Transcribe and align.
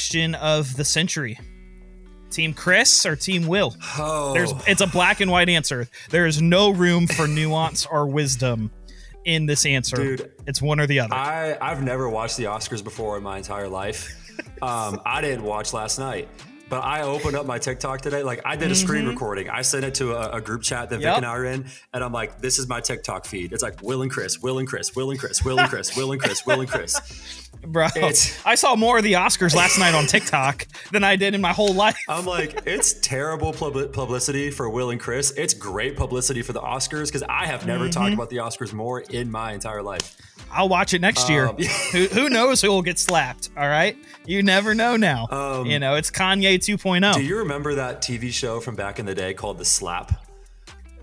Question 0.00 0.34
of 0.36 0.78
the 0.78 0.84
century. 0.84 1.38
Team 2.30 2.54
Chris 2.54 3.04
or 3.04 3.16
Team 3.16 3.46
Will? 3.46 3.76
Oh, 3.98 4.32
There's 4.32 4.50
it's 4.66 4.80
a 4.80 4.86
black 4.86 5.20
and 5.20 5.30
white 5.30 5.50
answer. 5.50 5.88
There 6.08 6.24
is 6.24 6.40
no 6.40 6.70
room 6.70 7.06
for 7.06 7.28
nuance 7.28 7.84
or 7.84 8.06
wisdom 8.06 8.70
in 9.26 9.44
this 9.44 9.66
answer. 9.66 9.96
Dude, 9.96 10.32
it's 10.46 10.62
one 10.62 10.80
or 10.80 10.86
the 10.86 11.00
other. 11.00 11.12
I 11.12 11.58
I've 11.60 11.82
never 11.82 12.08
watched 12.08 12.38
the 12.38 12.44
Oscars 12.44 12.82
before 12.82 13.18
in 13.18 13.22
my 13.22 13.36
entire 13.36 13.68
life. 13.68 14.16
Um, 14.62 15.00
I 15.04 15.20
didn't 15.20 15.44
watch 15.44 15.74
last 15.74 15.98
night. 15.98 16.28
But 16.70 16.84
I 16.84 17.02
opened 17.02 17.34
up 17.34 17.46
my 17.46 17.58
TikTok 17.58 18.00
today. 18.00 18.22
Like 18.22 18.40
I 18.44 18.56
did 18.56 18.70
a 18.70 18.74
screen 18.74 19.06
recording. 19.06 19.50
I 19.50 19.60
sent 19.62 19.84
it 19.84 19.94
to 19.96 20.12
a, 20.12 20.36
a 20.36 20.40
group 20.40 20.62
chat 20.62 20.88
that 20.90 20.98
Vic 20.98 21.06
and 21.06 21.26
I 21.26 21.30
are 21.30 21.44
in, 21.44 21.66
and 21.92 22.04
I'm 22.04 22.12
like, 22.12 22.40
"This 22.40 22.58
is 22.58 22.68
my 22.68 22.80
TikTok 22.80 23.26
feed." 23.26 23.52
It's 23.52 23.62
like 23.62 23.82
Will 23.82 24.02
and 24.02 24.10
Chris, 24.10 24.38
Will 24.40 24.58
and 24.58 24.68
Chris, 24.68 24.94
Will 24.94 25.10
and 25.10 25.18
Chris, 25.18 25.44
Will 25.44 25.58
and 25.58 25.68
Chris, 25.68 25.96
Will 25.96 26.12
and 26.12 26.20
Chris, 26.20 26.46
Will 26.46 26.60
and 26.60 26.68
Chris. 26.70 27.49
Bro, 27.66 27.88
it's- 27.96 28.40
I 28.44 28.54
saw 28.54 28.74
more 28.74 28.98
of 28.98 29.04
the 29.04 29.12
Oscars 29.14 29.54
last 29.54 29.78
night 29.78 29.94
on 29.94 30.06
TikTok 30.06 30.66
than 30.92 31.04
I 31.04 31.16
did 31.16 31.34
in 31.34 31.40
my 31.40 31.52
whole 31.52 31.74
life. 31.74 31.96
I'm 32.08 32.24
like, 32.26 32.62
it's 32.66 32.94
terrible 32.94 33.52
pub- 33.52 33.92
publicity 33.92 34.50
for 34.50 34.68
Will 34.70 34.90
and 34.90 34.98
Chris. 35.00 35.30
It's 35.36 35.54
great 35.54 35.96
publicity 35.96 36.42
for 36.42 36.52
the 36.52 36.60
Oscars 36.60 37.06
because 37.06 37.22
I 37.28 37.46
have 37.46 37.66
never 37.66 37.88
talked 37.88 38.14
about 38.14 38.30
the 38.30 38.38
Oscars 38.38 38.72
more 38.72 39.00
in 39.00 39.30
my 39.30 39.52
entire 39.52 39.82
life. 39.82 40.16
I'll 40.52 40.68
watch 40.68 40.94
it 40.94 41.00
next 41.00 41.28
year. 41.28 41.46
Um, 41.48 41.56
who, 41.92 42.06
who 42.06 42.28
knows 42.28 42.60
who 42.60 42.70
will 42.70 42.82
get 42.82 42.98
slapped? 42.98 43.50
All 43.56 43.68
right, 43.68 43.96
you 44.26 44.42
never 44.42 44.74
know 44.74 44.96
now. 44.96 45.28
Um, 45.30 45.66
you 45.66 45.78
know, 45.78 45.94
it's 45.94 46.10
Kanye 46.10 46.56
2.0. 46.56 47.14
Do 47.14 47.22
you 47.22 47.36
remember 47.38 47.74
that 47.76 48.02
TV 48.02 48.32
show 48.32 48.58
from 48.58 48.74
back 48.74 48.98
in 48.98 49.06
the 49.06 49.14
day 49.14 49.32
called 49.34 49.58
The 49.58 49.64
Slap? 49.64 50.26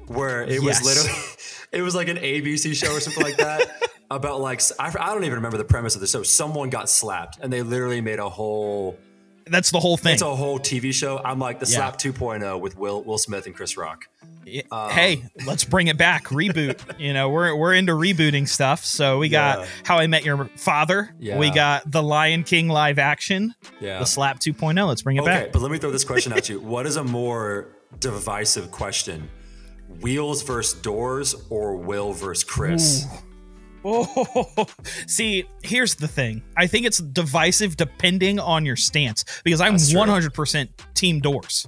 Where 0.07 0.43
it 0.43 0.61
Yes. 0.61 0.63
was 0.63 0.83
literally, 0.83 1.19
it 1.71 1.81
was 1.81 1.95
like 1.95 2.07
an 2.07 2.17
ABC 2.17 2.73
show 2.75 2.93
or 2.95 2.99
something 2.99 3.23
like 3.23 3.37
that 3.37 3.69
about 4.11 4.39
like, 4.41 4.61
I, 4.79 4.93
I 4.99 5.13
don't 5.13 5.23
even 5.23 5.35
remember 5.35 5.57
the 5.57 5.65
premise 5.65 5.95
of 5.95 6.01
the 6.01 6.07
show. 6.07 6.23
Someone 6.23 6.69
got 6.69 6.89
slapped 6.89 7.39
and 7.41 7.51
they 7.51 7.61
literally 7.61 8.01
made 8.01 8.19
a 8.19 8.29
whole, 8.29 8.97
That's 9.47 9.71
the 9.71 9.79
whole 9.79 9.97
thing. 9.97 10.13
it's 10.13 10.21
a 10.21 10.35
whole 10.35 10.59
TV 10.59 10.93
show. 10.93 11.19
I'm 11.23 11.39
like 11.39 11.59
the 11.59 11.65
Yeah. 11.65 11.75
Slap 11.91 11.97
2.0 11.97 12.59
with 12.61 12.77
Will, 12.77 13.03
Will 13.03 13.17
Smith 13.17 13.45
and 13.47 13.55
Chris 13.55 13.75
Rock. 13.77 14.05
um, 14.71 14.89
hey, 14.91 15.23
let's 15.45 15.65
bring 15.65 15.87
it 15.87 15.97
back. 15.97 16.27
Reboot. 16.27 16.79
you 16.99 17.11
know, 17.11 17.27
we're 17.29 17.53
we're 17.53 17.73
into 17.73 17.91
rebooting 17.91 18.47
stuff. 18.47 18.85
So 18.85 19.17
we 19.19 19.27
got 19.27 19.59
Yeah. 19.59 19.65
How 19.83 19.97
I 19.97 20.07
Met 20.07 20.23
Your 20.23 20.45
Father. 20.55 21.13
Yeah. 21.19 21.37
We 21.37 21.51
got 21.51 21.91
The 21.91 22.01
Lion 22.01 22.45
King 22.45 22.69
live 22.69 22.97
action. 22.97 23.53
Yeah. 23.81 23.99
The 23.99 24.05
Slap 24.05 24.39
2.0. 24.39 24.87
Let's 24.87 25.01
bring 25.01 25.17
it 25.17 25.21
Okay, 25.23 25.29
back. 25.31 25.51
but 25.51 25.61
let 25.61 25.69
me 25.69 25.77
throw 25.79 25.91
this 25.91 26.05
question 26.05 26.31
at 26.31 26.47
you. 26.47 26.61
What 26.61 26.85
is 26.85 26.95
a 26.95 27.03
more 27.03 27.67
divisive 27.99 28.71
question? 28.71 29.27
Wheels 30.01 30.43
versus 30.43 30.79
doors 30.81 31.35
or 31.49 31.75
Will 31.75 32.13
versus 32.13 32.43
Chris? 32.43 33.05
Oh, 33.85 34.65
see, 35.07 35.45
here's 35.63 35.95
the 35.95 36.07
thing. 36.07 36.43
I 36.57 36.67
think 36.67 36.85
it's 36.85 36.97
divisive 36.99 37.77
depending 37.77 38.39
on 38.39 38.65
your 38.65 38.75
stance 38.75 39.23
because 39.43 39.61
I'm 39.61 39.73
That's 39.73 39.93
100% 39.93 40.67
team 40.93 41.19
doors. 41.19 41.67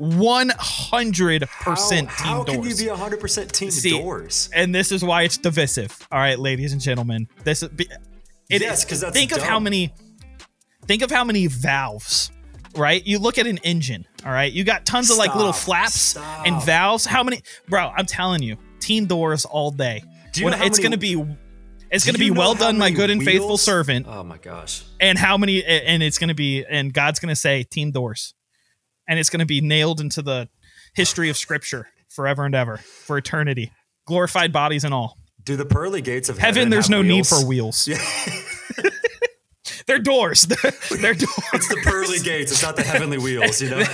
100% 0.00 1.46
How, 1.48 1.74
team 1.74 2.06
how 2.06 2.44
doors. 2.44 2.56
How 2.56 2.62
can 2.62 2.62
you 2.64 2.76
be 2.76 2.84
100% 2.84 3.52
team 3.52 3.70
See, 3.70 3.90
doors? 3.90 4.48
and 4.54 4.74
this 4.74 4.92
is 4.92 5.02
why 5.04 5.22
it's 5.22 5.38
divisive. 5.38 5.96
All 6.12 6.18
right, 6.18 6.38
ladies 6.38 6.72
and 6.72 6.80
gentlemen. 6.80 7.28
This 7.44 7.62
is 7.62 7.70
it 7.78 8.62
Yes, 8.62 8.78
is- 8.78 8.84
'cause 8.84 9.00
that's 9.00 9.12
think 9.16 9.32
of 9.32 9.42
how 9.42 9.58
many 9.60 9.92
think 10.86 11.02
of 11.02 11.10
how 11.10 11.24
many 11.24 11.46
valves, 11.48 12.30
right? 12.76 13.04
You 13.06 13.18
look 13.18 13.38
at 13.38 13.46
an 13.46 13.58
engine, 13.58 14.06
all 14.24 14.32
right? 14.32 14.52
You 14.52 14.64
got 14.64 14.84
tons 14.86 15.10
of 15.10 15.16
like 15.16 15.34
little 15.34 15.52
Stop. 15.52 15.64
flaps 15.64 16.16
and 16.46 16.62
valves. 16.62 17.04
How 17.06 17.22
many 17.22 17.42
Bro, 17.68 17.92
I'm 17.96 18.06
telling 18.06 18.42
you, 18.42 18.56
team 18.80 19.06
doors 19.06 19.44
all 19.44 19.70
day. 19.70 20.02
Do 20.32 20.40
you 20.40 20.44
When 20.46 20.52
know 20.52 20.58
how 20.58 20.64
it's 20.66 20.78
many- 20.80 20.90
to 20.92 20.98
be 20.98 21.36
it's 21.90 22.04
going 22.04 22.14
to 22.14 22.18
be 22.20 22.30
well 22.30 22.54
done, 22.54 22.76
my 22.76 22.90
good 22.90 23.08
and 23.08 23.22
faithful 23.22 23.56
servant. 23.56 24.06
Oh 24.06 24.22
my 24.22 24.36
gosh. 24.36 24.82
And 25.00 25.16
how 25.18 25.38
many 25.38 25.64
and 25.64 26.02
it's 26.02 26.18
going 26.18 26.28
to 26.28 26.34
be 26.34 26.64
and 26.68 26.92
God's 26.92 27.18
going 27.18 27.30
to 27.30 27.36
say 27.36 27.62
team 27.62 27.92
doors. 27.92 28.34
And 29.08 29.18
it's 29.18 29.30
going 29.30 29.40
to 29.40 29.46
be 29.46 29.62
nailed 29.62 30.00
into 30.02 30.20
the 30.20 30.50
history 30.94 31.30
of 31.30 31.38
scripture 31.38 31.88
forever 32.10 32.44
and 32.44 32.54
ever 32.54 32.76
for 32.76 33.16
eternity. 33.16 33.72
Glorified 34.06 34.52
bodies 34.52 34.84
and 34.84 34.92
all. 34.92 35.16
Do 35.44 35.56
the 35.56 35.64
pearly 35.64 36.02
gates 36.02 36.28
of 36.28 36.36
Heaven, 36.36 36.54
heaven, 36.56 36.70
there's 36.70 36.90
no 36.90 37.00
need 37.00 37.26
for 37.26 37.42
wheels. 37.46 37.88
They're 39.88 39.98
doors. 39.98 40.42
They're, 40.42 40.72
they're 41.00 41.14
doors. 41.14 41.32
It's 41.54 41.68
the 41.68 41.80
pearly 41.82 42.18
gates. 42.18 42.52
It's 42.52 42.62
not 42.62 42.76
the 42.76 42.82
heavenly 42.82 43.16
wheels, 43.18 43.62
you 43.62 43.70
know? 43.70 43.84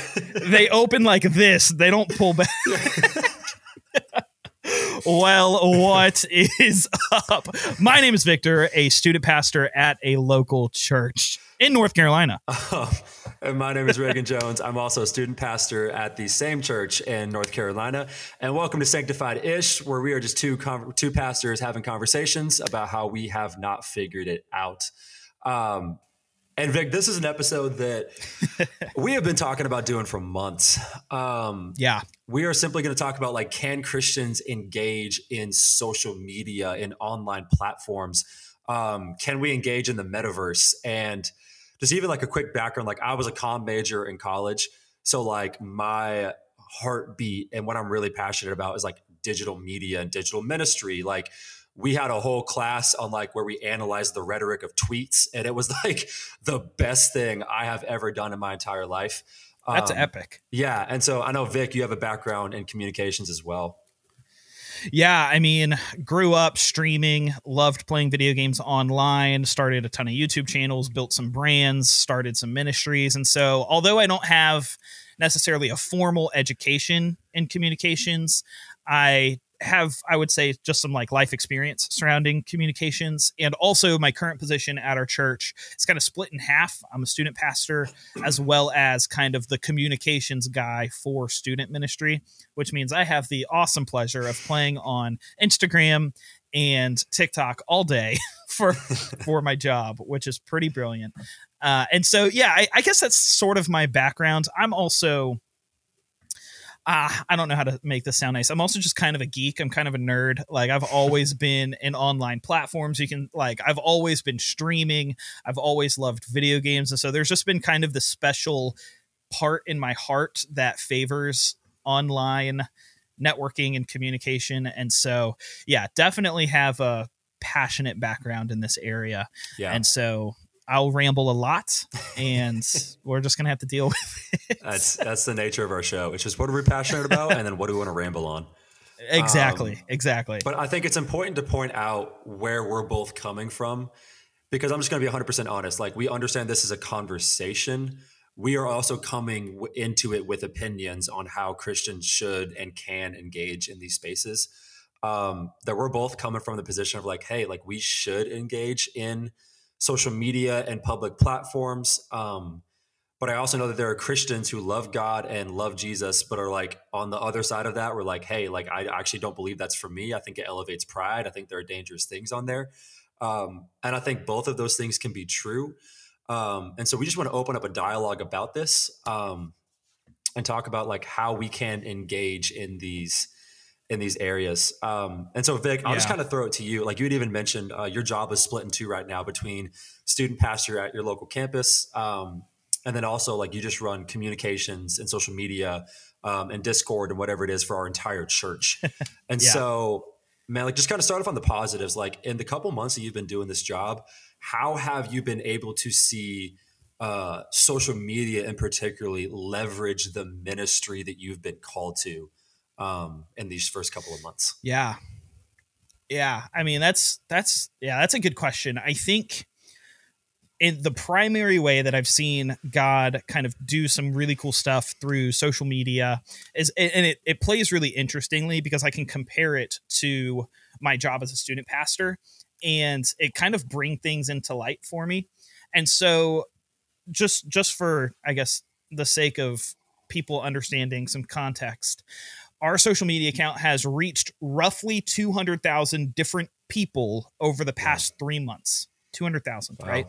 they 0.50 0.68
open 0.68 1.04
like 1.04 1.22
this. 1.22 1.68
They 1.68 1.88
don't 1.88 2.08
pull 2.18 2.34
back. 2.34 2.48
well, 5.06 5.60
what 5.78 6.24
is 6.58 6.88
up? 7.30 7.46
My 7.78 8.00
name 8.00 8.12
is 8.12 8.24
Victor, 8.24 8.68
a 8.74 8.88
student 8.88 9.24
pastor 9.24 9.70
at 9.72 9.98
a 10.02 10.16
local 10.16 10.68
church 10.70 11.38
in 11.60 11.72
North 11.72 11.94
Carolina. 11.94 12.40
Oh, 12.48 12.90
and 13.40 13.56
my 13.56 13.72
name 13.72 13.88
is 13.88 13.96
Reagan 13.96 14.24
Jones. 14.24 14.60
I'm 14.60 14.76
also 14.76 15.02
a 15.02 15.06
student 15.06 15.38
pastor 15.38 15.92
at 15.92 16.16
the 16.16 16.26
same 16.26 16.60
church 16.60 17.02
in 17.02 17.30
North 17.30 17.52
Carolina. 17.52 18.08
And 18.40 18.56
welcome 18.56 18.80
to 18.80 18.86
Sanctified 18.86 19.44
Ish, 19.44 19.86
where 19.86 20.00
we 20.00 20.12
are 20.12 20.18
just 20.18 20.38
two 20.38 20.56
con- 20.56 20.92
two 20.96 21.12
pastors 21.12 21.60
having 21.60 21.84
conversations 21.84 22.58
about 22.58 22.88
how 22.88 23.06
we 23.06 23.28
have 23.28 23.60
not 23.60 23.84
figured 23.84 24.26
it 24.26 24.44
out. 24.52 24.90
Um, 25.44 25.98
and 26.56 26.70
Vic, 26.72 26.92
this 26.92 27.08
is 27.08 27.16
an 27.18 27.24
episode 27.24 27.78
that 27.78 28.10
we 28.96 29.12
have 29.14 29.24
been 29.24 29.34
talking 29.34 29.66
about 29.66 29.86
doing 29.86 30.04
for 30.06 30.20
months. 30.20 30.78
Um, 31.10 31.74
Yeah. 31.76 32.02
we 32.28 32.44
are 32.44 32.54
simply 32.54 32.82
going 32.82 32.94
to 32.94 32.98
talk 32.98 33.18
about 33.18 33.34
like 33.34 33.50
can 33.50 33.82
christians 33.82 34.40
engage 34.48 35.20
in 35.30 35.52
social 35.52 36.14
media 36.14 36.74
in 36.76 36.94
online 36.94 37.46
platforms 37.52 38.24
um, 38.68 39.16
can 39.20 39.40
we 39.40 39.52
engage 39.52 39.88
in 39.90 39.96
the 39.96 40.04
metaverse 40.04 40.74
and 40.84 41.30
just 41.80 41.92
even 41.92 42.08
like 42.08 42.22
a 42.22 42.26
quick 42.26 42.54
background 42.54 42.86
like 42.86 43.00
i 43.00 43.12
was 43.14 43.26
a 43.26 43.32
comm 43.32 43.66
major 43.66 44.04
in 44.06 44.16
college 44.16 44.68
so 45.02 45.22
like 45.22 45.60
my 45.60 46.32
heartbeat 46.80 47.48
and 47.52 47.66
what 47.66 47.76
i'm 47.76 47.88
really 47.90 48.10
passionate 48.10 48.52
about 48.52 48.74
is 48.76 48.84
like 48.84 48.96
digital 49.22 49.58
media 49.58 50.00
and 50.00 50.10
digital 50.10 50.40
ministry 50.42 51.02
like 51.02 51.30
we 51.76 51.94
had 51.94 52.10
a 52.10 52.20
whole 52.20 52.42
class 52.42 52.94
on 52.94 53.10
like 53.10 53.34
where 53.34 53.44
we 53.44 53.58
analyzed 53.60 54.14
the 54.14 54.22
rhetoric 54.22 54.62
of 54.62 54.74
tweets 54.76 55.26
and 55.34 55.46
it 55.46 55.54
was 55.54 55.72
like 55.84 56.08
the 56.44 56.58
best 56.58 57.12
thing 57.12 57.42
i 57.50 57.64
have 57.64 57.82
ever 57.84 58.12
done 58.12 58.32
in 58.32 58.38
my 58.38 58.52
entire 58.52 58.86
life 58.86 59.22
That's 59.66 59.90
Um, 59.90 59.96
epic. 59.98 60.42
yeah, 60.52 60.84
and 60.88 61.02
so 61.02 61.22
I 61.22 61.32
know 61.32 61.46
Vic, 61.46 61.74
you 61.74 61.82
have 61.82 61.90
a 61.90 61.96
background 61.96 62.52
in 62.54 62.64
communications 62.66 63.30
as 63.30 63.42
well. 63.42 63.78
Yeah, 64.92 65.26
I 65.32 65.38
mean, 65.38 65.78
grew 66.04 66.34
up 66.34 66.58
streaming, 66.58 67.32
loved 67.46 67.86
playing 67.86 68.10
video 68.10 68.34
games 68.34 68.60
online, 68.60 69.46
started 69.46 69.86
a 69.86 69.88
ton 69.88 70.06
of 70.08 70.12
YouTube 70.12 70.46
channels, 70.46 70.90
built 70.90 71.12
some 71.14 71.30
brands, 71.30 71.90
started 71.90 72.36
some 72.36 72.52
ministries. 72.52 73.16
And 73.16 73.26
so, 73.26 73.64
although 73.68 73.98
I 73.98 74.06
don't 74.06 74.26
have 74.26 74.76
necessarily 75.18 75.70
a 75.70 75.76
formal 75.76 76.30
education 76.34 77.16
in 77.32 77.46
communications, 77.46 78.44
I 78.86 79.40
have, 79.60 79.96
I 80.08 80.16
would 80.16 80.30
say, 80.30 80.54
just 80.64 80.80
some 80.80 80.92
like 80.92 81.12
life 81.12 81.32
experience 81.32 81.88
surrounding 81.90 82.42
communications. 82.46 83.32
And 83.38 83.54
also, 83.54 83.98
my 83.98 84.12
current 84.12 84.40
position 84.40 84.78
at 84.78 84.96
our 84.96 85.06
church 85.06 85.54
it's 85.72 85.84
kind 85.84 85.96
of 85.96 86.02
split 86.02 86.30
in 86.32 86.38
half. 86.38 86.80
I'm 86.92 87.02
a 87.02 87.06
student 87.06 87.36
pastor 87.36 87.88
as 88.24 88.40
well 88.40 88.70
as 88.74 89.06
kind 89.06 89.34
of 89.34 89.48
the 89.48 89.58
communications 89.58 90.48
guy 90.48 90.88
for 91.02 91.28
student 91.28 91.70
ministry 91.70 92.22
which 92.54 92.72
means 92.72 92.92
I 92.92 93.04
have 93.04 93.28
the 93.28 93.46
awesome 93.50 93.86
pleasure 93.86 94.26
of 94.26 94.36
playing 94.46 94.78
on 94.78 95.18
Instagram 95.42 96.12
and 96.52 97.02
TikTok 97.10 97.62
all 97.66 97.84
day 97.84 98.18
for 98.48 98.72
for 98.72 99.42
my 99.42 99.56
job, 99.56 99.98
which 100.00 100.26
is 100.26 100.38
pretty 100.38 100.68
brilliant. 100.68 101.14
Uh, 101.60 101.86
and 101.92 102.04
so, 102.04 102.26
yeah, 102.26 102.52
I, 102.54 102.68
I 102.74 102.80
guess 102.82 103.00
that's 103.00 103.16
sort 103.16 103.58
of 103.58 103.68
my 103.68 103.86
background. 103.86 104.46
I'm 104.58 104.74
also, 104.74 105.40
uh, 106.86 107.08
I 107.28 107.36
don't 107.36 107.48
know 107.48 107.56
how 107.56 107.64
to 107.64 107.80
make 107.82 108.04
this 108.04 108.16
sound 108.16 108.34
nice. 108.34 108.50
I'm 108.50 108.60
also 108.60 108.78
just 108.78 108.96
kind 108.96 109.16
of 109.16 109.22
a 109.22 109.26
geek. 109.26 109.58
I'm 109.58 109.70
kind 109.70 109.88
of 109.88 109.94
a 109.94 109.98
nerd. 109.98 110.42
Like 110.48 110.70
I've 110.70 110.84
always 110.84 111.32
been 111.34 111.74
in 111.80 111.94
online 111.94 112.40
platforms. 112.40 112.98
You 112.98 113.08
can 113.08 113.30
like 113.32 113.60
I've 113.66 113.78
always 113.78 114.22
been 114.22 114.38
streaming. 114.38 115.16
I've 115.44 115.58
always 115.58 115.96
loved 115.96 116.26
video 116.26 116.60
games, 116.60 116.92
and 116.92 116.98
so 116.98 117.10
there's 117.10 117.28
just 117.28 117.46
been 117.46 117.60
kind 117.60 117.84
of 117.84 117.92
the 117.92 118.00
special 118.00 118.76
part 119.32 119.62
in 119.66 119.80
my 119.80 119.94
heart 119.94 120.44
that 120.52 120.78
favors 120.78 121.56
online 121.84 122.68
networking 123.22 123.76
and 123.76 123.86
communication. 123.86 124.66
And 124.66 124.92
so, 124.92 125.36
yeah, 125.66 125.86
definitely 125.94 126.46
have 126.46 126.80
a 126.80 127.08
passionate 127.40 128.00
background 128.00 128.50
in 128.50 128.60
this 128.60 128.78
area. 128.78 129.28
Yeah, 129.58 129.72
And 129.72 129.86
so 129.86 130.34
I'll 130.66 130.92
ramble 130.92 131.30
a 131.30 131.32
lot 131.32 131.84
and 132.16 132.62
we're 133.04 133.20
just 133.20 133.36
going 133.36 133.44
to 133.44 133.50
have 133.50 133.58
to 133.58 133.66
deal 133.66 133.88
with 133.88 134.48
it. 134.50 134.58
that's 134.62 134.96
that's 134.96 135.24
the 135.24 135.34
nature 135.34 135.64
of 135.64 135.70
our 135.70 135.82
show. 135.82 136.12
It's 136.12 136.22
just 136.22 136.38
what 136.38 136.48
are 136.48 136.52
we 136.52 136.62
passionate 136.62 137.04
about, 137.06 137.32
and 137.32 137.46
then 137.46 137.58
what 137.58 137.66
do 137.66 137.74
we 137.74 137.78
want 137.78 137.88
to 137.88 137.92
ramble 137.92 138.26
on. 138.26 138.46
Exactly. 139.10 139.72
Um, 139.72 139.82
exactly. 139.88 140.40
But 140.42 140.58
I 140.58 140.66
think 140.66 140.84
it's 140.84 140.96
important 140.96 141.36
to 141.36 141.42
point 141.42 141.72
out 141.74 142.26
where 142.26 142.62
we're 142.62 142.84
both 142.84 143.14
coming 143.14 143.50
from, 143.50 143.90
because 144.50 144.72
I'm 144.72 144.80
just 144.80 144.90
going 144.90 145.00
to 145.00 145.04
be 145.04 145.08
100 145.08 145.24
percent 145.24 145.48
honest. 145.48 145.80
Like 145.80 145.96
we 145.96 146.08
understand 146.08 146.48
this 146.48 146.64
is 146.64 146.70
a 146.70 146.76
conversation. 146.76 147.98
We 148.36 148.56
are 148.56 148.66
also 148.66 148.96
coming 148.96 149.54
w- 149.54 149.72
into 149.76 150.12
it 150.12 150.26
with 150.26 150.42
opinions 150.42 151.08
on 151.08 151.26
how 151.26 151.52
Christians 151.52 152.04
should 152.06 152.52
and 152.52 152.74
can 152.74 153.14
engage 153.14 153.68
in 153.68 153.78
these 153.78 153.94
spaces. 153.94 154.48
Um, 155.02 155.52
that 155.66 155.76
we're 155.76 155.90
both 155.90 156.16
coming 156.16 156.40
from 156.40 156.56
the 156.56 156.62
position 156.62 156.98
of 156.98 157.04
like, 157.04 157.24
hey, 157.24 157.44
like 157.44 157.66
we 157.66 157.78
should 157.78 158.26
engage 158.26 158.88
in 158.94 159.32
social 159.78 160.12
media 160.12 160.64
and 160.66 160.82
public 160.82 161.18
platforms. 161.18 162.00
Um, 162.10 162.62
but 163.20 163.30
I 163.30 163.36
also 163.36 163.56
know 163.56 163.68
that 163.68 163.76
there 163.76 163.88
are 163.88 163.94
Christians 163.94 164.50
who 164.50 164.60
love 164.60 164.92
God 164.92 165.24
and 165.24 165.50
love 165.50 165.76
Jesus, 165.76 166.22
but 166.22 166.38
are 166.38 166.50
like 166.50 166.78
on 166.92 167.10
the 167.10 167.18
other 167.18 167.42
side 167.42 167.64
of 167.66 167.76
that. 167.76 167.94
We're 167.94 168.02
like, 168.02 168.24
hey, 168.24 168.48
like 168.48 168.68
I 168.70 168.84
actually 168.84 169.20
don't 169.20 169.36
believe 169.36 169.56
that's 169.56 169.74
for 169.74 169.88
me. 169.88 170.12
I 170.12 170.20
think 170.20 170.38
it 170.38 170.44
elevates 170.46 170.84
pride. 170.84 171.26
I 171.26 171.30
think 171.30 171.48
there 171.48 171.58
are 171.58 171.62
dangerous 171.62 172.04
things 172.04 172.32
on 172.32 172.46
there, 172.46 172.70
um, 173.20 173.66
and 173.82 173.96
I 173.96 174.00
think 174.00 174.26
both 174.26 174.48
of 174.48 174.56
those 174.56 174.76
things 174.76 174.98
can 174.98 175.12
be 175.12 175.24
true. 175.24 175.74
Um, 176.28 176.74
and 176.78 176.88
so 176.88 176.96
we 176.96 177.04
just 177.04 177.16
want 177.16 177.28
to 177.28 177.34
open 177.34 177.54
up 177.56 177.64
a 177.64 177.68
dialogue 177.68 178.20
about 178.20 178.54
this 178.54 178.90
um, 179.06 179.52
and 180.34 180.44
talk 180.44 180.66
about 180.66 180.88
like 180.88 181.04
how 181.04 181.34
we 181.34 181.48
can 181.48 181.82
engage 181.84 182.50
in 182.50 182.78
these 182.78 183.28
in 183.90 184.00
these 184.00 184.16
areas. 184.16 184.72
Um, 184.82 185.28
and 185.34 185.44
so, 185.44 185.56
Vic, 185.56 185.82
I'll 185.84 185.92
yeah. 185.92 185.96
just 185.96 186.08
kind 186.08 186.20
of 186.20 186.30
throw 186.30 186.46
it 186.46 186.52
to 186.52 186.64
you. 186.64 186.84
Like 186.84 186.98
you 186.98 187.04
had 187.04 187.12
even 187.12 187.30
mentioned, 187.32 187.72
uh, 187.72 187.84
your 187.84 188.02
job 188.02 188.32
is 188.32 188.40
split 188.40 188.64
in 188.64 188.70
two 188.70 188.88
right 188.88 189.06
now 189.06 189.22
between 189.22 189.70
student 190.04 190.40
pastor 190.40 190.78
at 190.78 190.94
your 190.94 191.02
local 191.02 191.26
campus, 191.26 191.88
um, 191.94 192.44
and 192.86 192.96
then 192.96 193.04
also 193.04 193.36
like 193.36 193.54
you 193.54 193.60
just 193.60 193.80
run 193.80 194.04
communications 194.04 194.98
and 194.98 195.08
social 195.08 195.34
media 195.34 195.84
um, 196.22 196.50
and 196.50 196.62
Discord 196.62 197.10
and 197.10 197.18
whatever 197.18 197.44
it 197.44 197.50
is 197.50 197.62
for 197.62 197.76
our 197.76 197.86
entire 197.86 198.24
church. 198.24 198.80
And 199.28 199.42
yeah. 199.42 199.50
so, 199.50 200.04
man, 200.48 200.66
like 200.66 200.76
just 200.76 200.88
kind 200.88 200.98
of 200.98 201.04
start 201.04 201.22
off 201.22 201.28
on 201.28 201.34
the 201.34 201.40
positives. 201.40 201.96
Like 201.96 202.18
in 202.24 202.36
the 202.36 202.44
couple 202.44 202.70
months 202.72 202.94
that 202.94 203.00
you've 203.00 203.14
been 203.14 203.26
doing 203.26 203.48
this 203.48 203.62
job, 203.62 204.02
how 204.38 204.76
have 204.76 205.12
you 205.12 205.22
been 205.22 205.42
able 205.42 205.74
to 205.74 205.90
see? 205.90 206.56
Uh, 207.00 207.42
social 207.50 207.94
media 207.94 208.48
and 208.48 208.56
particularly 208.56 209.28
leverage 209.30 210.12
the 210.12 210.24
ministry 210.24 211.02
that 211.02 211.18
you've 211.18 211.42
been 211.42 211.56
called 211.60 211.96
to 212.00 212.30
um, 212.78 213.24
in 213.36 213.48
these 213.48 213.68
first 213.68 213.92
couple 213.94 214.14
of 214.14 214.22
months? 214.22 214.56
Yeah, 214.62 214.94
yeah. 216.08 216.44
I 216.54 216.62
mean, 216.62 216.80
that's 216.80 217.20
that's 217.28 217.70
yeah, 217.80 218.00
that's 218.00 218.14
a 218.14 218.20
good 218.20 218.36
question. 218.36 218.78
I 218.78 218.92
think 218.92 219.46
in 220.60 220.82
the 220.82 220.90
primary 220.90 221.58
way 221.58 221.82
that 221.82 221.94
I've 221.94 222.08
seen 222.08 222.56
God 222.70 223.22
kind 223.28 223.44
of 223.44 223.54
do 223.64 223.88
some 223.88 224.14
really 224.14 224.36
cool 224.36 224.52
stuff 224.52 224.94
through 225.00 225.32
social 225.32 225.66
media 225.66 226.22
is, 226.54 226.70
and 226.76 227.06
it, 227.06 227.18
it 227.26 227.40
plays 227.40 227.72
really 227.72 227.88
interestingly 227.88 228.60
because 228.60 228.84
I 228.84 228.90
can 228.90 229.04
compare 229.04 229.56
it 229.56 229.80
to 230.00 230.48
my 230.80 230.96
job 230.96 231.22
as 231.22 231.32
a 231.32 231.36
student 231.36 231.66
pastor 231.66 232.18
and 232.62 233.04
it 233.18 233.34
kind 233.34 233.54
of 233.54 233.68
bring 233.68 233.98
things 233.98 234.28
into 234.28 234.54
light 234.54 234.80
for 234.88 235.06
me. 235.06 235.28
And 235.74 235.88
so 235.88 236.44
just, 237.10 237.48
just 237.48 237.74
for, 237.74 238.14
I 238.24 238.32
guess, 238.32 238.62
the 238.90 239.04
sake 239.04 239.38
of 239.38 239.74
people 240.08 240.40
understanding 240.40 241.08
some 241.08 241.24
context, 241.24 242.04
our 242.64 242.78
social 242.78 243.06
media 243.06 243.28
account 243.28 243.58
has 243.58 243.84
reached 243.84 244.32
roughly 244.40 245.02
200,000 245.02 246.14
different 246.14 246.48
people 246.70 247.30
over 247.38 247.62
the 247.62 247.74
past 247.74 248.14
three 248.18 248.38
months. 248.38 248.88
200,000, 249.12 249.76
wow. 249.80 249.88
right? 249.88 250.06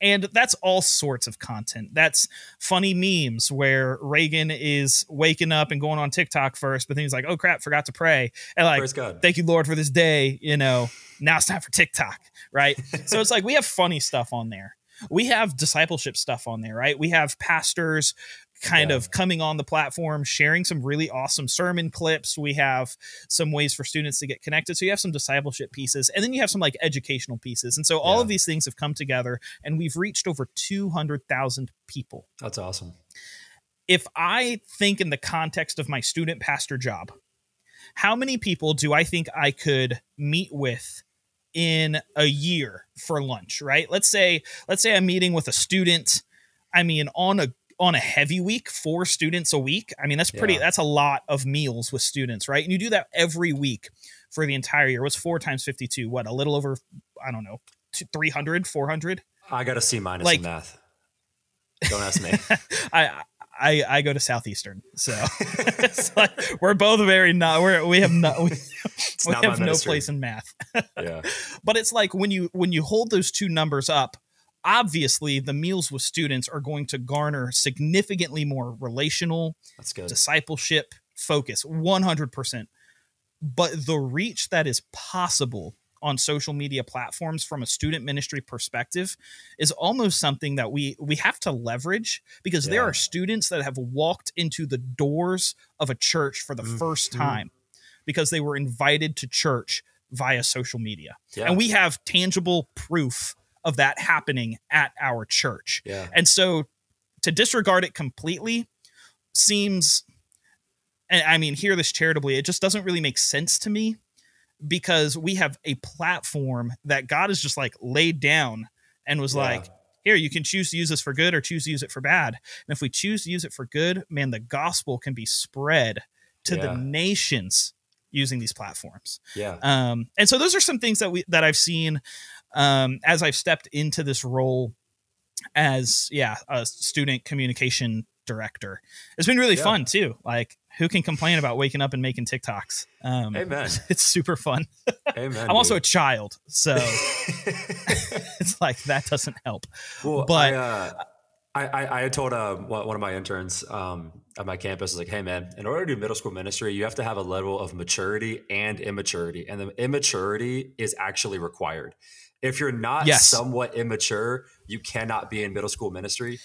And 0.00 0.28
that's 0.32 0.54
all 0.62 0.82
sorts 0.82 1.26
of 1.26 1.40
content. 1.40 1.88
That's 1.94 2.28
funny 2.60 2.94
memes 2.94 3.50
where 3.50 3.98
Reagan 4.00 4.52
is 4.52 5.04
waking 5.08 5.50
up 5.50 5.72
and 5.72 5.80
going 5.80 5.98
on 5.98 6.10
TikTok 6.10 6.54
first, 6.54 6.86
but 6.86 6.94
then 6.94 7.02
he's 7.02 7.12
like, 7.12 7.24
oh 7.26 7.36
crap, 7.36 7.60
forgot 7.60 7.86
to 7.86 7.92
pray. 7.92 8.30
And 8.56 8.66
like, 8.66 8.88
thank 9.20 9.36
you, 9.36 9.44
Lord, 9.44 9.66
for 9.66 9.74
this 9.74 9.90
day. 9.90 10.38
You 10.40 10.56
know, 10.56 10.90
now 11.18 11.38
it's 11.38 11.46
time 11.46 11.60
for 11.60 11.72
TikTok, 11.72 12.20
right? 12.52 12.78
so 13.06 13.20
it's 13.20 13.32
like 13.32 13.42
we 13.42 13.54
have 13.54 13.66
funny 13.66 13.98
stuff 13.98 14.32
on 14.32 14.50
there. 14.50 14.76
We 15.10 15.26
have 15.26 15.56
discipleship 15.56 16.16
stuff 16.16 16.46
on 16.46 16.60
there, 16.60 16.74
right? 16.74 16.98
We 16.98 17.10
have 17.10 17.38
pastors 17.38 18.14
kind 18.62 18.90
yeah. 18.90 18.96
of 18.96 19.10
coming 19.10 19.40
on 19.40 19.56
the 19.56 19.64
platform, 19.64 20.24
sharing 20.24 20.64
some 20.64 20.82
really 20.82 21.10
awesome 21.10 21.48
sermon 21.48 21.90
clips. 21.90 22.38
We 22.38 22.54
have 22.54 22.96
some 23.28 23.52
ways 23.52 23.74
for 23.74 23.84
students 23.84 24.18
to 24.20 24.26
get 24.26 24.42
connected. 24.42 24.76
So 24.76 24.84
you 24.84 24.90
have 24.90 25.00
some 25.00 25.12
discipleship 25.12 25.72
pieces, 25.72 26.08
and 26.10 26.22
then 26.22 26.32
you 26.32 26.40
have 26.40 26.50
some 26.50 26.60
like 26.60 26.76
educational 26.82 27.38
pieces. 27.38 27.76
And 27.76 27.86
so 27.86 27.98
all 27.98 28.16
yeah. 28.16 28.22
of 28.22 28.28
these 28.28 28.44
things 28.44 28.64
have 28.64 28.76
come 28.76 28.94
together, 28.94 29.40
and 29.64 29.78
we've 29.78 29.96
reached 29.96 30.26
over 30.26 30.48
200,000 30.54 31.70
people. 31.86 32.26
That's 32.40 32.58
awesome. 32.58 32.94
If 33.88 34.06
I 34.16 34.60
think 34.78 35.00
in 35.00 35.10
the 35.10 35.16
context 35.16 35.78
of 35.78 35.88
my 35.88 36.00
student 36.00 36.40
pastor 36.40 36.76
job, 36.76 37.12
how 37.94 38.16
many 38.16 38.36
people 38.36 38.74
do 38.74 38.92
I 38.92 39.04
think 39.04 39.28
I 39.36 39.52
could 39.52 40.00
meet 40.18 40.48
with 40.50 41.02
in 41.54 42.00
a 42.16 42.24
year 42.24 42.86
for 42.98 43.22
lunch, 43.22 43.62
right? 43.62 43.90
Let's 43.90 44.08
say 44.08 44.42
let's 44.68 44.82
say 44.82 44.94
I'm 44.94 45.06
meeting 45.06 45.32
with 45.32 45.46
a 45.46 45.52
student 45.52 46.22
I 46.76 46.82
mean, 46.82 47.08
on 47.14 47.40
a 47.40 47.48
on 47.78 47.94
a 47.94 47.98
heavy 47.98 48.40
week, 48.40 48.70
four 48.70 49.04
students 49.04 49.52
a 49.52 49.58
week. 49.58 49.92
I 50.02 50.06
mean, 50.06 50.18
that's 50.18 50.30
pretty, 50.30 50.54
yeah. 50.54 50.60
that's 50.60 50.78
a 50.78 50.82
lot 50.82 51.22
of 51.28 51.44
meals 51.44 51.92
with 51.92 52.02
students, 52.02 52.48
right? 52.48 52.62
And 52.62 52.72
you 52.72 52.78
do 52.78 52.90
that 52.90 53.08
every 53.14 53.52
week 53.52 53.90
for 54.30 54.46
the 54.46 54.54
entire 54.54 54.88
year. 54.88 55.02
What's 55.02 55.16
four 55.16 55.38
times 55.38 55.62
52? 55.64 56.08
What, 56.08 56.26
a 56.26 56.32
little 56.32 56.54
over, 56.54 56.76
I 57.24 57.30
don't 57.30 57.44
know, 57.44 57.60
300, 58.12 58.66
400? 58.66 59.22
I 59.50 59.64
got 59.64 59.76
a 59.76 59.80
C 59.80 60.00
minus 60.00 60.24
like, 60.24 60.38
in 60.38 60.44
math. 60.44 60.78
Don't 61.82 62.02
ask 62.02 62.22
me. 62.22 62.32
I, 62.92 63.22
I, 63.58 63.84
I 63.88 64.02
go 64.02 64.12
to 64.12 64.20
Southeastern, 64.20 64.82
so 64.96 65.12
like 66.16 66.30
we're 66.60 66.74
both 66.74 67.00
very 67.00 67.32
not. 67.32 67.62
We're, 67.62 67.84
we 67.86 68.00
have 68.00 68.10
not. 68.10 68.38
We, 68.38 68.50
we 69.26 69.32
not 69.32 69.44
have 69.44 69.60
no 69.60 69.74
place 69.74 70.08
in 70.08 70.20
math. 70.20 70.52
yeah, 70.74 71.22
but 71.64 71.76
it's 71.76 71.92
like 71.92 72.12
when 72.14 72.30
you 72.30 72.50
when 72.52 72.72
you 72.72 72.82
hold 72.82 73.10
those 73.10 73.30
two 73.30 73.48
numbers 73.48 73.88
up, 73.88 74.16
obviously 74.66 75.38
the 75.38 75.52
meals 75.52 75.90
with 75.90 76.02
students 76.02 76.48
are 76.48 76.60
going 76.60 76.86
to 76.86 76.98
garner 76.98 77.50
significantly 77.52 78.44
more 78.44 78.76
relational 78.80 79.56
That's 79.78 79.92
good. 79.92 80.08
discipleship 80.08 80.92
focus 81.14 81.64
100% 81.64 82.66
but 83.40 83.86
the 83.86 83.96
reach 83.96 84.48
that 84.50 84.66
is 84.66 84.82
possible 84.92 85.74
on 86.02 86.18
social 86.18 86.52
media 86.52 86.84
platforms 86.84 87.42
from 87.42 87.62
a 87.62 87.66
student 87.66 88.04
ministry 88.04 88.40
perspective 88.40 89.16
is 89.58 89.70
almost 89.72 90.20
something 90.20 90.56
that 90.56 90.70
we 90.70 90.96
we 90.98 91.16
have 91.16 91.38
to 91.40 91.50
leverage 91.50 92.22
because 92.42 92.66
yeah. 92.66 92.72
there 92.72 92.82
are 92.82 92.92
students 92.92 93.48
that 93.48 93.62
have 93.62 93.78
walked 93.78 94.32
into 94.36 94.66
the 94.66 94.78
doors 94.78 95.54
of 95.80 95.88
a 95.88 95.94
church 95.94 96.40
for 96.40 96.54
the 96.54 96.62
mm-hmm. 96.62 96.76
first 96.76 97.12
time 97.12 97.50
because 98.04 98.30
they 98.30 98.40
were 98.40 98.56
invited 98.56 99.16
to 99.16 99.26
church 99.26 99.82
via 100.12 100.42
social 100.42 100.78
media 100.78 101.16
yeah. 101.34 101.44
and 101.44 101.56
we 101.56 101.70
have 101.70 102.02
tangible 102.04 102.68
proof 102.74 103.34
of 103.66 103.76
that 103.76 103.98
happening 103.98 104.56
at 104.70 104.92
our 104.98 105.26
church. 105.26 105.82
Yeah. 105.84 106.06
And 106.14 106.26
so 106.26 106.64
to 107.22 107.32
disregard 107.32 107.84
it 107.84 107.92
completely 107.92 108.68
seems 109.34 110.04
and 111.10 111.22
I 111.22 111.36
mean 111.36 111.54
hear 111.54 111.76
this 111.76 111.92
charitably, 111.92 112.36
it 112.38 112.46
just 112.46 112.62
doesn't 112.62 112.84
really 112.84 113.00
make 113.00 113.18
sense 113.18 113.58
to 113.60 113.70
me 113.70 113.96
because 114.66 115.18
we 115.18 115.34
have 115.34 115.58
a 115.64 115.74
platform 115.76 116.72
that 116.84 117.06
God 117.06 117.30
has 117.30 117.40
just 117.40 117.56
like 117.56 117.74
laid 117.80 118.20
down 118.20 118.68
and 119.06 119.20
was 119.20 119.34
yeah. 119.34 119.42
like 119.42 119.66
here 120.06 120.14
you 120.14 120.30
can 120.30 120.44
choose 120.44 120.70
to 120.70 120.76
use 120.76 120.88
this 120.88 121.00
for 121.00 121.12
good 121.12 121.34
or 121.34 121.40
choose 121.40 121.64
to 121.64 121.70
use 121.70 121.82
it 121.82 121.90
for 121.90 122.00
bad 122.00 122.28
and 122.28 122.74
if 122.74 122.80
we 122.80 122.88
choose 122.88 123.24
to 123.24 123.30
use 123.30 123.44
it 123.44 123.52
for 123.52 123.66
good 123.66 124.04
man 124.08 124.30
the 124.30 124.40
gospel 124.40 124.98
can 124.98 125.12
be 125.14 125.26
spread 125.26 126.00
to 126.44 126.56
yeah. 126.56 126.62
the 126.62 126.76
nations 126.76 127.74
using 128.10 128.38
these 128.38 128.52
platforms 128.52 129.20
yeah 129.34 129.58
um 129.62 130.06
and 130.16 130.28
so 130.28 130.38
those 130.38 130.54
are 130.54 130.60
some 130.60 130.78
things 130.78 131.00
that 131.00 131.10
we 131.10 131.24
that 131.28 131.44
i've 131.44 131.56
seen 131.56 132.00
um, 132.56 132.98
as 133.04 133.22
I've 133.22 133.36
stepped 133.36 133.68
into 133.68 134.02
this 134.02 134.24
role 134.24 134.74
as 135.54 136.08
yeah 136.10 136.36
a 136.48 136.66
student 136.66 137.24
communication 137.24 138.06
director. 138.26 138.80
It's 139.16 139.28
been 139.28 139.38
really 139.38 139.56
yeah. 139.56 139.62
fun 139.62 139.84
too. 139.84 140.16
Like 140.24 140.56
who 140.78 140.88
can 140.88 141.02
complain 141.02 141.38
about 141.38 141.56
waking 141.56 141.80
up 141.80 141.92
and 141.92 142.02
making 142.02 142.26
TikToks? 142.26 142.86
Um, 143.04 143.36
Amen. 143.36 143.68
It's 143.88 144.02
super 144.02 144.36
fun. 144.36 144.66
Amen. 145.16 145.48
I'm 145.48 145.56
also 145.56 145.76
a 145.76 145.80
child, 145.80 146.38
so 146.48 146.74
it's 146.78 148.60
like 148.60 148.82
that 148.84 149.06
doesn't 149.06 149.36
help. 149.44 149.66
Well, 150.02 150.24
but 150.26 150.54
I, 150.54 150.56
uh, 150.56 150.92
I, 151.54 151.66
I, 151.66 152.04
I, 152.04 152.08
told 152.10 152.32
uh, 152.34 152.56
one 152.56 152.94
of 152.94 153.00
my 153.00 153.14
interns 153.14 153.64
um, 153.70 154.12
at 154.36 154.44
my 154.44 154.58
campus, 154.58 154.92
was 154.92 154.98
like, 154.98 155.08
hey 155.08 155.22
man, 155.22 155.52
in 155.56 155.66
order 155.66 155.86
to 155.86 155.94
do 155.94 156.00
middle 156.00 156.16
school 156.16 156.32
ministry, 156.32 156.74
you 156.74 156.84
have 156.84 156.96
to 156.96 157.04
have 157.04 157.16
a 157.16 157.22
level 157.22 157.58
of 157.58 157.72
maturity 157.72 158.42
and 158.50 158.78
immaturity, 158.80 159.48
and 159.48 159.60
the 159.60 159.82
immaturity 159.82 160.74
is 160.76 160.94
actually 160.98 161.38
required. 161.38 161.94
If 162.46 162.60
you're 162.60 162.72
not 162.72 163.06
yes. 163.06 163.24
somewhat 163.24 163.74
immature, 163.74 164.46
you 164.66 164.78
cannot 164.80 165.30
be 165.30 165.42
in 165.42 165.52
middle 165.52 165.68
school 165.68 165.90
ministry. 165.90 166.38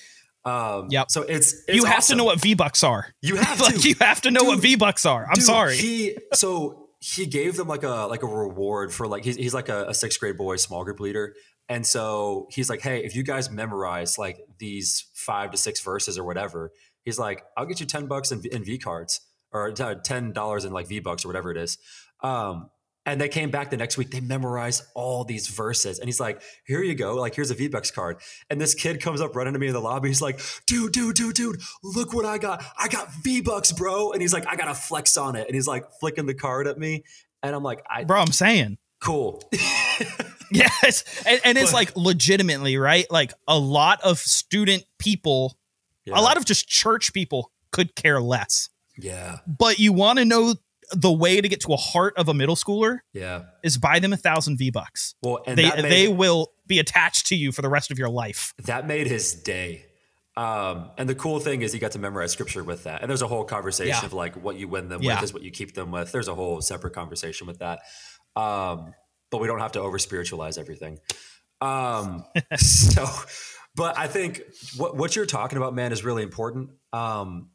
Um, 0.43 0.87
yep. 0.89 1.11
So 1.11 1.21
it's, 1.21 1.53
it's 1.67 1.75
you 1.75 1.85
have 1.85 1.99
awesome. 1.99 2.13
to 2.13 2.17
know 2.17 2.25
what 2.25 2.39
V 2.39 2.55
Bucks 2.55 2.83
are. 2.83 3.13
You 3.21 3.35
have 3.35 3.61
like, 3.61 3.79
to. 3.79 3.89
You 3.89 3.95
have 4.01 4.21
to 4.21 4.31
know 4.31 4.41
dude, 4.41 4.49
what 4.49 4.59
V 4.59 4.75
Bucks 4.75 5.05
are. 5.05 5.25
I'm 5.27 5.35
dude, 5.35 5.43
sorry. 5.43 5.77
He 5.77 6.17
so 6.33 6.89
he 6.99 7.25
gave 7.25 7.57
them 7.57 7.67
like 7.67 7.83
a 7.83 8.07
like 8.07 8.23
a 8.23 8.27
reward 8.27 8.93
for 8.93 9.07
like 9.07 9.23
he's, 9.23 9.35
he's 9.35 9.53
like 9.53 9.69
a, 9.69 9.85
a 9.87 9.93
sixth 9.93 10.19
grade 10.19 10.37
boy 10.37 10.55
small 10.55 10.83
group 10.83 10.99
leader, 10.99 11.35
and 11.69 11.85
so 11.85 12.47
he's 12.51 12.69
like, 12.69 12.81
hey, 12.81 13.03
if 13.03 13.15
you 13.15 13.23
guys 13.23 13.49
memorize 13.49 14.17
like 14.17 14.39
these 14.59 15.05
five 15.13 15.51
to 15.51 15.57
six 15.57 15.79
verses 15.81 16.17
or 16.17 16.23
whatever, 16.23 16.71
he's 17.03 17.19
like, 17.19 17.43
I'll 17.55 17.65
get 17.65 17.79
you 17.79 17.85
ten 17.85 18.07
bucks 18.07 18.31
in, 18.31 18.43
in 18.51 18.63
V 18.63 18.77
cards 18.77 19.21
or 19.51 19.71
ten 19.71 20.31
dollars 20.31 20.65
in 20.65 20.73
like 20.73 20.87
V 20.87 20.99
bucks 20.99 21.25
or 21.25 21.27
whatever 21.27 21.51
it 21.51 21.57
is. 21.57 21.77
Um, 22.21 22.69
and 23.05 23.19
they 23.19 23.29
came 23.29 23.49
back 23.49 23.71
the 23.71 23.77
next 23.77 23.97
week. 23.97 24.11
They 24.11 24.19
memorized 24.19 24.83
all 24.93 25.23
these 25.23 25.47
verses. 25.47 25.97
And 25.99 26.07
he's 26.07 26.19
like, 26.19 26.41
here 26.65 26.83
you 26.83 26.93
go. 26.93 27.15
Like, 27.15 27.33
here's 27.33 27.49
a 27.49 27.55
V-Bucks 27.55 27.89
card. 27.91 28.17
And 28.49 28.61
this 28.61 28.73
kid 28.75 29.01
comes 29.01 29.21
up 29.21 29.35
running 29.35 29.53
to 29.53 29.59
me 29.59 29.67
in 29.67 29.73
the 29.73 29.81
lobby. 29.81 30.09
He's 30.09 30.21
like, 30.21 30.39
dude, 30.67 30.91
dude, 30.91 31.15
dude, 31.15 31.33
dude, 31.35 31.61
look 31.83 32.13
what 32.13 32.25
I 32.25 32.37
got. 32.37 32.63
I 32.77 32.87
got 32.87 33.07
V-Bucks, 33.23 33.71
bro. 33.71 34.11
And 34.11 34.21
he's 34.21 34.33
like, 34.33 34.45
I 34.47 34.55
got 34.55 34.65
to 34.65 34.75
flex 34.75 35.17
on 35.17 35.35
it. 35.35 35.47
And 35.47 35.55
he's 35.55 35.67
like 35.67 35.85
flicking 35.99 36.27
the 36.27 36.35
card 36.35 36.67
at 36.67 36.77
me. 36.77 37.03
And 37.41 37.55
I'm 37.55 37.63
like, 37.63 37.83
I, 37.89 38.03
bro, 38.03 38.19
I'm 38.21 38.31
saying. 38.31 38.77
Cool. 39.01 39.43
yes, 40.51 41.03
and, 41.25 41.41
and 41.43 41.57
it's 41.57 41.73
like 41.73 41.95
legitimately 41.95 42.77
right. 42.77 43.09
Like 43.09 43.33
a 43.47 43.57
lot 43.57 43.99
of 44.01 44.19
student 44.19 44.83
people, 44.99 45.57
Yeah. 46.05 46.19
a 46.19 46.21
lot 46.21 46.37
of 46.37 46.45
just 46.45 46.67
church 46.67 47.13
people 47.13 47.51
could 47.71 47.95
care 47.95 48.21
less. 48.21 48.69
yeah, 48.97 49.37
But 49.47 49.79
you 49.79 49.93
want 49.93 50.19
to 50.19 50.25
know 50.25 50.53
the 50.93 51.11
way 51.11 51.41
to 51.41 51.47
get 51.47 51.61
to 51.61 51.73
a 51.73 51.77
heart 51.77 52.13
of 52.17 52.27
a 52.29 52.33
middle 52.33 52.55
schooler 52.55 52.99
yeah. 53.13 53.43
is 53.63 53.77
buy 53.77 53.99
them 53.99 54.13
a 54.13 54.17
thousand 54.17 54.57
V 54.57 54.69
bucks. 54.71 55.15
Well, 55.23 55.41
and 55.45 55.57
They 55.57 55.69
made, 55.69 55.85
they 55.85 56.07
will 56.07 56.51
be 56.67 56.79
attached 56.79 57.27
to 57.27 57.35
you 57.35 57.51
for 57.51 57.61
the 57.61 57.69
rest 57.69 57.91
of 57.91 57.99
your 57.99 58.09
life. 58.09 58.53
that 58.65 58.87
made 58.87 59.07
his 59.07 59.33
day. 59.33 59.85
Um, 60.37 60.91
and 60.97 61.09
the 61.09 61.15
cool 61.15 61.39
thing 61.39 61.61
is 61.61 61.73
he 61.73 61.79
got 61.79 61.91
to 61.91 61.99
memorize 61.99 62.31
scripture 62.31 62.63
with 62.63 62.85
that. 62.85 63.01
And 63.01 63.09
there's 63.09 63.21
a 63.21 63.27
whole 63.27 63.43
conversation 63.43 63.97
Yeah. 64.01 64.05
of 64.05 64.13
like 64.13 64.35
what 64.35 64.55
you 64.57 64.67
win 64.67 64.87
them 64.89 65.01
Yeah. 65.01 65.15
with 65.15 65.23
is 65.25 65.33
what 65.33 65.43
you 65.43 65.51
keep 65.51 65.73
them 65.73 65.91
with. 65.91 66.11
There's 66.11 66.29
a 66.29 66.35
whole 66.35 66.61
separate 66.61 66.93
conversation 66.93 67.47
with 67.47 67.59
that. 67.59 67.79
Um, 68.35 68.93
but 69.29 69.41
we 69.41 69.47
don't 69.47 69.59
have 69.59 69.73
to 69.73 69.81
over 69.81 69.99
spiritualize 69.99 70.57
everything. 70.57 70.99
Um, 71.59 72.23
so, 72.57 73.05
but 73.75 73.97
I 73.97 74.07
think 74.07 74.41
what, 74.77 74.95
what 74.95 75.15
you're 75.15 75.25
talking 75.25 75.57
about, 75.57 75.75
man, 75.75 75.91
is 75.91 76.03
really 76.03 76.23
important. 76.23 76.71
Um, 76.93 77.49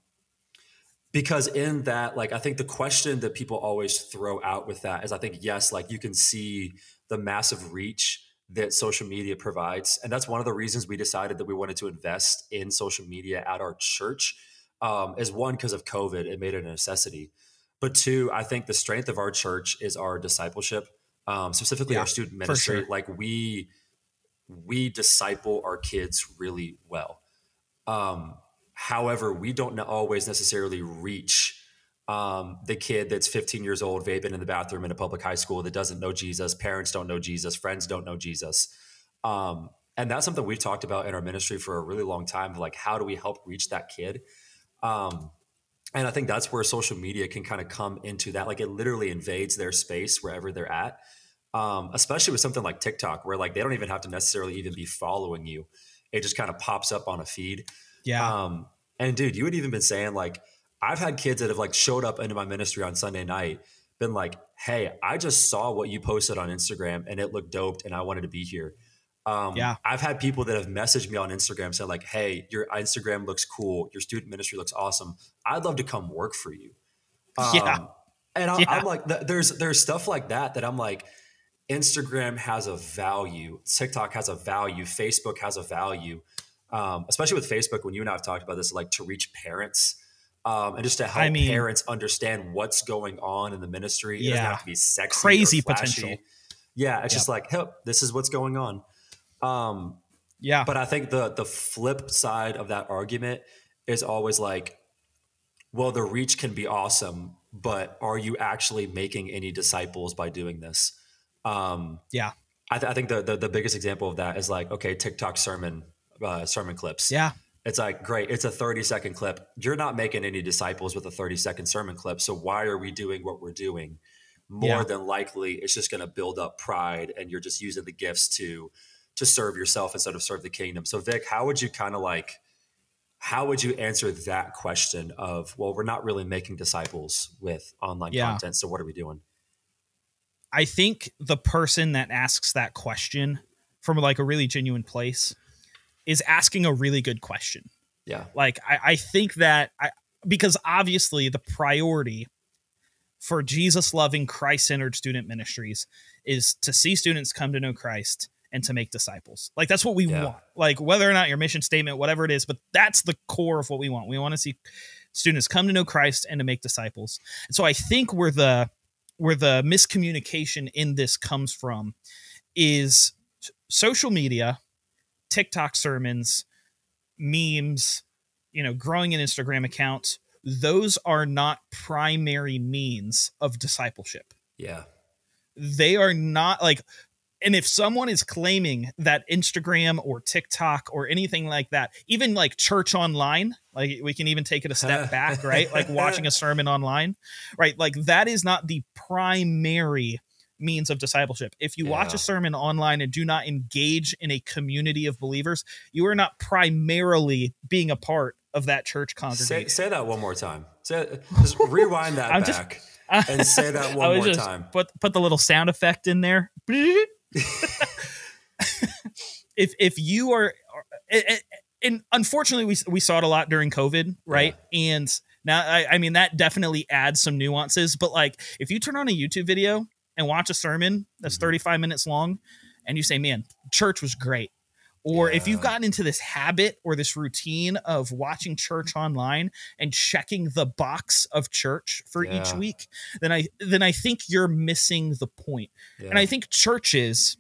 because 1.16 1.46
in 1.46 1.85
that, 1.85 2.14
like, 2.14 2.32
I 2.32 2.38
think 2.38 2.58
the 2.58 2.64
question 2.64 3.20
that 3.20 3.32
people 3.32 3.56
always 3.56 3.96
throw 4.00 4.38
out 4.42 4.66
with 4.66 4.82
that 4.82 5.02
is 5.02 5.12
I 5.12 5.16
think, 5.16 5.38
yes, 5.40 5.73
like 5.73 5.90
you 5.90 5.99
can 5.99 6.12
see 6.12 6.75
the 7.08 7.16
massive 7.16 7.73
reach 7.73 8.23
that 8.50 8.75
social 8.75 9.06
media 9.06 9.35
provides. 9.35 9.99
And 10.04 10.12
that's 10.12 10.28
one 10.28 10.40
of 10.40 10.44
the 10.44 10.52
reasons 10.52 10.87
we 10.87 10.99
decided 10.99 11.38
that 11.38 11.46
we 11.46 11.54
wanted 11.54 11.76
to 11.78 11.88
invest 11.88 12.44
in 12.50 12.70
social 12.70 13.06
media 13.06 13.42
at 13.49 13.62
our 13.62 13.75
church. 13.78 14.37
Um, 14.82 15.14
is 15.16 15.32
one, 15.32 15.54
because 15.54 15.73
of 15.73 15.87
COVID, 15.87 16.26
it 16.26 16.38
made 16.38 16.52
it 16.52 16.66
a 16.66 16.68
necessity. 16.68 17.30
But 17.80 17.94
two, 17.94 18.30
I 18.30 18.42
think 18.42 18.66
the 18.66 18.75
strength 18.75 19.08
of 19.08 19.16
our 19.16 19.30
church 19.30 19.78
is 19.80 19.96
our 19.96 20.18
discipleship, 20.18 20.87
um, 21.26 21.54
specifically 21.54 21.94
Yeah, 21.94 22.00
our 22.00 22.06
student 22.06 22.37
ministry. 22.37 22.80
sure. 22.80 22.87
Like 22.90 23.08
we 23.08 23.70
we 24.49 24.90
disciple 24.90 25.62
our 25.64 25.78
kids 25.78 26.26
really 26.38 26.76
well. 26.87 27.20
Um, 27.87 28.35
however, 28.76 29.33
we 29.33 29.52
don't 29.52 29.78
always 29.80 30.26
necessarily 30.28 30.83
reach 30.83 31.61
um, 32.09 32.59
the 32.66 32.76
kid 32.76 33.11
that's 33.11 33.26
15 33.26 33.64
years 33.64 33.83
old 33.83 34.06
vaping 34.06 34.33
in 34.33 34.38
the 34.38 34.47
bathroom 34.47 34.85
in 34.85 34.90
a 34.90 34.95
public 34.95 35.23
high 35.23 35.35
school 35.35 35.62
that 35.62 35.73
doesn't 35.73 35.99
know 35.99 36.12
Jesus. 36.12 36.54
Parents 36.54 36.92
don't 36.92 37.09
know 37.09 37.18
Jesus. 37.18 37.56
Friends 37.56 37.87
don't 37.87 38.04
know 38.04 38.16
Jesus. 38.16 38.68
Um, 39.25 39.71
and 39.97 40.11
that's 40.11 40.25
something 40.26 40.45
we've 40.45 40.59
talked 40.59 40.85
about 40.85 41.06
in 41.06 41.14
our 41.14 41.23
ministry 41.23 41.59
for 41.59 41.78
a 41.78 41.80
really 41.80 42.04
long 42.04 42.26
time. 42.26 42.54
Like, 42.54 42.76
how 42.76 42.99
do 42.99 43.04
we 43.04 43.16
help 43.16 43.38
reach 43.47 43.71
that 43.71 43.88
kid? 43.88 44.21
Um, 44.83 45.30
and 45.95 46.06
I 46.06 46.11
think 46.11 46.28
that's 46.28 46.52
where 46.52 46.62
social 46.62 46.99
media 46.99 47.26
can 47.28 47.42
kind 47.42 47.62
of 47.62 47.68
come 47.68 47.99
into 48.04 48.33
that. 48.33 48.47
Like, 48.47 48.61
it 48.61 48.68
literally 48.68 49.11
invades 49.11 49.56
their 49.56 49.73
space 49.73 50.23
wherever 50.23 50.52
they're 50.52 50.71
at. 50.71 50.99
Um, 51.54 51.90
especially 51.95 52.33
with 52.33 52.42
something 52.42 52.62
like 52.62 52.80
TikTok, 52.80 53.25
where 53.25 53.38
like 53.38 53.54
they 53.54 53.62
don't 53.62 53.73
even 53.73 53.88
have 53.88 54.02
to 54.02 54.11
necessarily 54.11 54.56
even 54.56 54.75
be 54.75 54.85
following 54.85 55.47
you. 55.47 55.66
It 56.12 56.23
just 56.23 56.37
kind 56.37 56.50
of 56.50 56.59
pops 56.59 56.92
up 56.92 57.09
on 57.09 57.21
a 57.21 57.25
feed. 57.25 57.64
Yeah. 58.06 58.44
Um, 58.44 58.66
and 58.98 59.14
dude, 59.14 59.36
you 59.36 59.44
had 59.44 59.54
even 59.54 59.70
been 59.70 59.82
saying 59.82 60.14
like, 60.14 60.40
I've 60.80 60.98
had 60.98 61.18
kids 61.18 61.40
that 61.42 61.48
have 61.50 61.58
like 61.58 61.75
showed 61.75 62.04
up 62.04 62.20
into 62.20 62.34
my 62.34 62.44
ministry 62.46 62.82
on 62.82 62.94
Sunday 62.94 63.25
night, 63.25 63.60
been 63.98 64.14
like, 64.14 64.36
"Hey, 64.58 64.92
I 65.02 65.18
just 65.18 65.50
saw 65.50 65.72
what 65.72 65.88
you 65.88 66.00
posted 66.00 66.38
on 66.38 66.48
Instagram 66.48 67.04
and 67.08 67.18
it 67.20 67.32
looked 67.32 67.50
doped 67.50 67.84
and 67.84 67.94
I 67.94 68.02
wanted 68.02 68.22
to 68.22 68.28
be 68.28 68.44
here." 68.44 68.75
Um, 69.26 69.56
Yeah. 69.56 69.76
I've 69.84 70.00
had 70.00 70.20
people 70.20 70.44
that 70.44 70.56
have 70.56 70.66
messaged 70.68 71.10
me 71.10 71.16
on 71.16 71.30
Instagram 71.30 71.75
saying 71.75 71.88
like, 71.88 72.04
"Hey, 72.04 72.46
your 72.50 72.66
Instagram 72.72 73.26
looks 73.26 73.44
cool. 73.44 73.88
Your 73.92 74.00
student 74.00 74.30
ministry 74.30 74.56
looks 74.56 74.72
awesome. 74.72 75.16
I'd 75.44 75.64
love 75.64 75.76
to 75.76 75.84
come 75.84 76.08
work 76.08 76.34
for 76.34 76.52
you." 76.52 76.70
Yeah. 77.54 77.75
Um, 77.75 77.88
and 78.36 78.50
I, 78.50 78.58
Yeah. 78.60 78.70
I'm 78.70 78.84
like, 78.84 79.06
th- 79.08 79.22
there's 79.26 79.50
there's 79.58 79.80
stuff 79.80 80.06
like 80.06 80.28
that 80.28 80.54
that 80.54 80.64
I'm 80.64 80.76
like, 80.76 81.04
Instagram 81.70 82.36
has 82.38 82.66
a 82.66 82.76
value, 82.76 83.60
TikTok 83.64 84.12
has 84.12 84.28
a 84.28 84.34
value, 84.36 84.84
Facebook 84.84 85.38
has 85.38 85.56
a 85.56 85.62
value, 85.62 86.20
um, 86.70 87.06
especially 87.08 87.37
with 87.37 87.49
Facebook. 87.50 87.85
When 87.85 87.94
you 87.94 88.00
and 88.02 88.08
I 88.08 88.12
have 88.12 88.23
talked 88.23 88.42
about 88.42 88.56
this, 88.56 88.73
like 88.73 88.90
to 88.92 89.04
reach 89.04 89.32
parents 89.32 89.96
um, 90.44 90.75
and 90.76 90.85
just 90.85 90.99
to 90.99 91.04
help 91.06 91.25
I 91.25 91.30
mean- 91.30 91.49
parents 91.49 91.82
understand 91.88 92.52
what's 92.54 92.82
going 92.82 93.18
on 93.20 93.52
in 93.52 93.61
the 93.61 93.66
ministry. 93.66 94.20
It 94.20 94.25
doesn't 94.30 94.37
Yeah. 94.44 94.50
have 94.50 94.61
to 94.61 94.66
be 94.66 94.75
sexy, 94.75 95.20
Crazy 95.20 95.62
potential. 95.62 96.16
Yeah, 96.75 97.02
it's 97.04 97.14
just 97.14 97.28
like, 97.28 97.50
hey, 97.50 97.64
this 97.85 98.02
is 98.02 98.12
what's 98.12 98.28
going 98.28 98.56
on. 98.56 98.82
Um, 99.42 99.99
yeah. 100.40 100.64
but 100.64 100.76
I 100.76 100.85
think 100.85 101.11
the 101.11 101.30
the 101.30 101.44
flip 101.44 102.11
side 102.11 102.56
of 102.56 102.68
that 102.68 102.87
argument 102.90 103.40
is 103.87 104.02
always 104.02 104.38
like, 104.38 104.78
well, 105.73 105.90
the 105.92 106.02
reach 106.02 106.38
can 106.38 106.52
be 106.54 106.66
awesome, 106.66 107.37
but 107.52 107.96
are 108.00 108.18
you 108.18 108.37
actually 108.38 108.87
making 108.87 109.30
any 109.30 109.52
disciples 109.52 110.14
by 110.14 110.28
doing 110.28 110.61
this? 110.61 110.92
Um, 111.44 112.00
Yeah. 112.12 112.32
I, 112.70 112.78
th- 112.78 112.90
I 112.90 112.94
think 112.94 113.08
the, 113.08 113.23
the 113.23 113.37
the 113.37 113.49
biggest 113.49 113.76
example 113.76 114.08
of 114.08 114.16
that 114.16 114.37
is 114.37 114.50
like, 114.50 114.70
okay, 114.70 114.94
TikTok 114.94 115.37
sermon 115.38 115.85
uh, 116.23 116.46
sermon 116.46 116.76
clips. 116.76 117.11
yeah. 117.11 117.32
It's 117.64 117.80
like, 117.80 118.04
great, 118.04 118.30
it's 118.30 118.44
a 118.44 118.50
30 118.50 118.85
second 118.85 119.14
clip. 119.14 119.49
You're 119.56 119.75
not 119.75 119.96
making 119.96 120.25
any 120.25 120.40
disciples 120.40 120.94
with 120.94 121.04
a 121.04 121.11
30 121.11 121.37
second 121.37 121.66
sermon 121.66 121.96
clip. 121.96 122.20
So 122.20 122.32
why 122.32 122.62
are 122.64 122.78
we 122.78 122.92
doing 122.92 123.25
what 123.25 123.40
we're 123.42 123.52
doing? 123.52 123.99
More 124.49 124.68
Yeah. 124.68 124.82
than 124.85 125.04
likely, 125.04 125.54
it's 125.54 125.75
just 125.75 125.90
going 125.90 126.00
to 126.00 126.06
build 126.06 126.38
up 126.38 126.58
pride 126.58 127.12
and 127.18 127.28
you're 127.28 127.40
just 127.40 127.61
using 127.61 127.85
the 127.85 127.92
gifts 127.92 128.28
to 128.37 128.70
to 129.16 129.26
serve 129.26 129.56
yourself 129.56 129.94
instead 129.94 130.14
of 130.14 130.23
serve 130.23 130.42
the 130.42 130.50
kingdom. 130.50 130.85
So 130.85 131.00
Vic, 131.00 131.26
how 131.28 131.46
would 131.46 131.61
you 131.61 131.68
kind 131.68 131.94
of 131.96 132.02
like 132.02 132.35
how 133.18 133.46
would 133.46 133.62
you 133.64 133.73
answer 133.75 134.12
that 134.12 134.52
question 134.52 135.11
of, 135.16 135.54
well, 135.58 135.75
we're 135.75 135.82
not 135.82 136.04
really 136.04 136.23
making 136.23 136.54
disciples 136.56 137.30
with 137.40 137.73
online 137.82 138.12
Yeah. 138.12 138.26
content, 138.30 138.54
so 138.56 138.68
what 138.68 138.80
are 138.80 138.85
we 138.85 138.92
doing? 138.92 139.23
I 140.52 140.64
think 140.66 141.11
the 141.18 141.37
person 141.37 141.92
that 141.92 142.11
asks 142.11 142.52
that 142.52 142.75
question 142.75 143.40
from 143.80 143.96
like 143.96 144.18
a 144.18 144.25
really 144.25 144.46
genuine 144.46 144.82
place 144.82 145.35
is 146.06 146.22
asking 146.26 146.64
a 146.64 146.72
really 146.72 147.02
good 147.02 147.20
question. 147.20 147.68
Yeah. 148.06 148.25
Like 148.34 148.58
I, 148.66 148.78
I 148.92 148.96
think 148.96 149.34
that 149.34 149.72
I 149.80 149.90
because 150.26 150.56
obviously 150.64 151.28
the 151.28 151.38
priority 151.40 152.26
for 153.20 153.42
Jesus 153.42 153.92
loving 153.92 154.26
Christ 154.26 154.66
centered 154.66 154.94
student 154.94 155.26
ministries 155.26 155.86
is 156.25 156.54
to 156.62 156.72
see 156.72 156.94
students 156.96 157.32
come 157.32 157.52
to 157.52 157.60
know 157.60 157.72
Christ 157.72 158.28
and 158.52 158.62
to 158.64 158.72
make 158.72 158.90
disciples. 158.90 159.50
Like 159.56 159.68
that's 159.68 159.84
what 159.84 159.94
we 159.96 160.06
Yeah. 160.06 160.25
want. 160.25 160.36
Like 160.54 160.80
whether 160.80 161.08
or 161.08 161.12
not 161.12 161.28
your 161.28 161.36
mission 161.36 161.62
statement, 161.62 161.98
whatever 161.98 162.25
it 162.25 162.30
is, 162.30 162.44
but 162.44 162.58
that's 162.72 163.02
the 163.02 163.16
core 163.26 163.58
of 163.58 163.68
what 163.70 163.80
we 163.80 163.88
want. 163.88 164.08
We 164.08 164.18
want 164.18 164.32
to 164.32 164.38
see 164.38 164.56
students 165.12 165.48
come 165.48 165.66
to 165.66 165.72
know 165.72 165.84
Christ 165.84 166.26
and 166.30 166.38
to 166.38 166.44
make 166.44 166.60
disciples. 166.60 167.18
And 167.48 167.54
so 167.54 167.64
I 167.64 167.72
think 167.72 168.12
where 168.12 168.30
the 168.30 168.70
where 169.16 169.34
the 169.34 169.62
miscommunication 169.64 170.70
in 170.75 170.94
this 170.94 171.16
comes 171.16 171.52
from 171.52 171.94
is 172.54 173.12
social 173.70 174.10
media, 174.10 174.58
TikTok 175.30 175.76
sermons, 175.76 176.45
memes, 177.18 178.02
you 178.52 178.62
know, 178.62 178.73
growing 178.75 179.14
an 179.14 179.21
Instagram 179.21 179.64
account. 179.64 180.18
Those 180.45 180.97
are 181.04 181.26
not 181.26 181.59
primary 181.73 182.59
means 182.59 183.33
of 183.40 183.59
discipleship 183.59 184.33
Yeah. 184.59 184.85
they 185.56 185.97
are 185.97 186.14
not 186.14 186.62
like 186.62 186.83
and 187.42 187.54
if 187.54 187.66
someone 187.66 188.09
is 188.09 188.23
claiming 188.23 188.90
that 188.97 189.23
Instagram 189.30 190.00
or 190.02 190.21
TikTok 190.23 190.88
or 190.90 191.06
anything 191.06 191.47
like 191.47 191.68
that, 191.68 191.90
even 192.09 192.33
like 192.33 192.56
church 192.56 192.95
online, 192.95 193.54
like 193.75 194.00
we 194.02 194.14
can 194.14 194.26
even 194.26 194.42
take 194.42 194.64
it 194.64 194.71
a 194.71 194.75
step 194.75 195.11
back, 195.11 195.45
right? 195.45 195.71
Like 195.71 195.87
watching 195.90 196.26
a 196.26 196.30
sermon 196.42 196.66
online, 196.66 197.14
right? 197.59 197.78
Like 197.78 197.92
that 198.06 198.26
is 198.26 198.42
not 198.42 198.66
the 198.68 198.83
primary 198.95 200.18
means 200.58 200.90
of 200.90 200.98
discipleship. 200.98 201.54
If 201.60 201.76
you 201.76 201.86
watch 201.86 202.14
a 202.14 202.18
sermon 202.18 202.54
online 202.54 203.00
and 203.00 203.12
do 203.12 203.25
not 203.25 203.46
engage 203.46 204.14
in 204.20 204.30
a 204.30 204.40
community 204.40 205.06
of 205.06 205.18
believers, 205.18 205.64
you 205.92 206.06
are 206.06 206.14
not 206.14 206.38
primarily 206.38 207.54
being 207.68 207.90
a 207.90 207.96
part 207.96 208.36
of 208.54 208.66
that 208.66 208.86
church 208.86 209.10
Say, 209.10 209.20
congregation. 209.20 209.68
say 209.68 209.88
that 209.90 210.06
one 210.06 210.20
more 210.20 210.34
time. 210.34 210.64
Say, 210.82 211.18
just 211.40 211.56
rewind 211.68 212.16
that 212.16 212.32
I'm 212.34 212.44
just- 212.44 212.58
back 212.60 212.80
and 213.28 213.46
say 213.46 213.70
that 213.70 213.94
one 213.96 214.16
more 214.16 214.25
just 214.26 214.40
time. 214.40 214.64
Put 214.72 214.88
put 215.00 215.12
the 215.12 215.20
little 215.20 215.38
sound 215.38 215.68
effect 215.70 216.06
in 216.06 216.20
there. 216.22 216.50
if 219.56 219.75
if 219.78 219.98
you 219.98 220.32
are, 220.32 220.54
and- 221.82 222.02
unfortunately 222.12 222.64
we 222.64 222.76
we 222.88 223.00
saw 223.00 223.18
it 223.18 223.25
a 223.25 223.28
lot 223.28 223.48
during 223.48 223.70
COVID, 223.70 224.16
right? 224.26 224.56
And 224.72 225.08
now 225.44 225.60
I, 225.60 225.86
I 225.92 225.98
mean 225.98 226.14
that 226.14 226.36
definitely 226.36 226.86
adds 226.90 227.20
some 227.22 227.38
nuances. 227.38 227.94
But 227.96 228.12
like 228.12 228.40
if 228.58 228.70
you 228.70 228.80
turn 228.80 228.96
on 228.96 229.08
a 229.08 229.12
YouTube 229.12 229.46
video 229.46 229.86
and 230.16 230.26
watch 230.26 230.50
a 230.50 230.54
sermon 230.54 231.06
that's 231.20 231.37
Mhm. 231.37 231.40
35 231.40 231.80
minutes 231.80 232.06
long, 232.06 232.38
and 232.87 232.96
you 232.96 233.02
say, 233.02 233.18
"Man, 233.18 233.44
church 233.73 234.00
was 234.02 234.14
great," 234.14 234.50
or 235.02 235.30
if 235.30 235.46
you've 235.46 235.61
gotten 235.61 235.85
into 235.85 236.02
this 236.02 236.18
habit 236.18 236.80
or 236.85 236.96
this 236.96 237.16
routine 237.16 237.76
of 237.78 238.11
watching 238.12 238.56
church 238.56 238.96
online 238.96 239.50
and 239.78 239.92
checking 239.92 240.50
the 240.50 240.66
box 240.66 241.26
of 241.26 241.50
church 241.50 242.02
for 242.06 242.25
each 242.25 242.52
week, 242.54 242.88
then 243.20 243.32
I 243.32 243.46
then 243.61 243.82
I 243.82 243.92
think 243.92 244.23
you're 244.28 244.49
missing 244.49 245.14
the 245.20 245.26
point. 245.26 245.70
Yeah. 245.99 246.08
And 246.11 246.18
I 246.18 246.26
think 246.26 246.49
churches 246.50 247.37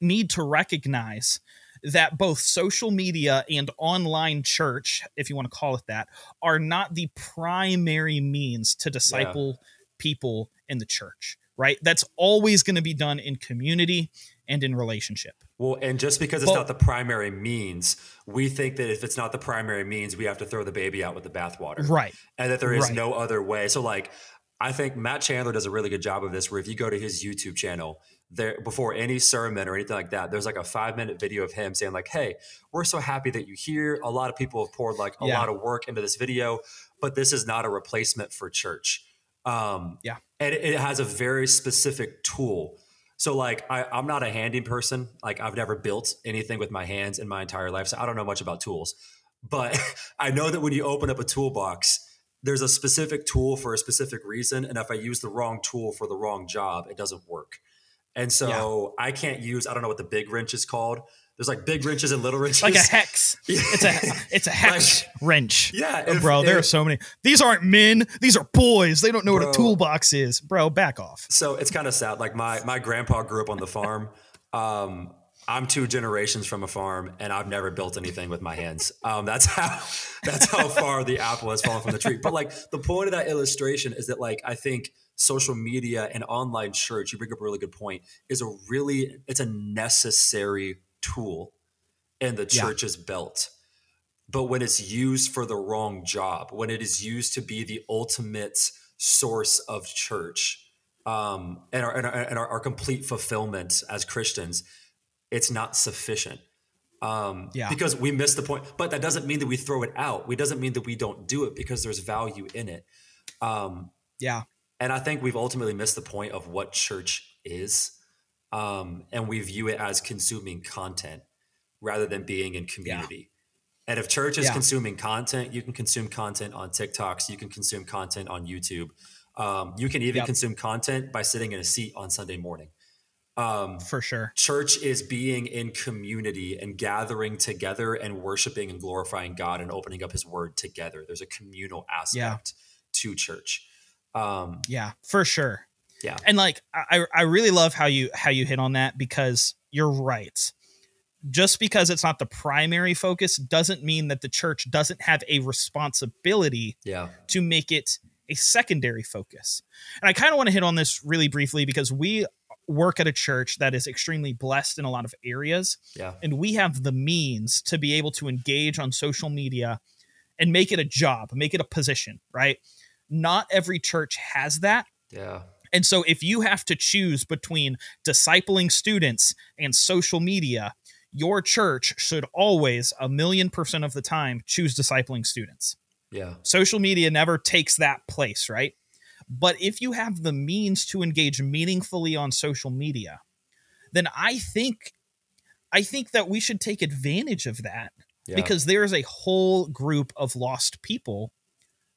need 0.00 0.30
to 0.30 0.42
recognize 0.42 1.40
that 1.82 2.18
both 2.18 2.40
social 2.40 2.90
media 2.90 3.44
and 3.48 3.70
online 3.78 4.42
church, 4.42 5.02
if 5.16 5.30
you 5.30 5.36
want 5.36 5.46
to 5.46 5.56
call 5.56 5.76
it 5.76 5.82
that, 5.86 6.08
are 6.42 6.58
not 6.58 6.94
the 6.94 7.08
primary 7.14 8.20
means 8.20 8.74
to 8.76 8.90
disciple 8.90 9.60
people 9.98 10.50
in 10.68 10.78
the 10.78 10.86
church. 10.86 11.38
Right? 11.58 11.76
That's 11.82 12.04
always 12.16 12.62
going 12.62 12.76
to 12.76 12.82
be 12.82 12.94
done 12.94 13.18
in 13.18 13.36
community 13.36 14.10
and 14.48 14.64
in 14.64 14.74
relationship. 14.74 15.34
Well, 15.58 15.76
and 15.82 15.98
just 15.98 16.20
because 16.20 16.42
it's 16.42 16.52
not 16.54 16.68
the 16.68 16.74
primary 16.74 17.30
means, 17.30 17.96
we 18.26 18.48
think 18.48 18.76
that 18.76 18.90
if 18.90 19.04
it's 19.04 19.16
not 19.16 19.32
the 19.32 19.38
primary 19.38 19.84
means, 19.84 20.16
we 20.16 20.24
have 20.24 20.38
to 20.38 20.46
throw 20.46 20.64
the 20.64 20.72
baby 20.72 21.04
out 21.04 21.14
with 21.14 21.24
the 21.24 21.30
bathwater. 21.30 21.86
Right. 21.88 22.14
And 22.38 22.50
that 22.52 22.60
there 22.60 22.72
is 22.72 22.84
Right. 22.84 22.94
no 22.94 23.12
other 23.12 23.42
way. 23.42 23.68
So, 23.68 23.82
like, 23.82 24.10
I 24.60 24.72
think 24.72 24.96
Matt 24.96 25.20
Chandler 25.20 25.52
does 25.52 25.66
a 25.66 25.70
really 25.70 25.88
good 25.88 26.02
job 26.02 26.24
of 26.24 26.32
this, 26.32 26.50
where 26.50 26.58
if 26.60 26.66
you 26.66 26.74
go 26.74 26.88
to 26.88 26.98
his 26.98 27.22
YouTube 27.24 27.54
channel, 27.56 28.00
there 28.30 28.58
before 28.64 28.92
any 28.94 29.18
sermon 29.18 29.68
or 29.68 29.74
anything 29.74 29.94
like 29.96 30.10
that, 30.10 30.30
there's 30.30 30.46
like 30.46 30.56
a 30.56 30.64
five 30.64 30.96
minute 30.96 31.18
video 31.20 31.42
of 31.44 31.52
him 31.52 31.74
saying, 31.74 31.92
like, 31.92 32.08
hey, 32.08 32.34
we're 32.72 32.84
so 32.84 32.98
happy 32.98 33.30
that 33.30 33.46
you're 33.46 33.56
here. 33.56 34.00
A 34.04 34.10
lot 34.10 34.30
of 34.30 34.36
people 34.36 34.64
have 34.64 34.72
poured 34.74 34.96
like 34.96 35.14
a 35.20 35.26
Yeah. 35.26 35.38
lot 35.38 35.48
of 35.48 35.60
work 35.60 35.86
into 35.88 36.00
this 36.00 36.16
video, 36.16 36.58
but 37.00 37.14
this 37.14 37.32
is 37.32 37.46
not 37.46 37.64
a 37.64 37.68
replacement 37.68 38.32
for 38.32 38.50
church. 38.50 39.04
Um, 39.48 39.98
Yeah. 40.02 40.16
And 40.40 40.54
it, 40.54 40.64
it 40.64 40.78
has 40.78 41.00
a 41.00 41.04
very 41.04 41.46
specific 41.46 42.22
tool. 42.22 42.78
So 43.16 43.36
like 43.36 43.64
I, 43.70 43.84
I'm 43.84 44.06
not 44.06 44.22
a 44.22 44.30
handy 44.30 44.60
person. 44.60 45.08
Like 45.22 45.40
I've 45.40 45.56
never 45.56 45.74
built 45.74 46.14
anything 46.24 46.58
with 46.58 46.70
my 46.70 46.84
hands 46.84 47.18
in 47.18 47.26
my 47.26 47.42
entire 47.42 47.70
life. 47.70 47.88
So 47.88 47.98
I 47.98 48.06
don't 48.06 48.14
know 48.14 48.24
much 48.24 48.40
about 48.40 48.60
tools. 48.60 48.94
But 49.48 49.78
I 50.18 50.30
know 50.30 50.50
that 50.50 50.60
when 50.60 50.72
you 50.72 50.84
open 50.84 51.10
up 51.10 51.18
a 51.18 51.24
toolbox, 51.24 52.04
there's 52.42 52.62
a 52.62 52.68
specific 52.68 53.26
tool 53.26 53.56
for 53.56 53.74
a 53.74 53.78
specific 53.78 54.20
reason. 54.24 54.64
And 54.64 54.78
if 54.78 54.90
I 54.90 54.94
use 54.94 55.20
the 55.20 55.28
wrong 55.28 55.58
tool 55.62 55.92
for 55.92 56.06
the 56.06 56.16
wrong 56.16 56.46
job, 56.46 56.86
it 56.88 56.96
doesn't 56.96 57.22
work. 57.28 57.58
And 58.14 58.32
so 58.32 58.94
I 58.98 59.12
can't 59.12 59.40
use, 59.40 59.66
I 59.66 59.74
don't 59.74 59.82
know 59.82 59.88
what 59.88 59.96
the 59.96 60.04
big 60.04 60.30
wrench 60.30 60.54
is 60.54 60.64
called. 60.64 61.00
There's 61.38 61.48
like 61.48 61.64
big 61.64 61.84
wrenches 61.84 62.10
and 62.12 62.22
little 62.22 62.40
wrenches. 62.40 62.62
Like 62.62 62.74
a 62.74 62.78
hex. 62.80 63.36
Yeah. 63.46 63.60
It's 63.72 63.84
a 63.84 64.34
it's 64.34 64.46
a 64.46 64.50
hex 64.50 65.04
wrench. 65.22 65.72
yeah. 65.72 66.04
Oh, 66.06 66.12
if- 66.16 66.22
bro, 66.22 66.42
there 66.42 66.58
are 66.58 66.62
so 66.62 66.84
many. 66.84 66.98
These 67.22 67.40
aren't 67.40 67.62
men. 67.62 68.06
These 68.20 68.36
are 68.36 68.48
boys. 68.52 69.00
They 69.00 69.12
don't 69.12 69.24
know 69.24 69.32
what 69.34 69.48
a 69.48 69.52
toolbox 69.52 70.12
is. 70.12 70.40
Bro, 70.40 70.70
back 70.70 70.98
off. 71.00 71.26
so 71.30 71.54
it's 71.54 71.70
kind 71.70 71.86
of 71.86 71.94
sad. 71.94 72.18
Like 72.20 72.34
my 72.34 72.60
my 72.64 72.78
grandpa 72.78 73.22
grew 73.22 73.40
up 73.42 73.48
on 73.50 73.58
the 73.58 73.66
farm. 73.66 74.10
Um, 74.50 75.12
I'm 75.46 75.66
two 75.66 75.86
generations 75.86 76.46
from 76.46 76.62
a 76.62 76.66
farm, 76.66 77.12
and 77.20 77.32
I've 77.34 77.48
never 77.48 77.70
built 77.70 77.98
anything 77.98 78.30
with 78.30 78.40
my 78.40 78.54
hands. 78.54 78.92
Um, 79.04 79.26
that's 79.26 79.44
how 79.44 79.78
that's 80.24 80.50
how 80.50 80.68
far 80.68 81.04
the 81.04 81.18
apple 81.18 81.50
has 81.50 81.60
fallen 81.60 81.82
from 81.82 81.92
the 81.92 81.98
tree. 81.98 82.18
But 82.22 82.32
like 82.32 82.50
the 82.70 82.78
point 82.78 83.08
of 83.08 83.12
that 83.12 83.28
illustration 83.28 83.92
is 83.92 84.06
that 84.06 84.18
like 84.18 84.40
I 84.44 84.54
think 84.54 84.90
social 85.16 85.54
media 85.54 86.08
and 86.12 86.24
online 86.24 86.72
church, 86.72 87.12
you 87.12 87.18
bring 87.18 87.30
up 87.30 87.40
a 87.42 87.44
really 87.44 87.58
good 87.58 87.72
point, 87.72 88.02
is 88.30 88.40
a 88.40 88.50
really 88.70 89.18
it's 89.26 89.40
a 89.40 89.46
necessary 89.46 90.78
tool 91.02 91.52
in 92.20 92.34
the 92.36 92.48
Yeah. 92.50 92.62
church's 92.62 92.96
belt. 92.96 93.50
But 94.28 94.44
when 94.44 94.60
it's 94.60 94.80
used 94.90 95.32
for 95.32 95.46
the 95.46 95.56
wrong 95.56 96.04
job, 96.04 96.50
when 96.52 96.68
it 96.70 96.82
is 96.82 97.04
used 97.04 97.32
to 97.34 97.40
be 97.40 97.64
the 97.64 97.82
ultimate 97.88 98.58
source 98.98 99.58
of 99.60 99.86
church 99.86 100.64
um, 101.06 101.62
and, 101.72 101.82
our, 101.84 101.96
and, 101.96 102.06
our, 102.06 102.12
and 102.12 102.38
our, 102.38 102.46
our 102.48 102.60
complete 102.60 103.06
fulfillment 103.06 103.82
as 103.88 104.04
Christians, 104.04 104.64
it's 105.30 105.50
not 105.50 105.74
sufficient. 105.76 106.40
Um, 107.00 107.50
Yeah. 107.54 107.70
Because 107.70 107.96
we 107.96 108.10
miss 108.10 108.34
the 108.34 108.42
point. 108.42 108.64
But 108.76 108.90
that 108.90 109.00
doesn't 109.00 109.24
mean 109.26 109.38
that 109.38 109.46
we 109.46 109.56
throw 109.56 109.82
it 109.82 109.92
out. 109.96 110.30
It 110.30 110.36
doesn't 110.36 110.60
mean 110.60 110.74
that 110.74 110.84
we 110.84 110.96
don't 110.96 111.26
do 111.26 111.44
it 111.44 111.54
because 111.54 111.82
there's 111.82 112.00
value 112.00 112.46
in 112.52 112.68
it. 112.68 112.84
Um, 113.40 113.92
Yeah. 114.18 114.42
and 114.80 114.92
I 114.92 114.98
think 114.98 115.22
we've 115.22 115.36
ultimately 115.36 115.72
missed 115.74 115.94
the 115.94 116.02
point 116.02 116.32
of 116.32 116.48
what 116.48 116.72
church 116.72 117.38
is. 117.44 117.92
Um, 118.52 119.04
and 119.12 119.28
we 119.28 119.40
view 119.40 119.68
it 119.68 119.78
as 119.78 120.00
consuming 120.00 120.62
content 120.62 121.22
rather 121.80 122.06
than 122.06 122.24
being 122.24 122.54
in 122.54 122.66
community. 122.66 123.30
And 123.86 123.98
if 123.98 124.08
church 124.08 124.38
is 124.38 124.46
Yeah. 124.46 124.52
consuming 124.52 124.96
content, 124.96 125.52
you 125.52 125.62
can 125.62 125.72
consume 125.72 126.08
content 126.08 126.54
on 126.54 126.70
TikToks, 126.70 127.28
you 127.28 127.36
can 127.36 127.48
consume 127.48 127.84
content 127.84 128.28
on 128.28 128.46
YouTube. 128.46 128.88
Um, 129.36 129.74
you 129.78 129.88
can 129.88 130.02
even 130.02 130.16
Yep. 130.18 130.26
consume 130.26 130.54
content 130.54 131.12
by 131.12 131.22
sitting 131.22 131.52
in 131.52 131.60
a 131.60 131.64
seat 131.64 131.92
on 131.94 132.10
Sunday 132.10 132.36
morning. 132.36 132.70
Um, 133.36 133.78
For 133.78 134.02
sure. 134.02 134.32
church 134.36 134.78
is 134.82 135.00
being 135.02 135.46
in 135.46 135.70
community 135.70 136.58
and 136.58 136.76
gathering 136.76 137.38
together 137.38 137.94
and 137.94 138.20
worshiping 138.20 138.68
and 138.68 138.80
glorifying 138.80 139.34
God 139.36 139.60
and 139.60 139.70
opening 139.70 140.02
up 140.02 140.10
his 140.10 140.26
word 140.26 140.56
together. 140.56 141.04
There's 141.06 141.20
a 141.20 141.26
communal 141.26 141.86
aspect 141.88 142.54
to 142.94 143.14
church. 143.14 143.68
Um, 144.14 144.62
Yeah, 144.66 144.94
for 145.04 145.24
sure. 145.24 145.67
Yeah. 146.02 146.16
And 146.26 146.36
like 146.36 146.60
I 146.74 147.04
I 147.14 147.22
really 147.22 147.50
love 147.50 147.74
how 147.74 147.86
you 147.86 148.10
how 148.14 148.30
you 148.30 148.44
hit 148.44 148.58
on 148.58 148.72
that 148.72 148.96
because 148.96 149.54
you're 149.70 149.90
right. 149.90 150.52
Just 151.28 151.58
because 151.58 151.90
it's 151.90 152.04
not 152.04 152.18
the 152.18 152.26
primary 152.26 152.94
focus 152.94 153.36
doesn't 153.36 153.82
mean 153.82 154.08
that 154.08 154.20
the 154.20 154.28
church 154.28 154.70
doesn't 154.70 155.02
have 155.02 155.22
a 155.28 155.40
responsibility 155.40 156.76
yeah. 156.84 157.08
to 157.28 157.42
make 157.42 157.72
it 157.72 157.98
a 158.28 158.34
secondary 158.34 159.02
focus. 159.02 159.62
And 160.00 160.08
I 160.08 160.12
kind 160.12 160.32
of 160.32 160.36
want 160.36 160.46
to 160.46 160.52
hit 160.52 160.62
on 160.62 160.76
this 160.76 161.04
really 161.04 161.26
briefly 161.28 161.64
because 161.64 161.90
we 161.90 162.24
work 162.68 163.00
at 163.00 163.08
a 163.08 163.12
church 163.12 163.58
that 163.58 163.74
is 163.74 163.86
extremely 163.86 164.32
blessed 164.32 164.78
in 164.78 164.84
a 164.84 164.90
lot 164.90 165.04
of 165.06 165.14
areas 165.24 165.78
Yeah. 165.96 166.14
and 166.22 166.34
we 166.38 166.52
have 166.54 166.82
the 166.82 166.92
means 166.92 167.62
to 167.62 167.78
be 167.78 167.94
able 167.94 168.10
to 168.12 168.28
engage 168.28 168.78
on 168.78 168.92
social 168.92 169.30
media 169.30 169.80
and 170.38 170.52
make 170.52 170.70
it 170.70 170.78
a 170.78 170.84
job, 170.84 171.30
make 171.32 171.54
it 171.54 171.60
a 171.60 171.64
position, 171.64 172.20
right? 172.32 172.58
Not 173.08 173.46
every 173.50 173.78
church 173.80 174.16
has 174.34 174.60
that. 174.60 174.86
Yeah. 175.10 175.42
And 175.72 175.84
so 175.84 176.02
if 176.06 176.22
you 176.22 176.42
have 176.42 176.64
to 176.66 176.76
choose 176.76 177.24
between 177.24 177.76
discipling 178.06 178.70
students 178.70 179.34
and 179.58 179.74
social 179.74 180.20
media, 180.20 180.74
your 181.12 181.40
church 181.42 181.94
should 181.98 182.24
always, 182.34 182.92
a 183.00 183.08
million 183.08 183.50
percent 183.50 183.84
of 183.84 183.92
the 183.92 184.02
time, 184.02 184.42
choose 184.46 184.74
discipling 184.74 185.24
students. 185.24 185.76
Yeah. 186.10 186.34
Social 186.42 186.78
media 186.78 187.10
never 187.10 187.38
takes 187.38 187.76
that 187.76 188.00
place, 188.08 188.48
right? 188.48 188.74
But 189.28 189.60
if 189.60 189.80
you 189.80 189.92
have 189.92 190.22
the 190.22 190.32
means 190.32 190.86
to 190.86 191.02
engage 191.02 191.42
meaningfully 191.42 192.16
on 192.16 192.32
social 192.32 192.70
media, 192.70 193.20
then 193.92 194.08
I 194.16 194.38
think 194.38 194.92
I 195.70 195.82
think 195.82 196.12
that 196.12 196.28
we 196.28 196.40
should 196.40 196.60
take 196.62 196.80
advantage 196.80 197.44
of 197.44 197.62
that 197.62 197.92
Yeah. 198.26 198.36
because 198.36 198.64
there 198.64 198.84
is 198.84 198.94
a 198.94 199.02
whole 199.02 199.66
group 199.66 200.12
of 200.16 200.34
lost 200.34 200.80
people 200.80 201.32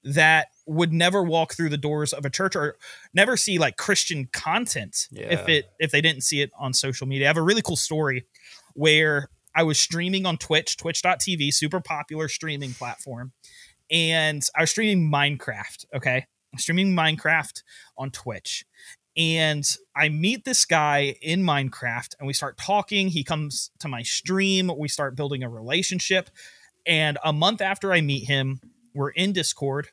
that 0.04 0.48
would 0.66 0.94
never 0.94 1.24
walk 1.24 1.54
through 1.54 1.70
the 1.70 1.78
doors 1.78 2.14
of 2.14 2.26
a 2.26 2.30
church 2.30 2.56
or 2.56 2.76
never 3.14 3.38
see 3.38 3.58
like 3.58 3.78
Christian 3.78 4.28
content 4.32 5.08
if 5.12 5.48
it 5.50 5.66
if 5.80 5.92
they 5.92 6.02
didn't 6.02 6.22
see 6.22 6.42
it 6.42 6.52
on 6.58 6.74
social 6.74 7.08
media. 7.08 7.28
I 7.28 7.30
have 7.30 7.38
a 7.38 7.42
really 7.42 7.62
cool 7.62 7.76
story 7.76 8.26
where 8.74 9.30
I 9.56 9.64
was 9.64 9.80
streaming 9.80 10.26
on 10.26 10.38
Twitch, 10.38 10.78
twitch.tv, 10.78 11.54
super 11.54 11.82
popular 11.82 12.28
streaming 12.28 12.74
platform, 12.74 13.34
and 13.92 14.42
I 14.56 14.62
was 14.62 14.72
streaming 14.72 15.12
Minecraft, 15.12 15.86
okay? 15.96 16.26
I'm 16.54 16.60
streaming 16.60 16.94
Minecraft 16.94 17.64
on 17.98 18.12
Twitch. 18.12 18.66
And 19.18 19.66
I 19.94 20.08
meet 20.08 20.46
this 20.46 20.64
guy 20.64 21.16
in 21.22 21.44
Minecraft 21.44 22.16
and 22.18 22.28
we 22.28 22.34
start 22.34 22.58
talking. 22.58 23.10
He 23.10 23.26
comes 23.26 23.72
to 23.80 23.90
my 23.90 24.04
stream. 24.04 24.72
We 24.78 24.88
start 24.88 25.18
building 25.18 25.44
a 25.44 25.50
relationship. 25.50 26.30
And 26.86 27.18
a 27.24 27.34
month 27.34 27.62
after 27.62 27.92
I 27.92 28.00
meet 28.00 28.28
him, 28.28 28.62
we're 28.94 29.10
in 29.10 29.34
Discord 29.34 29.90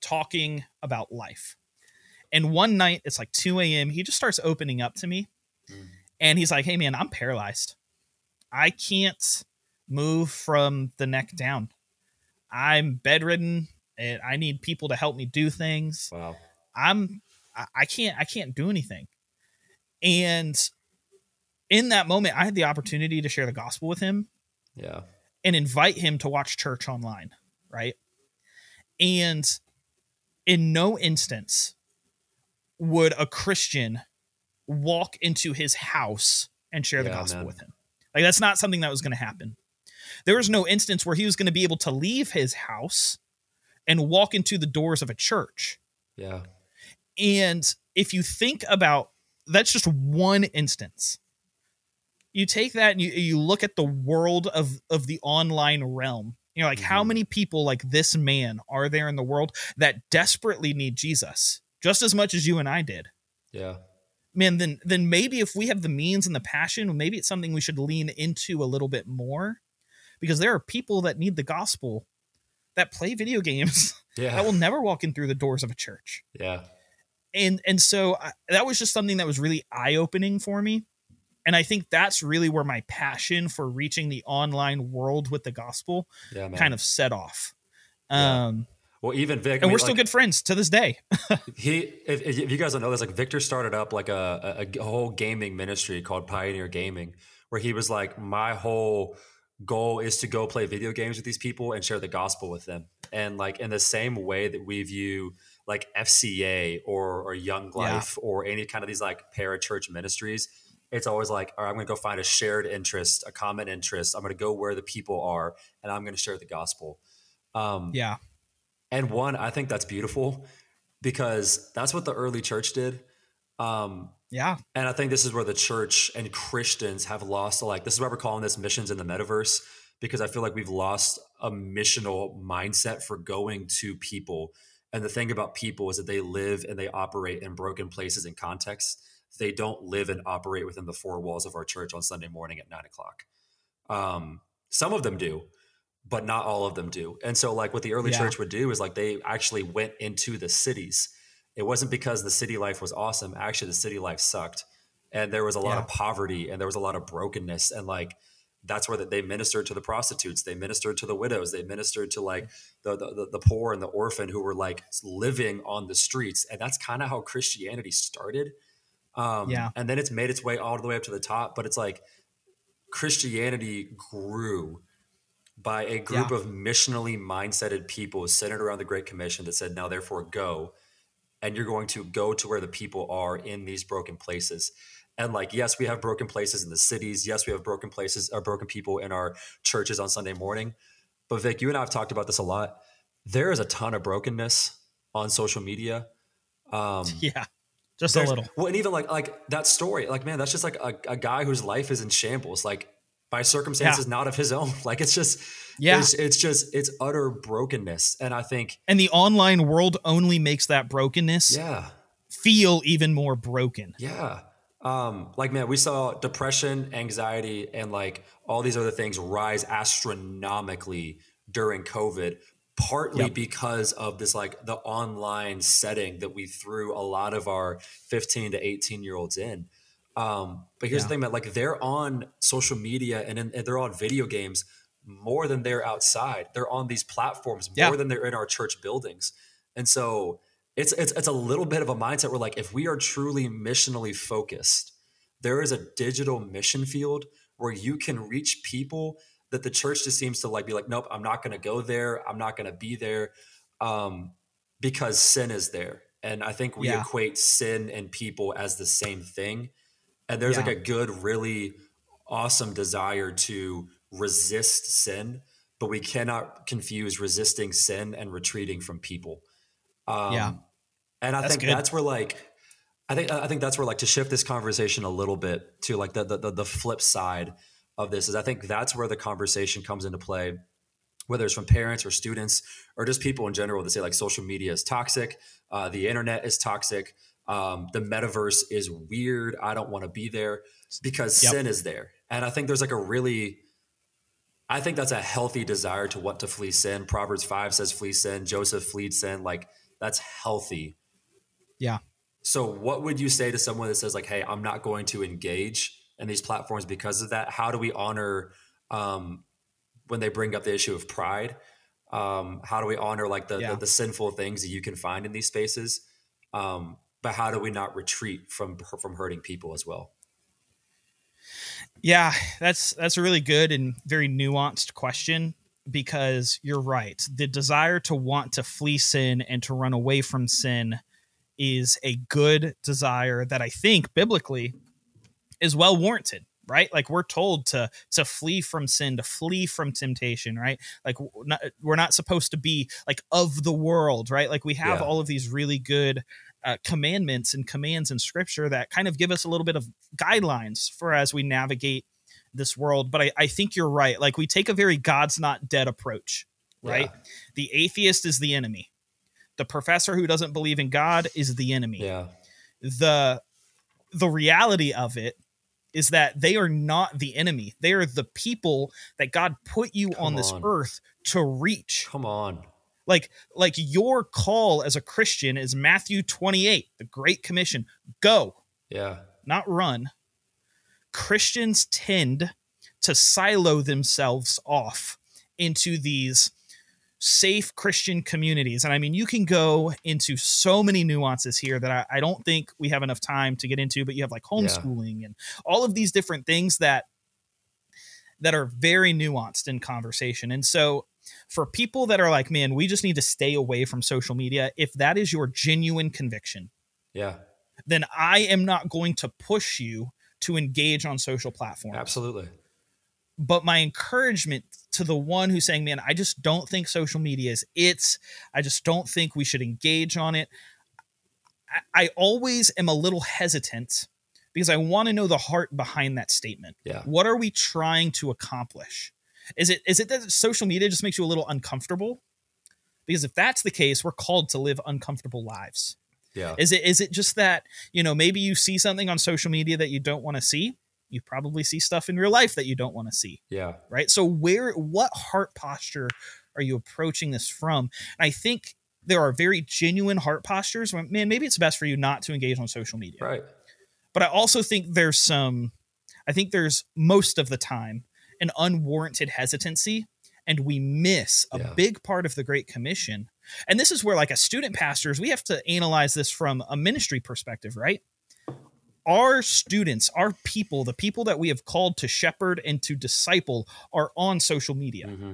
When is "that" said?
21.90-22.08, 38.80-38.90, 52.72-52.92, 59.76-60.08, 71.02-71.18, 72.76-72.92, 74.34-74.44, 78.48-78.64, 79.18-79.26, 104.48-104.64, 135.96-136.06, 179.44-179.52, 199.48-199.66, 210.66-210.88, 226.20-226.34, 249.52-249.62, 283.82-283.90, 303.88-303.94, 307.30-307.50, 314.62-314.68, 333.44-333.62, 348.68-348.90, 366.10-366.40, 369.18-369.32, 391.78-391.90, 396.78-397.04, 398.40-398.56, 402.06-402.18, 404.94-405.16, 426.18-426.30, 430.08-430.30, 437.36-437.64, 439.76-439.90, 442.54-442.66, 471.24-471.38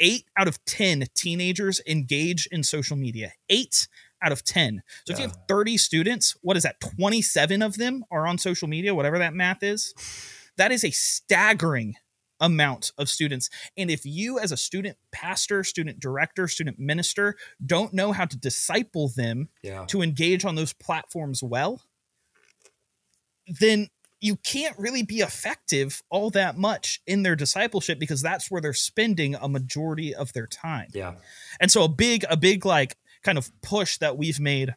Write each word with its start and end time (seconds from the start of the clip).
eight 0.00 0.24
out 0.36 0.48
of 0.48 0.64
10 0.64 1.06
teenagers 1.14 1.80
engage 1.86 2.46
in 2.46 2.62
social 2.62 2.96
media. 2.96 3.32
Eight 3.48 3.88
out 4.22 4.32
of 4.32 4.44
10. 4.44 4.82
So 5.04 5.12
if 5.12 5.18
you 5.18 5.26
have 5.26 5.36
30 5.48 5.76
students, 5.76 6.36
what 6.42 6.56
is 6.56 6.62
that? 6.64 6.80
27 6.80 7.62
of 7.62 7.76
them 7.78 8.04
are 8.10 8.26
on 8.26 8.38
social 8.38 8.68
media, 8.68 8.94
whatever 8.94 9.18
that 9.18 9.34
math 9.34 9.62
is. 9.62 9.94
That 10.56 10.72
is 10.72 10.84
a 10.84 10.90
staggering 10.90 11.94
amount 12.40 12.92
of 12.98 13.08
students. 13.08 13.50
And 13.76 13.90
if 13.90 14.06
you, 14.06 14.38
as 14.38 14.52
a 14.52 14.56
student 14.56 14.96
pastor, 15.10 15.64
student 15.64 15.98
director, 15.98 16.46
student 16.46 16.78
minister, 16.78 17.36
don't 17.64 17.92
know 17.92 18.12
how 18.12 18.24
to 18.26 18.36
disciple 18.36 19.08
them 19.08 19.48
Yeah. 19.62 19.84
to 19.86 20.02
engage 20.02 20.44
on 20.44 20.54
those 20.54 20.72
platforms 20.72 21.42
well, 21.42 21.82
then 23.48 23.88
you 24.20 24.36
can't 24.36 24.76
really 24.78 25.02
be 25.02 25.20
effective 25.20 26.02
all 26.10 26.30
that 26.30 26.56
much 26.56 27.00
in 27.06 27.22
their 27.22 27.36
discipleship 27.36 27.98
because 28.00 28.20
that's 28.20 28.50
where 28.50 28.60
they're 28.60 28.72
spending 28.72 29.36
a 29.36 29.48
majority 29.48 30.14
of 30.14 30.32
their 30.32 30.46
time. 30.46 30.88
Yeah. 30.92 31.14
And 31.60 31.70
so 31.70 31.84
a 31.84 31.88
big 31.88 32.24
a 32.28 32.36
big 32.36 32.66
like 32.66 32.96
kind 33.22 33.38
of 33.38 33.50
push 33.62 33.98
that 33.98 34.16
we've 34.16 34.40
made 34.40 34.74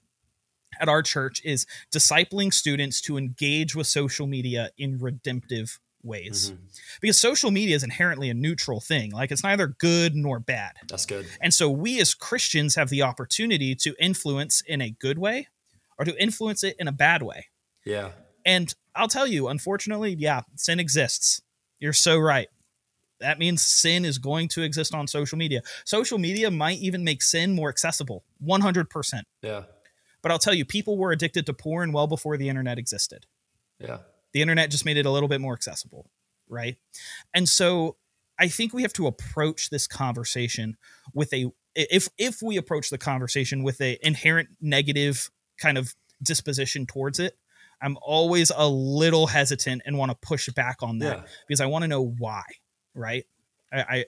at 0.80 0.90
our 0.90 1.02
church 1.02 1.42
is 1.44 1.66
discipling 1.94 2.54
students 2.54 3.02
to 3.02 3.18
engage 3.18 3.76
with 3.76 3.88
social 3.88 4.28
media 4.28 4.70
in 4.78 5.00
redemptive 5.00 5.80
ways. 6.04 6.52
Mhm. 6.52 6.58
Because 7.02 7.20
social 7.20 7.52
media 7.52 7.76
is 7.76 7.84
inherently 7.84 8.30
a 8.30 8.34
neutral 8.34 8.80
thing. 8.80 9.12
Like 9.12 9.32
it's 9.32 9.44
neither 9.44 9.68
good 9.68 10.16
nor 10.16 10.40
bad. 10.40 10.74
That's 10.88 11.06
good. 11.06 11.28
And 11.42 11.54
so 11.54 11.70
we 11.70 12.00
as 12.00 12.14
Christians 12.14 12.76
have 12.76 12.90
the 12.90 13.02
opportunity 13.02 13.76
to 13.76 13.96
influence 14.00 14.62
in 14.66 14.82
a 14.82 14.92
good 14.92 15.18
way 15.18 15.48
or 15.98 16.06
to 16.06 16.20
influence 16.22 16.64
it 16.64 16.76
in 16.80 16.88
a 16.88 16.92
bad 16.92 17.22
way. 17.22 17.48
Yeah. 17.86 18.12
And 18.46 18.74
I'll 18.96 19.08
tell 19.08 19.28
you, 19.28 19.48
unfortunately, 19.48 20.16
yeah, 20.18 20.42
sin 20.56 20.80
exists. 20.80 21.42
You're 21.80 21.94
so 21.94 22.18
right. 22.18 22.48
That 23.20 23.40
means 23.40 23.62
sin 23.62 24.04
is 24.04 24.18
going 24.18 24.48
to 24.50 24.64
exist 24.64 24.96
on 24.96 25.08
social 25.08 25.38
media. 25.38 25.62
Social 25.86 26.18
media 26.18 26.50
might 26.50 26.80
even 26.80 27.04
make 27.04 27.22
sin 27.22 27.54
more 27.54 27.70
accessible, 27.70 28.24
100%. 28.44 29.22
Yeah. 29.44 29.64
But 30.22 30.32
I'll 30.32 30.40
tell 30.40 30.54
you, 30.54 30.66
people 30.66 30.98
were 30.98 31.12
addicted 31.12 31.46
to 31.46 31.54
porn 31.54 31.92
well 31.92 32.08
before 32.08 32.38
the 32.38 32.50
internet 32.50 32.78
existed. 32.78 33.26
Yeah. 33.80 34.00
The 34.34 34.42
internet 34.42 34.72
just 34.72 34.86
made 34.86 34.98
it 34.98 35.06
a 35.06 35.12
little 35.12 35.30
bit 35.30 35.42
more 35.42 35.54
accessible, 35.54 36.10
right? 36.50 36.78
And 37.34 37.48
so 37.48 37.98
I 38.40 38.48
think 38.48 38.74
we 38.74 38.82
have 38.82 38.94
to 38.94 39.08
approach 39.08 39.70
this 39.70 39.88
conversation 39.88 40.78
with 41.14 41.34
a 41.34 41.52
if 41.76 42.10
if 42.18 42.42
we 42.42 42.58
approach 42.58 42.90
the 42.90 42.98
conversation 42.98 43.64
with 43.64 43.80
a 43.82 43.98
inherent 44.06 44.50
negative 44.60 45.30
kind 45.60 45.78
of 45.78 45.96
disposition 46.24 46.86
towards 46.86 47.20
it, 47.20 47.38
I'm 47.82 47.98
always 48.02 48.52
a 48.56 48.68
little 48.68 49.28
hesitant 49.28 49.82
and 49.86 49.98
want 49.98 50.12
to 50.12 50.18
push 50.22 50.48
back 50.50 50.78
on 50.82 51.00
that 51.00 51.18
Yeah. 51.18 51.24
because 51.48 51.62
I 51.62 51.66
want 51.66 51.84
to 51.84 51.88
know 51.88 52.06
why, 52.06 52.44
right? 52.94 53.26
I, 53.74 53.80
I 53.82 54.06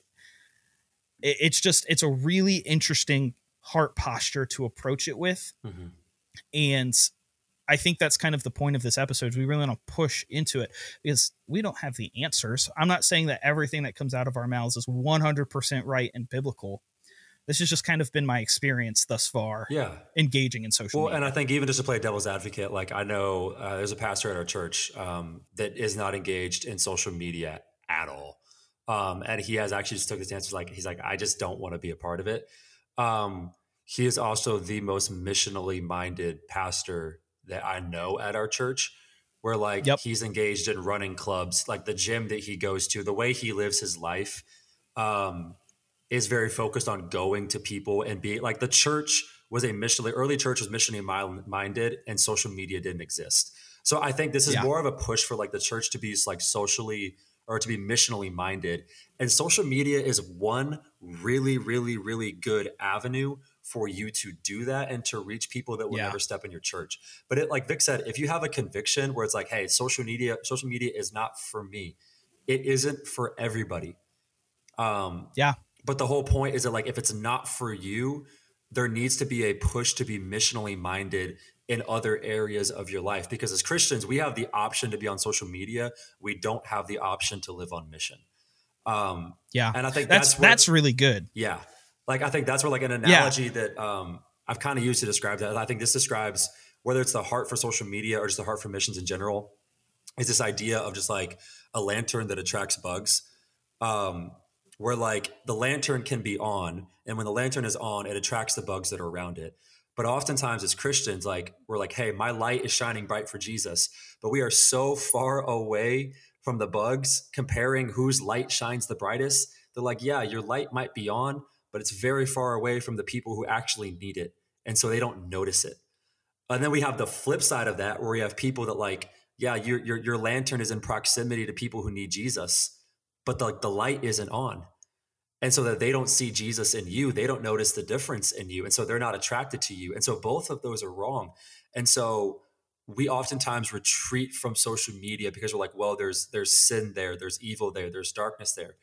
it's 1.21 1.59
just 1.61 1.85
it's 1.87 2.03
a 2.03 2.09
really 2.09 2.57
interesting 2.57 3.33
heart 3.61 3.95
posture 3.95 4.45
to 4.45 4.65
approach 4.65 5.07
it 5.07 5.17
with 5.17 5.53
hmm 5.65 5.87
and 6.53 6.93
I 7.67 7.77
think 7.77 7.97
that's 7.99 8.17
kind 8.17 8.35
of 8.35 8.43
the 8.43 8.51
point 8.51 8.75
of 8.75 8.81
this 8.81 8.97
episode. 8.97 9.37
We 9.37 9.45
really 9.45 9.65
want 9.67 9.79
to 9.87 9.93
push 9.93 10.25
into 10.29 10.59
it 10.61 10.71
because 11.01 11.31
we 11.47 11.61
don't 11.61 11.77
have 11.77 11.95
the 11.95 12.11
answers. 12.21 12.69
I'm 12.75 12.87
not 12.89 13.05
saying 13.05 13.27
that 13.27 13.39
everything 13.41 13.83
that 13.83 13.95
comes 13.95 14.13
out 14.13 14.27
of 14.27 14.35
our 14.35 14.47
mouths 14.47 14.75
is 14.75 14.85
100% 14.85 15.81
right 15.85 16.11
and 16.13 16.27
biblical. 16.27 16.81
This 17.47 17.59
has 17.59 17.69
just 17.69 17.83
kind 17.83 17.99
of 18.01 18.11
been 18.11 18.25
my 18.25 18.39
experience 18.39 19.05
thus 19.05 19.27
far 19.27 19.67
Yeah. 19.69 19.97
engaging 20.17 20.63
in 20.63 20.71
social 20.71 21.01
Well, 21.01 21.07
media. 21.09 21.17
and 21.17 21.25
I 21.25 21.31
think 21.31 21.51
even 21.51 21.67
just 21.67 21.77
to 21.79 21.83
play 21.83 21.99
devil's 21.99 22.25
advocate, 22.27 22.71
like 22.71 22.91
I 22.91 23.03
know 23.03 23.49
uh, 23.49 23.75
there's 23.77 23.91
a 23.91 23.97
pastor 23.97 24.31
at 24.31 24.37
our 24.37 24.45
church 24.45 24.95
um, 24.95 25.41
that 25.55 25.75
is 25.77 25.97
not 25.97 26.15
engaged 26.15 26.63
in 26.65 26.77
social 26.79 27.11
media 27.11 27.61
at 27.89 28.07
all, 28.07 28.39
um, 28.87 29.23
and 29.27 29.41
he 29.41 29.55
has 29.55 29.73
actually 29.73 29.97
just 29.97 30.07
took 30.09 30.19
the 30.19 30.25
stance 30.25 30.53
like 30.53 30.69
he's 30.69 30.85
like 30.85 30.99
I 31.03 31.17
just 31.17 31.37
don't 31.37 31.59
want 31.59 31.73
to 31.73 31.79
be 31.79 31.89
a 31.91 31.95
part 31.97 32.19
of 32.21 32.27
it. 32.27 32.47
Um, 32.97 33.51
he 33.83 34.05
is 34.05 34.17
also 34.17 34.57
the 34.59 34.79
most 34.79 35.11
missionally 35.11 35.81
minded 35.81 36.47
pastor 36.47 37.19
that 37.47 37.65
I 37.65 37.79
know 37.81 38.19
at 38.19 38.35
our 38.35 38.47
church. 38.47 38.95
Where 39.41 39.57
like 39.57 39.85
Yep. 39.85 39.99
he's 39.99 40.23
engaged 40.23 40.69
in 40.69 40.79
running 40.81 41.15
clubs, 41.15 41.67
like 41.67 41.83
the 41.83 41.93
gym 41.93 42.29
that 42.29 42.39
he 42.39 42.55
goes 42.55 42.87
to, 42.87 43.03
the 43.03 43.11
way 43.11 43.33
he 43.33 43.51
lives 43.51 43.81
his 43.81 43.97
life, 43.97 44.41
um, 44.95 45.55
is 46.09 46.27
very 46.27 46.49
focused 46.49 46.87
on 46.87 47.09
going 47.09 47.47
to 47.49 47.59
people 47.59 48.01
and 48.01 48.21
being 48.21 48.41
like 48.41 48.59
the 48.59 48.67
church 48.67 49.23
was 49.49 49.63
a 49.63 49.69
missionally 49.69 50.11
early 50.15 50.37
church 50.37 50.59
was 50.59 50.69
missionally 50.69 51.03
minded 51.47 51.97
and 52.07 52.19
social 52.19 52.51
media 52.51 52.79
didn't 52.81 53.01
exist 53.01 53.55
so 53.83 54.01
i 54.01 54.11
think 54.11 54.31
this 54.33 54.47
is 54.47 54.53
Yeah. 54.55 54.63
more 54.63 54.79
of 54.79 54.85
a 54.85 54.91
push 54.91 55.23
for 55.23 55.35
like 55.35 55.51
the 55.51 55.59
church 55.59 55.89
to 55.91 55.97
be 55.99 56.15
like 56.27 56.41
socially 56.41 57.15
or 57.47 57.59
to 57.59 57.67
be 57.67 57.77
missionally 57.77 58.31
minded 58.31 58.83
and 59.19 59.31
social 59.31 59.63
media 59.65 59.99
is 59.99 60.21
one 60.21 60.79
really 61.01 61.57
really 61.57 61.97
really 61.97 62.31
good 62.31 62.71
avenue 62.79 63.37
for 63.61 63.87
you 63.87 64.11
to 64.11 64.31
do 64.43 64.65
that 64.65 64.91
and 64.91 65.05
to 65.05 65.19
reach 65.19 65.49
people 65.49 65.77
that 65.77 65.89
will 65.89 65.97
Yeah. 65.97 66.05
never 66.05 66.19
step 66.19 66.43
in 66.45 66.51
your 66.51 66.59
church 66.61 66.99
but 67.29 67.37
it 67.37 67.49
like 67.49 67.67
vic 67.67 67.81
said 67.81 68.03
if 68.05 68.17
you 68.19 68.27
have 68.27 68.43
a 68.43 68.49
conviction 68.49 69.13
where 69.13 69.25
it's 69.25 69.33
like 69.33 69.49
hey 69.49 69.67
social 69.67 70.03
media 70.03 70.37
social 70.43 70.69
media 70.69 70.91
is 70.95 71.11
not 71.13 71.39
for 71.39 71.63
me 71.63 71.95
it 72.47 72.61
isn't 72.65 73.07
for 73.07 73.33
everybody 73.37 73.95
um 74.77 75.27
Yeah. 75.35 75.53
But 75.85 75.97
the 75.97 76.07
whole 76.07 76.23
point 76.23 76.55
is 76.55 76.63
that 76.63 76.71
like 76.71 76.87
if 76.87 76.97
it's 76.97 77.13
not 77.13 77.47
for 77.47 77.73
you 77.73 78.25
there 78.71 78.87
needs 78.87 79.17
to 79.17 79.25
be 79.25 79.43
a 79.43 79.53
push 79.53 79.93
to 79.93 80.05
be 80.05 80.19
missionally 80.19 80.77
minded 80.77 81.37
in 81.67 81.83
other 81.87 82.19
areas 82.23 82.71
of 82.71 82.89
your 82.89 83.01
life 83.01 83.29
because 83.29 83.51
as 83.51 83.61
christians 83.61 84.05
we 84.05 84.17
have 84.17 84.35
the 84.35 84.47
option 84.53 84.91
to 84.91 84.97
be 84.97 85.07
on 85.07 85.17
social 85.19 85.47
media 85.47 85.91
we 86.19 86.35
don't 86.35 86.65
have 86.67 86.87
the 86.87 86.97
option 86.99 87.39
to 87.41 87.51
live 87.53 87.71
on 87.71 87.89
mission 87.89 88.17
um 88.85 89.33
yeah. 89.53 89.71
and 89.73 89.87
i 89.87 89.89
think 89.89 90.09
That's 90.09 90.29
that's 90.29 90.39
where- 90.39 90.49
that's 90.49 90.67
really 90.69 90.93
good. 90.93 91.27
yeah. 91.33 91.59
Like 92.05 92.21
I 92.21 92.29
think 92.29 92.45
that's 92.47 92.63
where 92.65 92.69
like 92.69 92.81
an 92.81 92.91
analogy 92.91 93.47
that 93.47 93.77
um 93.77 94.19
I've 94.45 94.59
kind 94.59 94.77
of 94.77 94.83
used 94.83 94.99
to 94.99 95.05
describe 95.05 95.39
that. 95.39 95.55
I 95.55 95.63
think 95.63 95.79
this 95.79 95.93
describes 95.93 96.49
whether 96.81 96.99
it's 96.99 97.13
the 97.13 97.23
heart 97.23 97.47
for 97.47 97.55
social 97.55 97.87
media 97.87 98.19
or 98.19 98.25
just 98.27 98.35
the 98.35 98.43
heart 98.43 98.61
for 98.61 98.67
missions 98.67 98.97
in 98.97 99.05
general, 99.05 99.53
is 100.19 100.27
this 100.27 100.41
idea 100.41 100.79
of 100.79 100.93
just 100.95 101.09
like 101.09 101.39
a 101.73 101.79
lantern 101.79 102.27
that 102.27 102.37
attracts 102.37 102.75
bugs. 102.75 103.21
Um 103.79 104.31
where 104.77 104.95
like 104.95 105.31
the 105.45 105.55
lantern 105.55 106.03
can 106.03 106.21
be 106.21 106.37
on 106.37 106.87
and 107.05 107.17
when 107.17 107.25
the 107.25 107.31
lantern 107.31 107.65
is 107.65 107.75
on 107.75 108.05
it 108.05 108.15
attracts 108.15 108.55
the 108.55 108.61
bugs 108.61 108.89
that 108.89 108.99
are 108.99 109.07
around 109.07 109.37
it. 109.37 109.55
But 109.95 110.05
oftentimes 110.05 110.63
as 110.63 110.75
christians 110.75 111.25
like 111.25 111.53
we're 111.67 111.77
like 111.77 111.93
hey 111.93 112.11
my 112.11 112.31
light 112.31 112.65
is 112.65 112.71
shining 112.71 113.05
bright 113.05 113.29
for 113.29 113.37
jesus. 113.37 113.89
But 114.21 114.31
we 114.31 114.41
are 114.41 114.49
so 114.49 114.95
far 114.95 115.41
away 115.41 116.13
from 116.41 116.57
the 116.57 116.67
bugs 116.67 117.29
comparing 117.33 117.89
whose 117.89 118.21
light 118.21 118.51
shines 118.51 118.87
the 118.87 118.95
brightest 118.95 119.49
they're 119.73 119.83
like 119.83 120.03
yeah 120.03 120.21
your 120.21 120.41
light 120.41 120.73
might 120.73 120.93
be 120.93 121.09
on 121.09 121.43
but 121.71 121.81
it's 121.81 121.91
very 121.91 122.25
far 122.25 122.53
away 122.53 122.79
from 122.79 122.97
the 122.97 123.03
people 123.03 123.35
who 123.35 123.45
actually 123.45 123.91
need 123.91 124.17
it 124.17 124.33
and 124.65 124.77
so 124.77 124.89
they 124.89 124.99
don't 124.99 125.29
notice 125.29 125.65
it. 125.65 125.77
And 126.49 126.63
then 126.63 126.71
we 126.71 126.81
have 126.81 126.97
the 126.97 127.07
flip 127.07 127.41
side 127.41 127.67
of 127.67 127.77
that 127.77 128.01
where 128.01 128.11
we 128.11 128.19
have 128.19 128.37
people 128.37 128.65
that 128.65 128.77
like 128.77 129.09
yeah 129.37 129.55
your 129.55 129.83
your, 129.83 129.97
your 129.97 130.17
lantern 130.17 130.61
is 130.61 130.71
in 130.71 130.79
proximity 130.79 131.45
to 131.45 131.53
people 131.53 131.81
who 131.81 131.91
need 131.91 132.11
jesus 132.11 132.79
but 133.25 133.39
the, 133.39 133.57
the 133.61 133.69
light 133.69 134.03
isn't 134.03 134.29
on. 134.29 134.63
And 135.41 135.53
so 135.53 135.63
that 135.63 135.79
they 135.79 135.91
don't 135.91 136.09
see 136.09 136.31
jesus 136.31 136.73
in 136.73 136.87
you 136.87 137.11
they 137.11 137.27
don't 137.27 137.43
notice 137.43 137.73
the 137.73 137.83
difference 137.83 138.31
in 138.31 138.49
you 138.49 138.63
and 138.63 138.73
so 138.73 138.85
they're 138.85 138.99
not 138.99 139.15
attracted 139.15 139.61
to 139.63 139.73
you. 139.73 139.93
And 139.93 140.03
so 140.03 140.19
both 140.19 140.49
of 140.49 140.61
those 140.61 140.81
are 140.83 140.91
wrong. 140.91 141.31
And 141.75 141.87
so 141.87 142.41
we 142.87 143.09
oftentimes 143.09 143.73
retreat 143.73 144.33
from 144.33 144.55
social 144.55 144.93
media 144.93 145.31
because 145.31 145.53
we're 145.53 145.59
like 145.59 145.75
well 145.75 145.95
there's 145.97 146.27
there's 146.27 146.53
sin 146.53 146.93
there 146.95 147.17
there's 147.17 147.41
evil 147.41 147.71
there 147.71 147.89
there's 147.91 148.11
darkness 148.13 148.53
there. 148.53 148.75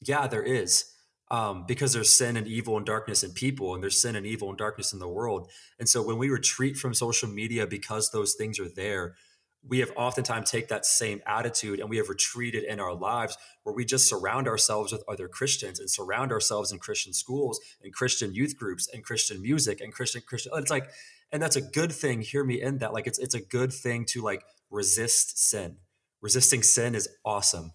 Yeah 0.00 0.26
there 0.26 0.42
is 0.42 0.92
um, 1.30 1.64
because 1.66 1.92
there's 1.92 2.12
sin 2.12 2.36
and 2.36 2.48
evil 2.48 2.76
and 2.76 2.84
darkness 2.84 3.22
in 3.22 3.30
people 3.32 3.74
and 3.74 3.82
there's 3.82 4.00
sin 4.00 4.16
and 4.16 4.26
evil 4.26 4.48
and 4.48 4.58
darkness 4.58 4.92
in 4.92 4.98
the 4.98 5.08
world. 5.08 5.48
And 5.78 5.88
so 5.88 6.02
when 6.02 6.18
we 6.18 6.28
retreat 6.28 6.76
from 6.76 6.92
social 6.92 7.28
media 7.28 7.66
because 7.68 8.10
those 8.10 8.34
things 8.34 8.58
are 8.58 8.68
there 8.68 9.14
we 9.66 9.80
have 9.80 9.92
oftentimes 9.94 10.50
take 10.50 10.68
that 10.68 10.86
same 10.86 11.20
attitude 11.26 11.80
and 11.80 11.90
we 11.90 11.98
have 11.98 12.08
retreated 12.08 12.64
in 12.64 12.80
our 12.80 12.94
lives 12.94 13.36
where 13.62 13.74
we 13.74 13.84
just 13.84 14.08
surround 14.08 14.48
ourselves 14.48 14.92
with 14.92 15.04
other 15.06 15.28
Christians 15.28 15.78
and 15.78 15.90
surround 15.90 16.32
ourselves 16.32 16.72
in 16.72 16.78
Christian 16.78 17.12
schools 17.12 17.60
and 17.82 17.92
Christian 17.92 18.34
youth 18.34 18.56
groups 18.56 18.88
and 18.92 19.04
Christian 19.04 19.42
music 19.42 19.80
and 19.80 19.92
Christian 19.92 20.22
Christian 20.26 20.52
it's 20.56 20.70
like 20.70 20.88
and 21.30 21.42
that's 21.42 21.56
a 21.56 21.60
good 21.60 21.92
thing 21.92 22.22
hear 22.22 22.42
me 22.42 22.60
in 22.60 22.78
that 22.78 22.92
like 22.92 23.06
it's 23.06 23.18
it's 23.18 23.34
a 23.34 23.40
good 23.40 23.72
thing 23.72 24.04
to 24.06 24.22
like 24.22 24.44
resist 24.70 25.38
sin. 25.38 25.76
Resisting 26.20 26.62
sin 26.62 26.94
is 26.94 27.08
awesome. 27.24 27.72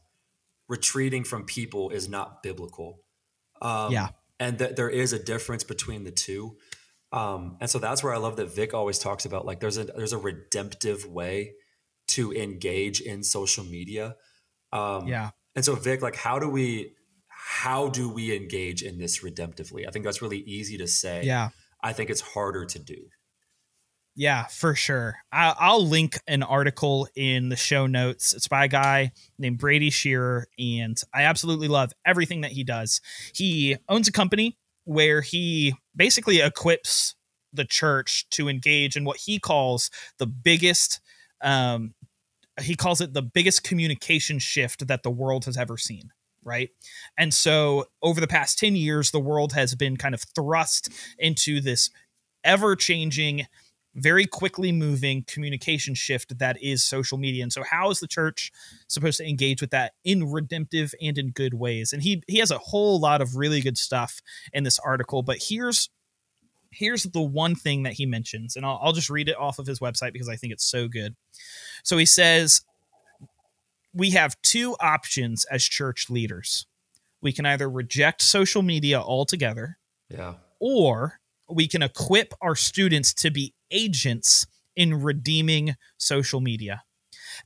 Retreating 0.67 1.23
from 1.23 1.45
people 1.45 1.89
is 1.89 2.07
not 2.07 2.41
biblical. 2.41 3.01
Um, 3.61 3.91
yeah. 3.91 4.09
and 4.39 4.57
that 4.57 4.75
there 4.75 4.89
is 4.89 5.13
a 5.13 5.19
difference 5.19 5.63
between 5.63 6.03
the 6.03 6.11
two. 6.11 6.57
Um, 7.11 7.57
and 7.61 7.69
so 7.69 7.79
that's 7.79 8.03
where 8.03 8.13
I 8.13 8.17
love 8.17 8.35
that 8.35 8.53
Vic 8.53 8.73
always 8.73 8.99
talks 8.99 9.25
about 9.25 9.45
like 9.45 9.59
there's 9.59 9.77
a 9.77 9.85
there's 9.85 10.13
a 10.13 10.17
redemptive 10.17 11.05
way 11.05 11.53
to 12.09 12.33
engage 12.33 13.01
in 13.01 13.23
social 13.23 13.63
media. 13.63 14.15
Um, 14.71 15.07
yeah. 15.07 15.31
And 15.55 15.63
so, 15.63 15.75
Vic, 15.75 16.01
like, 16.01 16.15
how 16.15 16.39
do 16.39 16.49
we 16.49 16.93
how 17.27 17.89
do 17.89 18.09
we 18.09 18.35
engage 18.35 18.81
in 18.81 18.97
this 18.97 19.23
redemptively? 19.23 19.87
I 19.87 19.91
think 19.91 20.03
that's 20.03 20.21
really 20.21 20.39
easy 20.39 20.77
to 20.77 20.87
say. 20.87 21.23
Yeah. 21.23 21.49
I 21.81 21.93
think 21.93 22.09
it's 22.09 22.21
harder 22.21 22.65
to 22.65 22.79
do. 22.79 22.95
Yeah, 24.15 24.45
for 24.45 24.75
sure. 24.75 25.17
I, 25.31 25.73
will 25.73 25.85
link 25.85 26.17
an 26.25 26.41
article 26.41 27.07
in 27.15 27.49
the 27.49 27.57
show 27.57 27.85
notes. 27.85 28.33
It's 28.33 28.47
by 28.47 28.65
a 28.65 28.69
guy 28.69 29.11
named 29.37 29.57
Brady 29.57 29.89
Shearer, 29.89 30.47
and 30.57 30.99
I 31.13 31.23
absolutely 31.23 31.67
love 31.67 31.91
everything 32.05 32.41
that 32.41 32.51
he 32.51 32.63
does. 32.63 33.01
He 33.33 33.77
owns 33.89 34.07
a 34.07 34.13
company 34.13 34.57
where 34.85 35.19
he 35.19 35.75
basically 35.95 36.39
equips 36.39 37.15
the 37.51 37.65
church 37.65 38.25
to 38.31 38.47
engage 38.47 38.95
in 38.95 39.03
what 39.03 39.17
he 39.17 39.37
calls 39.37 39.89
the 40.17 40.27
biggest 40.27 41.01
um, 41.45 41.93
he 42.59 42.75
calls 42.75 42.99
it 42.99 43.13
the 43.13 43.21
biggest 43.21 43.63
communication 43.63 44.39
shift 44.39 44.87
that 44.87 45.03
the 45.03 45.11
world 45.11 45.45
has 45.45 45.57
ever 45.57 45.77
seen 45.77 46.11
right? 46.45 46.69
And 47.17 47.33
so 47.33 47.85
over 48.01 48.21
the 48.21 48.27
past 48.27 48.59
10 48.59 48.75
years 48.75 49.11
the 49.11 49.19
world 49.19 49.53
has 49.53 49.75
been 49.75 49.97
kind 49.97 50.13
of 50.13 50.23
thrust 50.35 50.89
into 51.17 51.59
this 51.59 51.89
ever 52.43 52.75
changing 52.75 53.47
very 53.95 54.25
quickly 54.25 54.71
moving 54.71 55.23
communication 55.25 55.95
shift 55.95 56.37
that 56.37 56.61
is 56.61 56.83
social 56.83 57.17
media. 57.17 57.43
And 57.43 57.51
so 57.51 57.63
how 57.63 57.89
is 57.89 57.99
the 57.99 58.07
church 58.07 58.51
supposed 58.87 59.17
to 59.17 59.27
engage 59.27 59.61
with 59.61 59.71
that 59.71 59.93
in 60.03 60.29
redemptive 60.29 60.93
and 61.01 61.17
in 61.17 61.31
good 61.31 61.53
ways? 61.55 61.93
And 61.93 62.03
he 62.03 62.21
he 62.27 62.37
has 62.39 62.51
a 62.51 62.57
whole 62.57 62.99
lot 62.99 63.21
of 63.21 63.35
really 63.35 63.61
good 63.61 63.77
stuff 63.77 64.21
in 64.53 64.63
this 64.63 64.79
article 64.79 65.23
but 65.23 65.37
here's 65.41 65.89
here's 66.75 67.03
the 67.03 67.21
one 67.21 67.55
thing 67.55 67.83
that 67.83 67.93
he 67.93 68.05
mentions, 68.05 68.55
and 68.55 68.65
I'll, 68.65 68.79
I'll 68.81 68.93
just 68.93 69.09
read 69.09 69.29
it 69.29 69.37
off 69.37 69.59
of 69.59 69.67
his 69.67 69.79
website 69.79 70.13
because 70.13 70.29
I 70.29 70.35
think 70.35 70.53
it's 70.53 70.65
so 70.65 70.87
good. 70.87 71.15
So 71.83 71.97
he 71.97 72.05
says, 72.05 72.61
We 73.93 74.11
have 74.11 74.35
two 74.41 74.75
options 74.79 75.45
as 75.45 75.63
church 75.63 76.09
leaders. 76.09 76.65
We 77.21 77.31
can 77.31 77.45
either 77.45 77.69
reject 77.69 78.21
social 78.21 78.61
media 78.61 78.99
altogether, 78.99 79.77
yeah, 80.09 80.35
or 80.59 81.19
we 81.49 81.67
can 81.67 81.81
equip 81.81 82.33
our 82.41 82.55
students 82.55 83.13
to 83.15 83.31
be 83.31 83.53
agents 83.71 84.45
in 84.75 85.01
redeeming 85.01 85.75
social 85.97 86.41
media. 86.41 86.83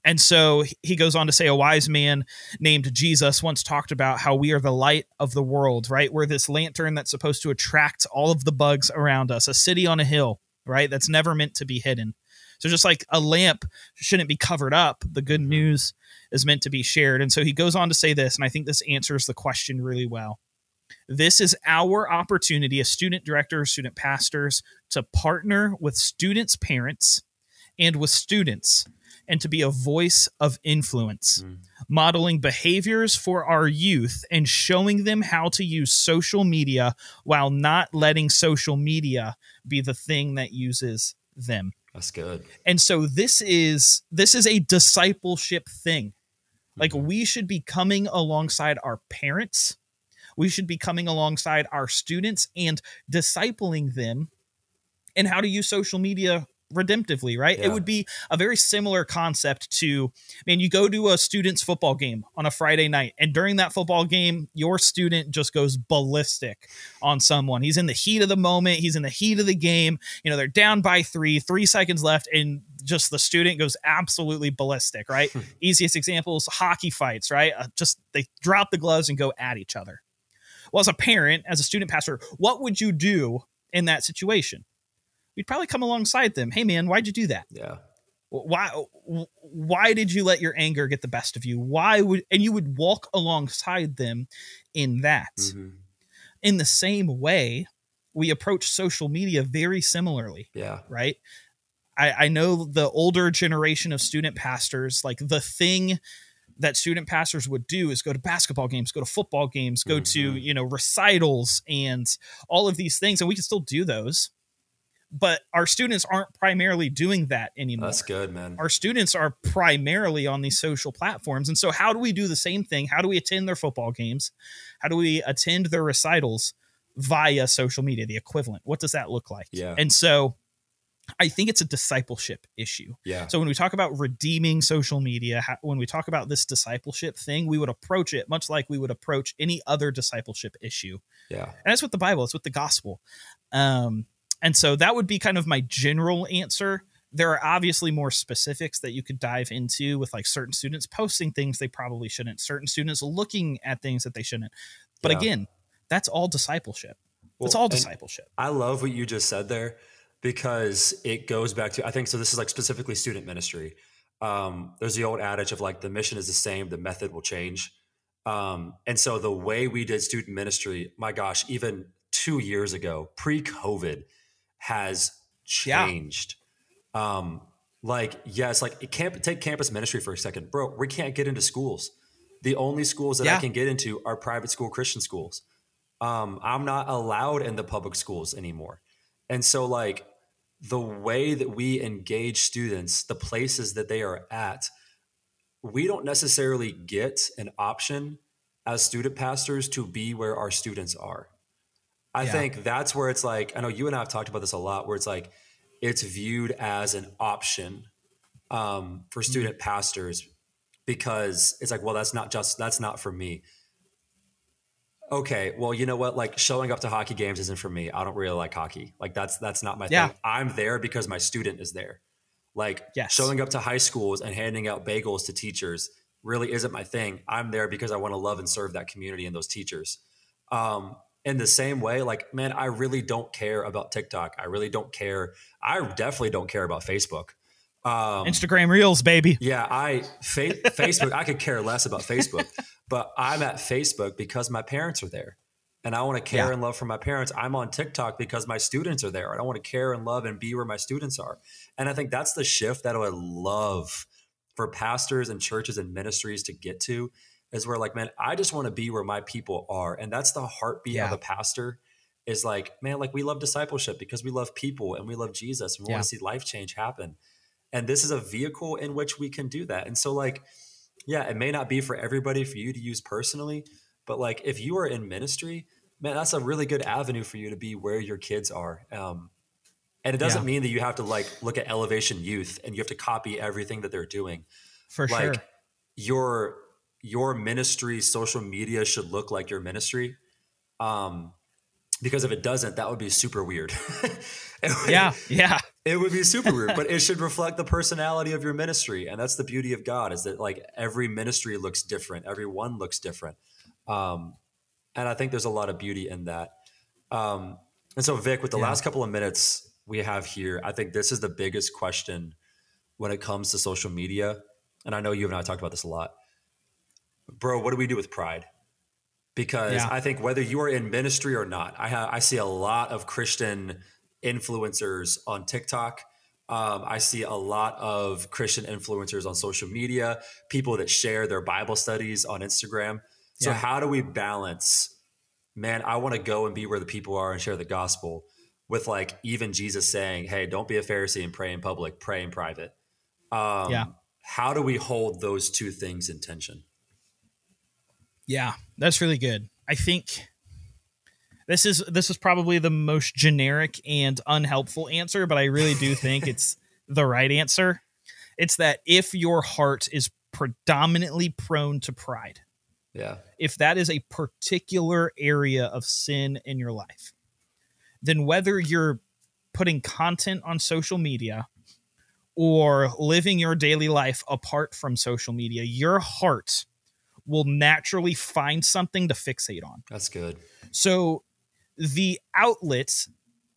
And 0.03 0.19
so 0.19 0.63
he 0.83 0.95
goes 0.95 1.15
on 1.15 1.27
to 1.27 1.33
say 1.33 1.47
a 1.47 1.55
wise 1.55 1.89
man 1.89 2.25
named 2.59 2.93
Jesus 2.93 3.43
once 3.43 3.63
talked 3.63 3.91
about 3.91 4.19
how 4.19 4.35
we 4.35 4.51
are 4.51 4.59
the 4.59 4.71
light 4.71 5.05
of 5.19 5.33
the 5.33 5.43
world, 5.43 5.89
right? 5.89 6.11
We're 6.11 6.25
this 6.25 6.49
lantern 6.49 6.95
that's 6.95 7.11
supposed 7.11 7.41
to 7.43 7.49
attract 7.49 8.05
all 8.11 8.31
of 8.31 8.45
the 8.45 8.51
bugs 8.51 8.91
around 8.93 9.31
us, 9.31 9.47
a 9.47 9.53
city 9.53 9.85
on 9.87 9.99
a 9.99 10.05
hill, 10.05 10.39
right? 10.65 10.89
That's 10.89 11.09
never 11.09 11.35
meant 11.35 11.55
to 11.55 11.65
be 11.65 11.79
hidden. 11.79 12.13
So 12.59 12.67
just 12.69 12.85
like 12.85 13.05
a 13.09 13.19
lamp 13.19 13.65
shouldn't 13.95 14.29
be 14.29 14.37
covered 14.37 14.73
up, 14.73 15.03
the 15.09 15.21
good 15.21 15.41
mm-hmm. 15.41 15.49
news 15.49 15.93
is 16.31 16.45
meant 16.45 16.61
to 16.63 16.69
be 16.69 16.83
shared. 16.83 17.21
And 17.21 17.31
so 17.31 17.43
he 17.43 17.53
goes 17.53 17.75
on 17.75 17.87
to 17.89 17.95
say 17.95 18.13
this, 18.13 18.35
and 18.35 18.43
I 18.43 18.49
think 18.49 18.65
this 18.65 18.83
answers 18.87 19.25
the 19.25 19.33
question 19.33 19.81
really 19.81 20.05
well. 20.05 20.39
This 21.07 21.39
is 21.39 21.55
our 21.65 22.11
opportunity 22.11 22.79
as 22.79 22.89
student 22.89 23.23
directors, 23.23 23.71
student 23.71 23.95
pastors, 23.95 24.61
to 24.91 25.03
partner 25.03 25.73
with 25.79 25.95
students' 25.95 26.55
parents 26.55 27.21
and 27.77 27.95
with 27.95 28.09
students 28.09 28.85
and 29.29 29.39
to 29.39 29.47
be 29.47 29.61
a 29.61 29.69
voice 29.69 30.27
of 30.39 30.59
influence, 30.63 31.43
mm. 31.45 31.57
modeling 31.87 32.39
behaviors 32.39 33.15
for 33.15 33.45
our 33.45 33.67
youth 33.67 34.25
and 34.31 34.49
showing 34.49 35.03
them 35.03 35.21
how 35.21 35.47
to 35.49 35.63
use 35.63 35.93
social 35.93 36.43
media 36.43 36.95
while 37.23 37.51
not 37.51 37.93
letting 37.93 38.29
social 38.29 38.75
media 38.75 39.37
be 39.65 39.79
the 39.79 39.93
thing 39.93 40.35
that 40.35 40.51
uses 40.51 41.15
them. 41.37 41.71
That's 41.93 42.11
good. 42.11 42.43
And 42.65 42.81
so 42.81 43.05
this 43.05 43.41
is 43.41 44.01
this 44.11 44.33
is 44.33 44.47
a 44.47 44.59
discipleship 44.59 45.69
thing. 45.69 46.13
Like 46.75 46.91
mm-hmm. 46.91 47.07
we 47.07 47.25
should 47.25 47.47
be 47.47 47.61
coming 47.61 48.07
alongside 48.07 48.79
our 48.83 48.99
parents. 49.09 49.77
We 50.35 50.49
should 50.49 50.67
be 50.67 50.77
coming 50.77 51.07
alongside 51.07 51.67
our 51.71 51.87
students 51.87 52.47
and 52.55 52.81
discipling 53.11 53.93
them 53.93 54.29
and 55.15 55.27
how 55.27 55.41
to 55.41 55.47
use 55.47 55.67
social 55.67 55.99
media 55.99 56.47
redemptively, 56.73 57.37
right? 57.37 57.57
Yeah. 57.57 57.65
It 57.65 57.73
would 57.73 57.85
be 57.85 58.05
a 58.29 58.37
very 58.37 58.55
similar 58.55 59.05
concept 59.05 59.69
to, 59.79 60.11
I 60.37 60.43
mean, 60.45 60.59
you 60.59 60.69
go 60.69 60.87
to 60.87 61.09
a 61.09 61.17
student's 61.17 61.61
football 61.61 61.95
game 61.95 62.25
on 62.35 62.45
a 62.45 62.51
Friday 62.51 62.87
night, 62.87 63.13
and 63.17 63.33
during 63.33 63.57
that 63.57 63.73
football 63.73 64.05
game, 64.05 64.49
your 64.53 64.79
student 64.79 65.31
just 65.31 65.53
goes 65.53 65.77
ballistic 65.77 66.69
on 67.01 67.19
someone. 67.19 67.61
He's 67.61 67.77
in 67.77 67.85
the 67.85 67.93
heat 67.93 68.21
of 68.21 68.29
the 68.29 68.37
moment, 68.37 68.79
he's 68.79 68.95
in 68.95 69.03
the 69.03 69.09
heat 69.09 69.39
of 69.39 69.45
the 69.45 69.55
game. 69.55 69.99
You 70.23 70.31
know, 70.31 70.37
they're 70.37 70.47
down 70.47 70.81
by 70.81 71.03
three, 71.03 71.39
three 71.39 71.65
seconds 71.65 72.03
left, 72.03 72.27
and 72.33 72.61
just 72.83 73.11
the 73.11 73.19
student 73.19 73.59
goes 73.59 73.75
absolutely 73.83 74.49
ballistic, 74.49 75.09
right? 75.09 75.31
Easiest 75.61 75.95
examples 75.95 76.47
hockey 76.51 76.89
fights, 76.89 77.31
right? 77.31 77.53
Uh, 77.57 77.67
just 77.75 77.99
they 78.13 78.25
drop 78.41 78.71
the 78.71 78.77
gloves 78.77 79.09
and 79.09 79.17
go 79.17 79.33
at 79.37 79.57
each 79.57 79.75
other. 79.75 80.01
Well, 80.71 80.81
as 80.81 80.87
a 80.87 80.93
parent, 80.93 81.43
as 81.47 81.59
a 81.59 81.63
student 81.63 81.89
pastor, 81.89 82.19
what 82.37 82.61
would 82.61 82.79
you 82.79 82.91
do 82.91 83.39
in 83.73 83.85
that 83.85 84.03
situation? 84.03 84.65
We'd 85.39 85.47
probably 85.47 85.67
come 85.67 85.81
alongside 85.81 86.35
them. 86.35 86.51
Hey, 86.51 86.65
man, 86.65 86.89
why'd 86.89 87.07
you 87.07 87.13
do 87.13 87.27
that? 87.27 87.45
Yeah. 87.49 87.77
Why? 88.29 88.69
Why 89.05 89.93
did 89.93 90.11
you 90.11 90.25
let 90.25 90.41
your 90.41 90.53
anger 90.57 90.85
get 90.87 91.01
the 91.01 91.07
best 91.07 91.37
of 91.37 91.45
you? 91.45 91.57
Why 91.57 92.01
would? 92.01 92.25
And 92.29 92.41
you 92.41 92.51
would 92.51 92.77
walk 92.77 93.07
alongside 93.13 93.95
them 93.95 94.27
in 94.73 94.99
that. 95.01 95.31
Mm-hmm. 95.39 95.69
In 96.43 96.57
the 96.57 96.65
same 96.65 97.21
way, 97.21 97.67
we 98.13 98.29
approach 98.31 98.69
social 98.69 99.07
media 99.07 99.43
very 99.43 99.79
similarly. 99.79 100.49
Yeah. 100.53 100.81
Right. 100.89 101.15
I, 101.97 102.11
I 102.11 102.27
know 102.27 102.65
the 102.65 102.89
older 102.89 103.31
generation 103.31 103.93
of 103.93 104.01
student 104.01 104.35
pastors, 104.35 105.05
like 105.05 105.19
the 105.21 105.39
thing 105.39 105.99
that 106.57 106.75
student 106.75 107.07
pastors 107.07 107.47
would 107.47 107.65
do 107.65 107.91
is 107.91 108.01
go 108.01 108.11
to 108.11 108.19
basketball 108.19 108.67
games, 108.67 108.91
go 108.91 108.99
to 108.99 109.05
football 109.05 109.47
games, 109.47 109.85
go 109.85 109.95
mm-hmm. 109.95 110.03
to, 110.03 110.35
you 110.37 110.53
know, 110.53 110.63
recitals 110.63 111.61
and 111.69 112.05
all 112.49 112.67
of 112.67 112.75
these 112.75 112.99
things. 112.99 113.21
And 113.21 113.29
we 113.29 113.35
can 113.35 113.43
still 113.43 113.61
do 113.61 113.85
those 113.85 114.31
but 115.11 115.41
our 115.53 115.65
students 115.65 116.05
aren't 116.05 116.33
primarily 116.35 116.89
doing 116.89 117.27
that 117.27 117.51
anymore. 117.57 117.87
That's 117.87 118.01
good, 118.01 118.33
man. 118.33 118.57
Our 118.59 118.69
students 118.69 119.15
are 119.15 119.35
primarily 119.43 120.27
on 120.27 120.41
these 120.41 120.59
social 120.59 120.91
platforms. 120.91 121.47
And 121.47 121.57
so, 121.57 121.71
how 121.71 121.93
do 121.93 121.99
we 121.99 122.11
do 122.11 122.27
the 122.27 122.35
same 122.35 122.63
thing? 122.63 122.87
How 122.87 123.01
do 123.01 123.07
we 123.07 123.17
attend 123.17 123.47
their 123.47 123.55
football 123.55 123.91
games? 123.91 124.31
How 124.79 124.87
do 124.87 124.95
we 124.95 125.23
attend 125.23 125.67
their 125.67 125.83
recitals 125.83 126.53
via 126.97 127.47
social 127.47 127.83
media, 127.83 128.05
the 128.05 128.17
equivalent? 128.17 128.61
What 128.65 128.79
does 128.79 128.91
that 128.91 129.09
look 129.09 129.31
like? 129.31 129.47
Yeah. 129.51 129.75
And 129.77 129.91
so, 129.91 130.35
I 131.19 131.29
think 131.29 131.49
it's 131.49 131.61
a 131.61 131.65
discipleship 131.65 132.45
issue. 132.57 132.93
Yeah. 133.03 133.27
So 133.27 133.39
when 133.39 133.47
we 133.47 133.53
talk 133.53 133.73
about 133.73 133.97
redeeming 133.97 134.61
social 134.61 134.99
media, 134.99 135.41
how, 135.41 135.57
when 135.61 135.77
we 135.77 135.85
talk 135.85 136.07
about 136.07 136.29
this 136.29 136.45
discipleship 136.45 137.17
thing, 137.17 137.47
we 137.47 137.57
would 137.57 137.69
approach 137.69 138.13
it 138.13 138.29
much 138.29 138.49
like 138.49 138.69
we 138.69 138.77
would 138.77 138.91
approach 138.91 139.33
any 139.39 139.61
other 139.65 139.91
discipleship 139.91 140.55
issue. 140.61 140.99
Yeah. 141.31 141.45
And 141.45 141.55
that's 141.65 141.81
with 141.81 141.91
the 141.91 141.97
Bible, 141.97 142.25
it's 142.25 142.33
with 142.33 142.43
the 142.43 142.51
gospel. 142.51 143.01
Um, 143.51 144.05
and 144.41 144.55
so 144.55 144.75
that 144.75 144.95
would 144.95 145.07
be 145.07 145.19
kind 145.19 145.37
of 145.37 145.47
my 145.47 145.61
general 145.61 146.27
answer. 146.31 146.83
There 147.11 147.31
are 147.31 147.43
obviously 147.43 147.91
more 147.91 148.11
specifics 148.11 148.79
that 148.79 148.91
you 148.91 149.01
could 149.01 149.19
dive 149.19 149.51
into 149.51 149.97
with 149.97 150.13
like 150.13 150.27
certain 150.27 150.53
students 150.53 150.85
posting 150.85 151.31
things 151.31 151.57
they 151.57 151.67
probably 151.67 152.07
shouldn't, 152.07 152.39
certain 152.39 152.67
students 152.67 153.01
looking 153.01 153.57
at 153.63 153.81
things 153.81 154.03
that 154.03 154.13
they 154.13 154.23
shouldn't. 154.23 154.51
But 155.01 155.11
Yeah. 155.11 155.17
again, 155.17 155.47
that's 155.89 156.07
all 156.07 156.27
discipleship. 156.27 156.97
It's 157.41 157.55
all 157.55 157.69
discipleship. 157.69 158.29
I 158.37 158.49
love 158.49 158.81
what 158.81 158.91
you 158.91 159.05
just 159.05 159.27
said 159.29 159.47
there 159.47 159.77
because 160.21 160.93
it 161.03 161.27
goes 161.27 161.53
back 161.53 161.71
to 161.73 161.87
I 161.87 161.91
think 161.91 162.07
so. 162.07 162.17
This 162.17 162.33
is 162.33 162.37
like 162.37 162.49
specifically 162.49 162.95
student 162.95 163.25
ministry. 163.25 163.75
Um, 164.21 164.75
there's 164.79 164.95
the 164.95 165.05
old 165.05 165.21
adage 165.21 165.51
of 165.51 165.61
like 165.61 165.81
the 165.81 165.89
mission 165.89 166.17
is 166.17 166.27
the 166.27 166.33
same, 166.33 166.69
the 166.69 166.77
method 166.77 167.13
will 167.13 167.21
change. 167.21 167.73
Um, 168.25 168.73
and 168.85 168.99
so 168.99 169.17
the 169.17 169.31
way 169.31 169.67
we 169.67 169.85
did 169.85 170.01
student 170.01 170.35
ministry, 170.35 170.91
my 170.97 171.13
gosh, 171.13 171.45
even 171.49 171.85
two 172.11 172.39
years 172.39 172.73
ago, 172.73 173.09
pre-COVID, 173.15 174.03
has 174.59 175.11
Yeah. 175.65 175.87
changed. 175.87 176.35
Um, 176.93 177.41
like 177.81 178.19
yes, 178.25 178.61
like 178.61 178.75
it 178.81 178.91
can't 178.91 179.23
take 179.23 179.41
campus 179.41 179.71
ministry 179.71 180.01
for 180.01 180.13
a 180.13 180.17
second, 180.17 180.51
bro. 180.51 180.75
We 180.77 180.87
can't 180.87 181.15
get 181.15 181.27
into 181.27 181.41
schools. 181.41 181.91
The 182.41 182.55
only 182.55 182.83
schools 182.83 183.17
that 183.17 183.27
I 183.27 183.39
can 183.39 183.51
get 183.51 183.67
into 183.67 184.01
are 184.05 184.15
private 184.15 184.49
school 184.49 184.69
Christian 184.69 185.01
schools. 185.01 185.41
Um, 186.01 186.39
I'm 186.41 186.63
not 186.65 186.87
allowed 186.87 187.41
in 187.41 187.55
the 187.57 187.63
public 187.63 187.95
schools 187.95 188.33
anymore. 188.33 188.81
And 189.29 189.43
so, 189.43 189.65
like, 189.65 190.05
the 190.61 190.79
way 190.79 191.33
that 191.33 191.49
we 191.55 191.81
engage 191.81 192.39
students, 192.41 193.03
the 193.03 193.15
places 193.15 193.73
that 193.73 193.89
they 193.89 194.01
are 194.01 194.25
at, 194.31 194.65
we 195.61 195.87
don't 195.87 196.05
necessarily 196.05 196.71
get 196.71 197.21
an 197.37 197.49
option 197.57 198.19
as 198.65 198.81
student 198.83 199.15
pastors 199.15 199.67
to 199.69 199.85
be 199.85 200.13
where 200.13 200.35
our 200.37 200.51
students 200.51 200.95
are. 200.95 201.27
I 202.19 202.23
Yeah. 202.23 202.31
think 202.31 202.63
that's 202.63 202.93
where 202.93 203.09
it's 203.09 203.23
like, 203.23 203.53
I 203.55 203.61
know 203.61 203.67
you 203.67 203.87
and 203.87 203.95
I 203.95 203.99
have 203.99 204.09
talked 204.09 204.29
about 204.29 204.39
this 204.39 204.51
a 204.51 204.57
lot, 204.57 204.87
where 204.87 204.95
it's 204.95 205.07
like, 205.07 205.31
it's 205.81 206.01
viewed 206.03 206.51
as 206.51 206.93
an 206.95 207.07
option 207.19 207.85
um, 208.51 209.05
for 209.11 209.21
student 209.21 209.59
pastors 209.59 210.27
because 210.85 211.57
it's 211.61 211.71
like, 211.71 211.83
well, 211.83 211.93
that's 211.95 212.13
not 212.13 212.31
just, 212.31 212.57
that's 212.57 212.79
not 212.79 212.99
for 212.99 213.11
me. 213.11 213.43
Okay 215.11 215.55
well 215.57 215.73
you 215.73 215.85
know 215.87 215.95
what? 215.95 216.15
Like 216.15 216.37
showing 216.37 216.71
up 216.71 216.81
to 216.81 216.89
hockey 216.89 217.15
games 217.15 217.39
isn't 217.39 217.57
for 217.57 217.69
me. 217.69 217.89
I 217.89 218.03
don't 218.03 218.15
really 218.15 218.35
like 218.35 218.53
hockey. 218.53 218.93
Like 218.99 219.13
that's 219.15 219.37
that's 219.39 219.63
not 219.63 219.79
my 219.79 219.87
Yeah. 219.89 220.09
thing. 220.09 220.17
I'm 220.23 220.49
there 220.55 220.77
because 220.77 221.07
my 221.07 221.17
student 221.17 221.59
is 221.59 221.73
there. 221.73 222.01
Like 222.53 222.85
Yes. 222.95 223.11
showing 223.13 223.41
up 223.41 223.49
to 223.49 223.59
high 223.59 223.77
schools 223.79 224.21
and 224.21 224.35
handing 224.35 224.67
out 224.67 224.85
bagels 224.85 225.25
to 225.25 225.33
teachers 225.33 225.89
really 226.21 226.51
isn't 226.51 226.71
my 226.71 226.83
thing. 226.83 227.21
I'm 227.27 227.49
there 227.49 227.67
because 227.67 227.91
i 227.91 227.95
want 227.95 228.11
to 228.11 228.17
love 228.17 228.37
and 228.37 228.47
serve 228.47 228.73
that 228.73 228.87
community 228.87 229.25
and 229.25 229.35
those 229.35 229.47
teachers. 229.47 229.97
Um 230.51 230.95
in 231.25 231.37
the 231.37 231.47
same 231.47 231.81
way 231.81 232.01
like 232.01 232.33
man 232.33 232.51
i 232.53 232.65
really 232.65 233.01
don't 233.01 233.31
care 233.33 233.63
about 233.63 233.91
tiktok 233.91 234.35
i 234.39 234.45
really 234.45 234.69
don't 234.69 234.91
care 234.93 235.33
i 235.61 235.79
definitely 235.95 236.29
don't 236.29 236.49
care 236.49 236.63
about 236.63 236.81
facebook 236.81 237.29
um 237.85 238.25
Instagram 238.25 238.67
Reels, 238.67 239.01
baby. 239.01 239.37
yeah, 239.39 239.65
I 239.69 240.01
fa- 240.21 240.49
Facebook. 240.65 241.13
I 241.13 241.23
could 241.23 241.39
care 241.39 241.61
less 241.61 241.85
about 241.85 242.01
Facebook, 242.01 242.45
but 242.89 243.09
I'm 243.17 243.41
at 243.41 243.55
Facebook 243.55 244.17
because 244.17 244.49
my 244.49 244.61
parents 244.61 245.01
are 245.01 245.07
there, 245.07 245.37
and 245.85 245.95
I 245.95 246.01
want 246.01 246.17
to 246.17 246.21
care 246.21 246.47
Yeah. 246.47 246.51
and 246.51 246.61
love 246.61 246.75
for 246.75 246.83
my 246.83 246.97
parents. 246.97 247.31
I'm 247.37 247.55
on 247.55 247.71
TikTok 247.71 248.17
because 248.17 248.47
my 248.49 248.57
students 248.57 249.05
are 249.05 249.11
there, 249.11 249.31
and 249.31 249.39
I 249.39 249.45
want 249.45 249.63
to 249.63 249.69
care 249.71 249.93
and 249.93 250.03
love 250.03 250.25
and 250.25 250.37
be 250.37 250.53
where 250.55 250.65
my 250.65 250.75
students 250.75 251.19
are. 251.19 251.37
And 251.77 251.87
I 251.87 251.93
think 251.93 252.11
that's 252.11 252.33
the 252.33 252.43
shift 252.43 252.83
that 252.83 252.97
I 252.97 252.99
would 252.99 253.13
love 253.13 254.05
for 254.57 254.67
pastors 254.67 255.29
and 255.29 255.39
churches 255.39 255.77
and 255.77 255.93
ministries 255.93 256.43
to 256.43 256.53
get 256.53 256.81
to, 256.81 257.09
is 257.51 257.65
where 257.67 257.77
like, 257.77 257.95
man, 257.95 258.09
I 258.19 258.35
just 258.35 258.53
want 258.53 258.65
to 258.65 258.71
be 258.71 258.89
where 258.89 259.03
my 259.03 259.21
people 259.21 259.65
are, 259.69 259.95
and 259.95 260.11
that's 260.11 260.31
the 260.33 260.45
heartbeat 260.45 260.95
Yeah. 260.95 261.05
of 261.07 261.11
a 261.13 261.17
pastor. 261.17 261.79
Is 262.25 262.45
like, 262.45 262.73
man, 262.83 262.99
like 262.99 263.11
we 263.13 263.23
love 263.23 263.39
discipleship 263.39 263.97
because 263.97 264.23
we 264.23 264.29
love 264.29 264.53
people 264.53 264.93
and 264.93 265.07
we 265.07 265.15
love 265.15 265.33
Jesus 265.33 265.77
and 265.79 265.87
we 265.87 265.91
Yeah. 265.91 265.95
want 265.95 266.03
to 266.03 266.09
see 266.09 266.19
life 266.19 266.45
change 266.45 266.75
happen 266.75 267.15
and 267.73 267.87
this 267.87 268.03
is 268.03 268.11
a 268.11 268.19
vehicle 268.19 268.75
in 268.75 268.93
which 268.93 269.17
we 269.17 269.29
can 269.29 269.47
do 269.47 269.65
that 269.65 269.85
and 269.87 269.97
so 269.97 270.11
like 270.13 270.41
yeah 271.07 271.23
it 271.23 271.37
may 271.37 271.49
not 271.51 271.69
be 271.69 271.81
for 271.81 271.95
everybody 271.95 272.43
for 272.43 272.57
you 272.57 272.73
to 272.73 272.79
use 272.79 272.99
personally 273.01 273.63
but 274.05 274.19
like 274.19 274.41
if 274.43 274.59
you 274.59 274.77
are 274.77 274.85
in 274.87 275.07
ministry 275.07 275.65
man 276.01 276.15
that's 276.15 276.33
a 276.33 276.39
really 276.39 276.65
good 276.65 276.81
avenue 276.83 277.23
for 277.23 277.37
you 277.37 277.49
to 277.51 277.55
be 277.55 277.73
where 277.75 277.99
your 277.99 278.17
kids 278.17 278.49
are 278.51 278.85
um, 278.91 279.29
and 280.03 280.13
it 280.15 280.17
doesn't 280.19 280.41
Yeah. 280.43 280.45
mean 280.47 280.61
that 280.63 280.69
you 280.69 280.79
have 280.81 280.95
to 280.95 281.03
like 281.03 281.27
look 281.43 281.57
at 281.59 281.67
elevation 281.67 282.23
youth 282.23 282.59
and 282.63 282.75
you 282.75 282.79
have 282.79 282.87
to 282.87 282.95
copy 282.95 283.39
everything 283.39 283.81
that 283.81 283.91
they're 283.91 284.05
doing 284.05 284.45
For 284.89 285.07
like 285.07 285.33
sure. 285.35 285.43
your 285.95 286.55
your 287.01 287.33
ministry 287.33 288.01
social 288.01 288.41
media 288.41 288.85
should 288.85 289.11
look 289.11 289.31
like 289.31 289.49
your 289.49 289.59
ministry 289.61 290.15
um 290.79 291.33
because 292.01 292.23
if 292.23 292.31
it 292.31 292.43
doesn't 292.43 292.75
that 292.77 292.89
would 292.89 292.99
be 292.99 293.09
super 293.09 293.43
weird 293.43 293.71
would- 294.03 294.19
Yeah. 294.89 295.13
Yeah. 295.29 295.57
it 295.85 295.97
would 295.97 296.11
be 296.11 296.23
super 296.23 296.53
weird, 296.53 296.73
but 296.75 296.89
it 296.91 296.99
should 297.05 297.19
reflect 297.21 297.57
the 297.57 297.63
personality 297.63 298.33
of 298.33 298.43
your 298.43 298.53
ministry, 298.53 299.07
and 299.07 299.19
that's 299.19 299.35
the 299.35 299.43
beauty 299.45 299.71
of 299.73 299.83
God 299.85 300.11
is 300.11 300.23
that 300.23 300.39
like 300.39 300.63
every 300.75 301.07
ministry 301.07 301.57
looks 301.57 301.81
different, 301.83 302.25
every 302.25 302.45
one 302.45 302.77
looks 302.77 302.99
different, 302.99 303.37
um, 303.87 304.33
and 304.95 305.07
I 305.07 305.13
think 305.13 305.31
there's 305.31 305.45
a 305.45 305.49
lot 305.49 305.69
of 305.69 305.77
beauty 305.79 306.09
in 306.09 306.25
that. 306.25 306.49
Um, 307.11 307.57
and 307.95 308.03
so, 308.03 308.15
Vic, 308.17 308.41
with 308.41 308.51
the 308.51 308.57
Yeah. 308.57 308.63
last 308.65 308.83
couple 308.83 309.01
of 309.03 309.09
minutes 309.09 309.69
we 309.87 309.99
have 309.99 310.25
here, 310.25 310.59
I 310.63 310.73
think 310.73 310.91
this 310.93 311.11
is 311.13 311.21
the 311.21 311.29
biggest 311.29 311.73
question 311.73 312.35
when 312.97 313.11
it 313.13 313.21
comes 313.21 313.51
to 313.51 313.57
social 313.57 313.89
media, 313.89 314.37
and 314.85 314.93
I 314.93 314.99
know 314.99 315.13
you 315.13 315.25
and 315.25 315.35
I 315.35 315.41
talked 315.41 315.61
about 315.61 315.71
this 315.71 315.83
a 315.83 315.87
lot, 315.87 316.11
bro. 317.37 317.59
What 317.59 317.71
do 317.71 317.77
we 317.77 317.87
do 317.87 317.95
with 317.95 318.09
pride? 318.11 318.45
Because 319.35 319.73
Yeah. 319.73 319.87
I 319.89 319.99
think 320.01 320.21
whether 320.21 320.41
you 320.41 320.59
are 320.61 320.69
in 320.69 320.89
ministry 320.89 321.35
or 321.35 321.45
not, 321.45 321.75
I 321.77 321.87
have 321.89 322.09
I 322.11 322.19
see 322.19 322.37
a 322.37 322.45
lot 322.45 322.89
of 322.89 323.05
Christian 323.05 323.81
influencers 324.23 325.17
on 325.27 325.45
TikTok. 325.45 326.01
Um, 326.49 326.83
I 326.85 326.97
see 326.97 327.21
a 327.23 327.33
lot 327.33 327.77
of 327.77 328.31
Christian 328.31 328.65
influencers 328.65 329.25
on 329.25 329.35
social 329.35 329.67
media, 329.69 330.19
people 330.49 330.77
that 330.77 330.89
share 330.89 331.27
their 331.27 331.41
Bible 331.41 331.75
studies 331.75 332.25
on 332.25 332.41
Instagram. 332.41 333.01
So, 333.35 333.51
Yeah. 333.51 333.55
how 333.55 333.79
do 333.79 333.87
we 333.87 334.01
balance, 334.01 334.95
man, 335.55 335.83
I 335.83 335.97
want 335.97 336.15
to 336.15 336.21
go 336.21 336.47
and 336.47 336.55
be 336.55 336.65
where 336.65 336.79
the 336.79 336.87
people 336.87 337.15
are 337.15 337.31
and 337.31 337.39
share 337.41 337.55
the 337.55 337.65
gospel 337.65 338.25
with 338.67 338.87
like 338.87 339.19
even 339.23 339.53
Jesus 339.53 339.89
saying, 339.91 340.25
hey, 340.25 340.47
don't 340.47 340.67
be 340.67 340.77
a 340.77 340.81
Pharisee 340.81 341.23
and 341.23 341.31
pray 341.31 341.53
in 341.53 341.61
public, 341.61 341.99
pray 341.99 342.23
in 342.23 342.31
private. 342.31 342.71
Um, 343.31 343.71
Yeah. 343.71 343.85
How 344.23 344.53
do 344.53 344.61
we 344.61 344.75
hold 344.77 345.21
those 345.21 345.49
two 345.49 345.71
things 345.71 346.09
in 346.09 346.19
tension? 346.19 346.63
Yeah, 348.29 348.53
that's 348.77 349.01
really 349.01 349.17
good. 349.17 349.49
I 349.67 349.73
think 349.73 350.27
this 351.47 351.65
is 351.65 351.83
this 351.87 352.11
is 352.11 352.17
probably 352.17 352.59
the 352.59 352.69
most 352.69 353.15
generic 353.15 353.81
and 353.87 354.21
unhelpful 354.27 354.87
answer, 354.87 355.25
but 355.25 355.39
I 355.39 355.45
really 355.45 355.73
do 355.73 355.95
think 355.95 356.27
it's 356.27 356.55
the 356.87 357.07
right 357.07 357.31
answer. 357.31 357.81
It's 358.37 358.57
that 358.57 358.81
if 358.85 359.15
your 359.15 359.41
heart 359.41 359.87
is 359.91 360.11
predominantly 360.31 361.29
prone 361.29 361.79
to 361.79 361.91
pride, 361.91 362.41
Yeah. 362.93 363.15
if 363.39 363.55
that 363.57 363.79
is 363.79 363.89
a 363.89 363.99
particular 364.11 365.11
area 365.17 365.65
of 365.65 365.83
sin 365.83 366.39
in 366.45 366.59
your 366.59 366.71
life, 366.71 367.13
then 367.99 368.27
whether 368.27 368.59
you're 368.59 368.99
putting 369.55 369.81
content 369.81 370.41
on 370.45 370.59
social 370.59 370.99
media 370.99 371.47
or 372.35 372.91
living 372.99 373.39
your 373.39 373.55
daily 373.55 373.89
life 373.89 374.23
apart 374.27 374.75
from 374.75 374.95
social 374.95 375.33
media, 375.33 375.63
your 375.63 375.97
heart 375.97 376.65
will 377.29 377.45
naturally 377.45 378.13
find 378.13 378.65
something 378.65 379.07
to 379.07 379.13
fixate 379.13 379.63
on. 379.63 379.83
That's 379.89 380.09
good. 380.09 380.37
So 380.71 381.23
the 381.77 382.19
outlet 382.35 383.07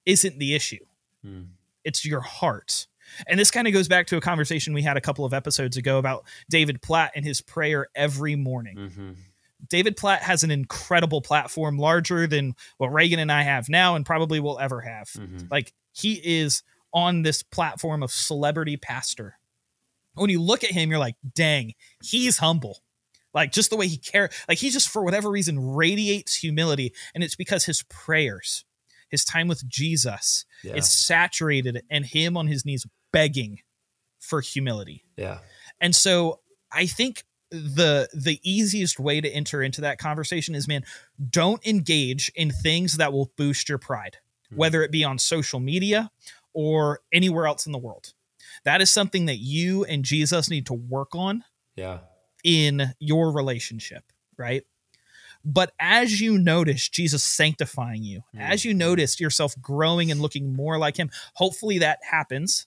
isn't 0.06 0.38
the 0.38 0.54
issue. 0.54 0.84
Hmm. 1.24 1.42
It's 1.84 2.04
your 2.04 2.20
heart. 2.20 2.86
And 3.26 3.38
this 3.38 3.50
kind 3.50 3.66
of 3.66 3.72
goes 3.72 3.88
back 3.88 4.06
to 4.08 4.16
a 4.16 4.20
conversation 4.20 4.72
we 4.74 4.82
had 4.82 4.96
a 4.96 5.00
couple 5.00 5.24
of 5.24 5.34
episodes 5.34 5.76
ago 5.76 5.98
about 5.98 6.24
David 6.48 6.80
Platt 6.82 7.12
and 7.16 7.24
his 7.24 7.40
prayer 7.40 7.88
every 7.94 8.36
morning. 8.36 8.90
hmm 8.94 9.10
David 9.68 9.96
Platt 9.96 10.22
has 10.22 10.42
an 10.42 10.50
incredible 10.50 11.20
platform, 11.22 11.78
larger 11.78 12.26
than 12.26 12.56
what 12.78 12.92
Reagan 12.92 13.20
and 13.20 13.30
I 13.30 13.42
have 13.42 13.68
now, 13.68 13.94
and 13.94 14.04
probably 14.04 14.40
will 14.40 14.58
ever 14.58 14.80
have. 14.80 15.08
hmm 15.14 15.38
Like 15.50 15.72
he 15.92 16.14
is 16.14 16.62
on 16.92 17.22
this 17.22 17.42
platform 17.44 18.02
of 18.02 18.10
celebrity 18.10 18.76
pastor. 18.76 19.38
When 20.14 20.30
you 20.30 20.42
look 20.42 20.64
at 20.64 20.72
him, 20.72 20.90
you're 20.90 20.98
like, 20.98 21.14
dang, 21.34 21.74
he's 22.02 22.38
humble. 22.38 22.80
Like 23.34 23.52
just 23.52 23.70
the 23.70 23.76
way 23.76 23.86
he 23.88 23.96
care, 23.96 24.30
like 24.48 24.58
he 24.58 24.70
just 24.70 24.88
for 24.88 25.02
whatever 25.02 25.30
reason 25.30 25.74
radiates 25.74 26.34
humility, 26.36 26.92
and 27.14 27.24
it's 27.24 27.36
because 27.36 27.64
his 27.64 27.82
prayers, 27.84 28.64
his 29.08 29.24
time 29.24 29.48
with 29.48 29.66
Jesus, 29.68 30.44
Yeah. 30.62 30.74
is 30.74 30.90
saturated 30.90 31.82
and 31.90 32.04
him 32.06 32.36
on 32.36 32.46
his 32.46 32.64
knees 32.64 32.86
begging 33.12 33.60
for 34.20 34.40
humility. 34.40 35.04
yeah. 35.16 35.38
And 35.80 35.96
so 35.96 36.40
I 36.70 36.86
think 36.86 37.24
the 37.50 38.08
the 38.14 38.40
easiest 38.42 38.98
way 39.00 39.20
to 39.20 39.28
enter 39.28 39.62
into 39.62 39.80
that 39.82 39.98
conversation 39.98 40.54
is 40.54 40.66
man, 40.68 40.84
don't 41.30 41.64
engage 41.66 42.30
in 42.34 42.50
things 42.50 42.96
that 42.98 43.12
will 43.12 43.32
boost 43.36 43.68
your 43.68 43.78
pride, 43.78 44.18
Mhm. 44.52 44.56
whether 44.56 44.82
it 44.82 44.90
be 44.90 45.04
on 45.04 45.18
social 45.18 45.60
media 45.60 46.10
or 46.54 47.00
anywhere 47.12 47.46
else 47.46 47.66
in 47.66 47.72
the 47.72 47.78
world. 47.78 48.14
That 48.64 48.80
is 48.80 48.90
something 48.90 49.26
that 49.26 49.38
you 49.38 49.84
and 49.84 50.04
Jesus 50.04 50.48
need 50.48 50.64
to 50.66 50.74
work 50.74 51.14
on 51.14 51.44
Yeah. 51.76 52.00
In 52.42 52.94
your 52.98 53.32
relationship, 53.32 54.04
right? 54.36 54.64
But 55.44 55.72
as 55.80 56.20
you 56.20 56.38
notice 56.38 56.88
Jesus 56.88 57.24
sanctifying 57.24 58.02
you, 58.02 58.22
hmm. 58.32 58.40
as 58.40 58.64
you 58.64 58.74
notice 58.74 59.20
yourself 59.20 59.54
growing 59.60 60.10
and 60.10 60.20
looking 60.20 60.54
more 60.54 60.78
like 60.78 60.96
him, 60.96 61.10
hopefully 61.34 61.78
that 61.78 61.98
happens, 62.08 62.66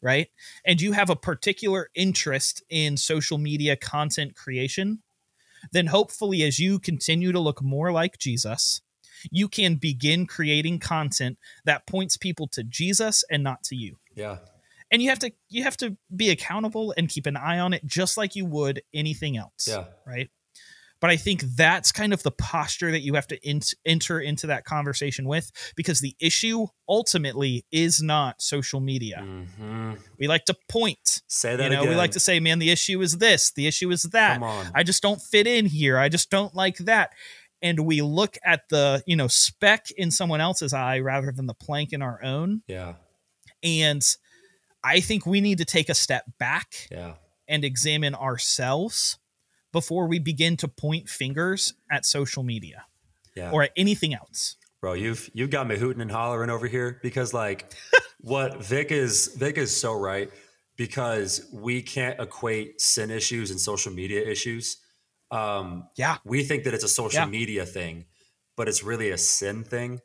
right? 0.00 0.28
And 0.64 0.80
you 0.80 0.92
have 0.92 1.10
a 1.10 1.16
particular 1.16 1.90
interest 1.94 2.62
in 2.68 2.96
social 2.96 3.38
media 3.38 3.76
content 3.76 4.36
creation, 4.36 5.02
then 5.72 5.86
hopefully 5.86 6.42
as 6.42 6.60
you 6.60 6.78
continue 6.78 7.32
to 7.32 7.40
look 7.40 7.62
more 7.62 7.90
like 7.90 8.18
Jesus, 8.18 8.82
you 9.30 9.48
can 9.48 9.76
begin 9.76 10.26
creating 10.26 10.78
content 10.78 11.38
that 11.64 11.86
points 11.86 12.16
people 12.16 12.46
to 12.48 12.62
Jesus 12.62 13.24
and 13.30 13.42
not 13.42 13.62
to 13.64 13.74
you 13.74 13.96
Yeah. 14.14 14.38
And 14.90 15.02
you 15.02 15.08
have 15.10 15.18
to 15.20 15.30
you 15.48 15.62
have 15.64 15.76
to 15.76 15.96
be 16.14 16.30
accountable 16.30 16.94
and 16.96 17.08
keep 17.08 17.26
an 17.26 17.36
eye 17.36 17.58
on 17.58 17.72
it 17.72 17.84
just 17.86 18.16
like 18.16 18.36
you 18.36 18.44
would 18.46 18.82
anything 18.94 19.36
else 19.36 19.66
Yeah. 19.68 19.84
right 20.06 20.30
but 21.00 21.10
i 21.10 21.16
think 21.16 21.42
that's 21.42 21.92
kind 21.92 22.12
of 22.14 22.22
the 22.22 22.30
posture 22.30 22.90
that 22.90 23.00
you 23.00 23.14
have 23.14 23.26
to 23.28 23.46
ent- 23.46 23.74
enter 23.84 24.18
into 24.20 24.46
that 24.46 24.64
conversation 24.64 25.26
with 25.26 25.50
because 25.76 26.00
the 26.00 26.14
issue 26.20 26.66
ultimately 26.88 27.64
is 27.70 28.02
not 28.02 28.40
social 28.40 28.80
media 28.80 29.18
hmm 29.18 29.92
we 30.18 30.26
like 30.28 30.44
to 30.46 30.54
point 30.68 31.22
Say 31.26 31.56
that 31.56 31.62
you 31.64 31.70
know 31.70 31.80
again. 31.82 31.90
we 31.90 31.96
like 31.96 32.12
to 32.12 32.20
say 32.20 32.40
man 32.40 32.58
the 32.58 32.70
issue 32.70 33.00
is 33.02 33.18
this 33.18 33.52
the 33.52 33.66
issue 33.66 33.90
is 33.90 34.02
that 34.04 34.34
Come 34.34 34.44
on. 34.44 34.66
i 34.74 34.82
just 34.82 35.02
don't 35.02 35.20
fit 35.20 35.46
in 35.46 35.66
here 35.66 35.98
i 35.98 36.08
just 36.08 36.30
don't 36.30 36.54
like 36.54 36.78
that 36.78 37.10
and 37.62 37.80
we 37.80 38.02
look 38.02 38.36
at 38.44 38.68
the 38.68 39.02
you 39.06 39.16
know 39.16 39.28
speck 39.28 39.90
in 39.96 40.10
someone 40.10 40.40
else's 40.40 40.72
eye 40.72 41.00
rather 41.00 41.32
than 41.32 41.46
the 41.46 41.54
plank 41.54 41.92
in 41.92 42.02
our 42.02 42.22
own 42.22 42.62
yeah. 42.68 42.94
and 43.62 44.02
I 44.86 45.00
think 45.00 45.26
we 45.26 45.40
need 45.40 45.58
to 45.58 45.64
take 45.64 45.88
a 45.88 45.94
step 45.94 46.24
back 46.38 46.88
Yeah. 46.90 47.14
and 47.48 47.64
examine 47.64 48.14
ourselves 48.14 49.18
before 49.72 50.06
we 50.06 50.18
begin 50.18 50.56
to 50.58 50.68
point 50.68 51.08
fingers 51.08 51.74
at 51.90 52.06
social 52.06 52.42
media 52.42 52.86
Yeah. 53.34 53.50
or 53.50 53.64
at 53.64 53.72
anything 53.76 54.14
else. 54.14 54.56
Bro, 54.80 54.94
you've 54.94 55.28
you've 55.34 55.50
got 55.50 55.66
me 55.66 55.76
hooting 55.76 56.00
and 56.02 56.10
hollering 56.10 56.50
over 56.50 56.66
here 56.68 57.00
because 57.02 57.34
like 57.34 57.72
what 58.20 58.62
Vic 58.64 58.92
is 58.92 59.34
Vic 59.36 59.58
is 59.58 59.74
so 59.76 59.92
right 59.92 60.30
because 60.76 61.48
we 61.52 61.82
can't 61.82 62.20
equate 62.20 62.80
sin 62.80 63.10
issues 63.10 63.50
and 63.50 63.58
social 63.58 63.92
media 63.92 64.22
issues. 64.24 64.76
Um, 65.30 65.88
Yeah. 65.96 66.18
we 66.24 66.44
think 66.44 66.64
that 66.64 66.74
it's 66.74 66.84
a 66.84 66.88
social 66.88 67.22
Yeah. 67.22 67.26
media 67.40 67.66
thing, 67.66 68.04
but 68.56 68.68
it's 68.68 68.82
really 68.84 69.10
a 69.10 69.18
sin 69.18 69.64
thing. 69.64 70.00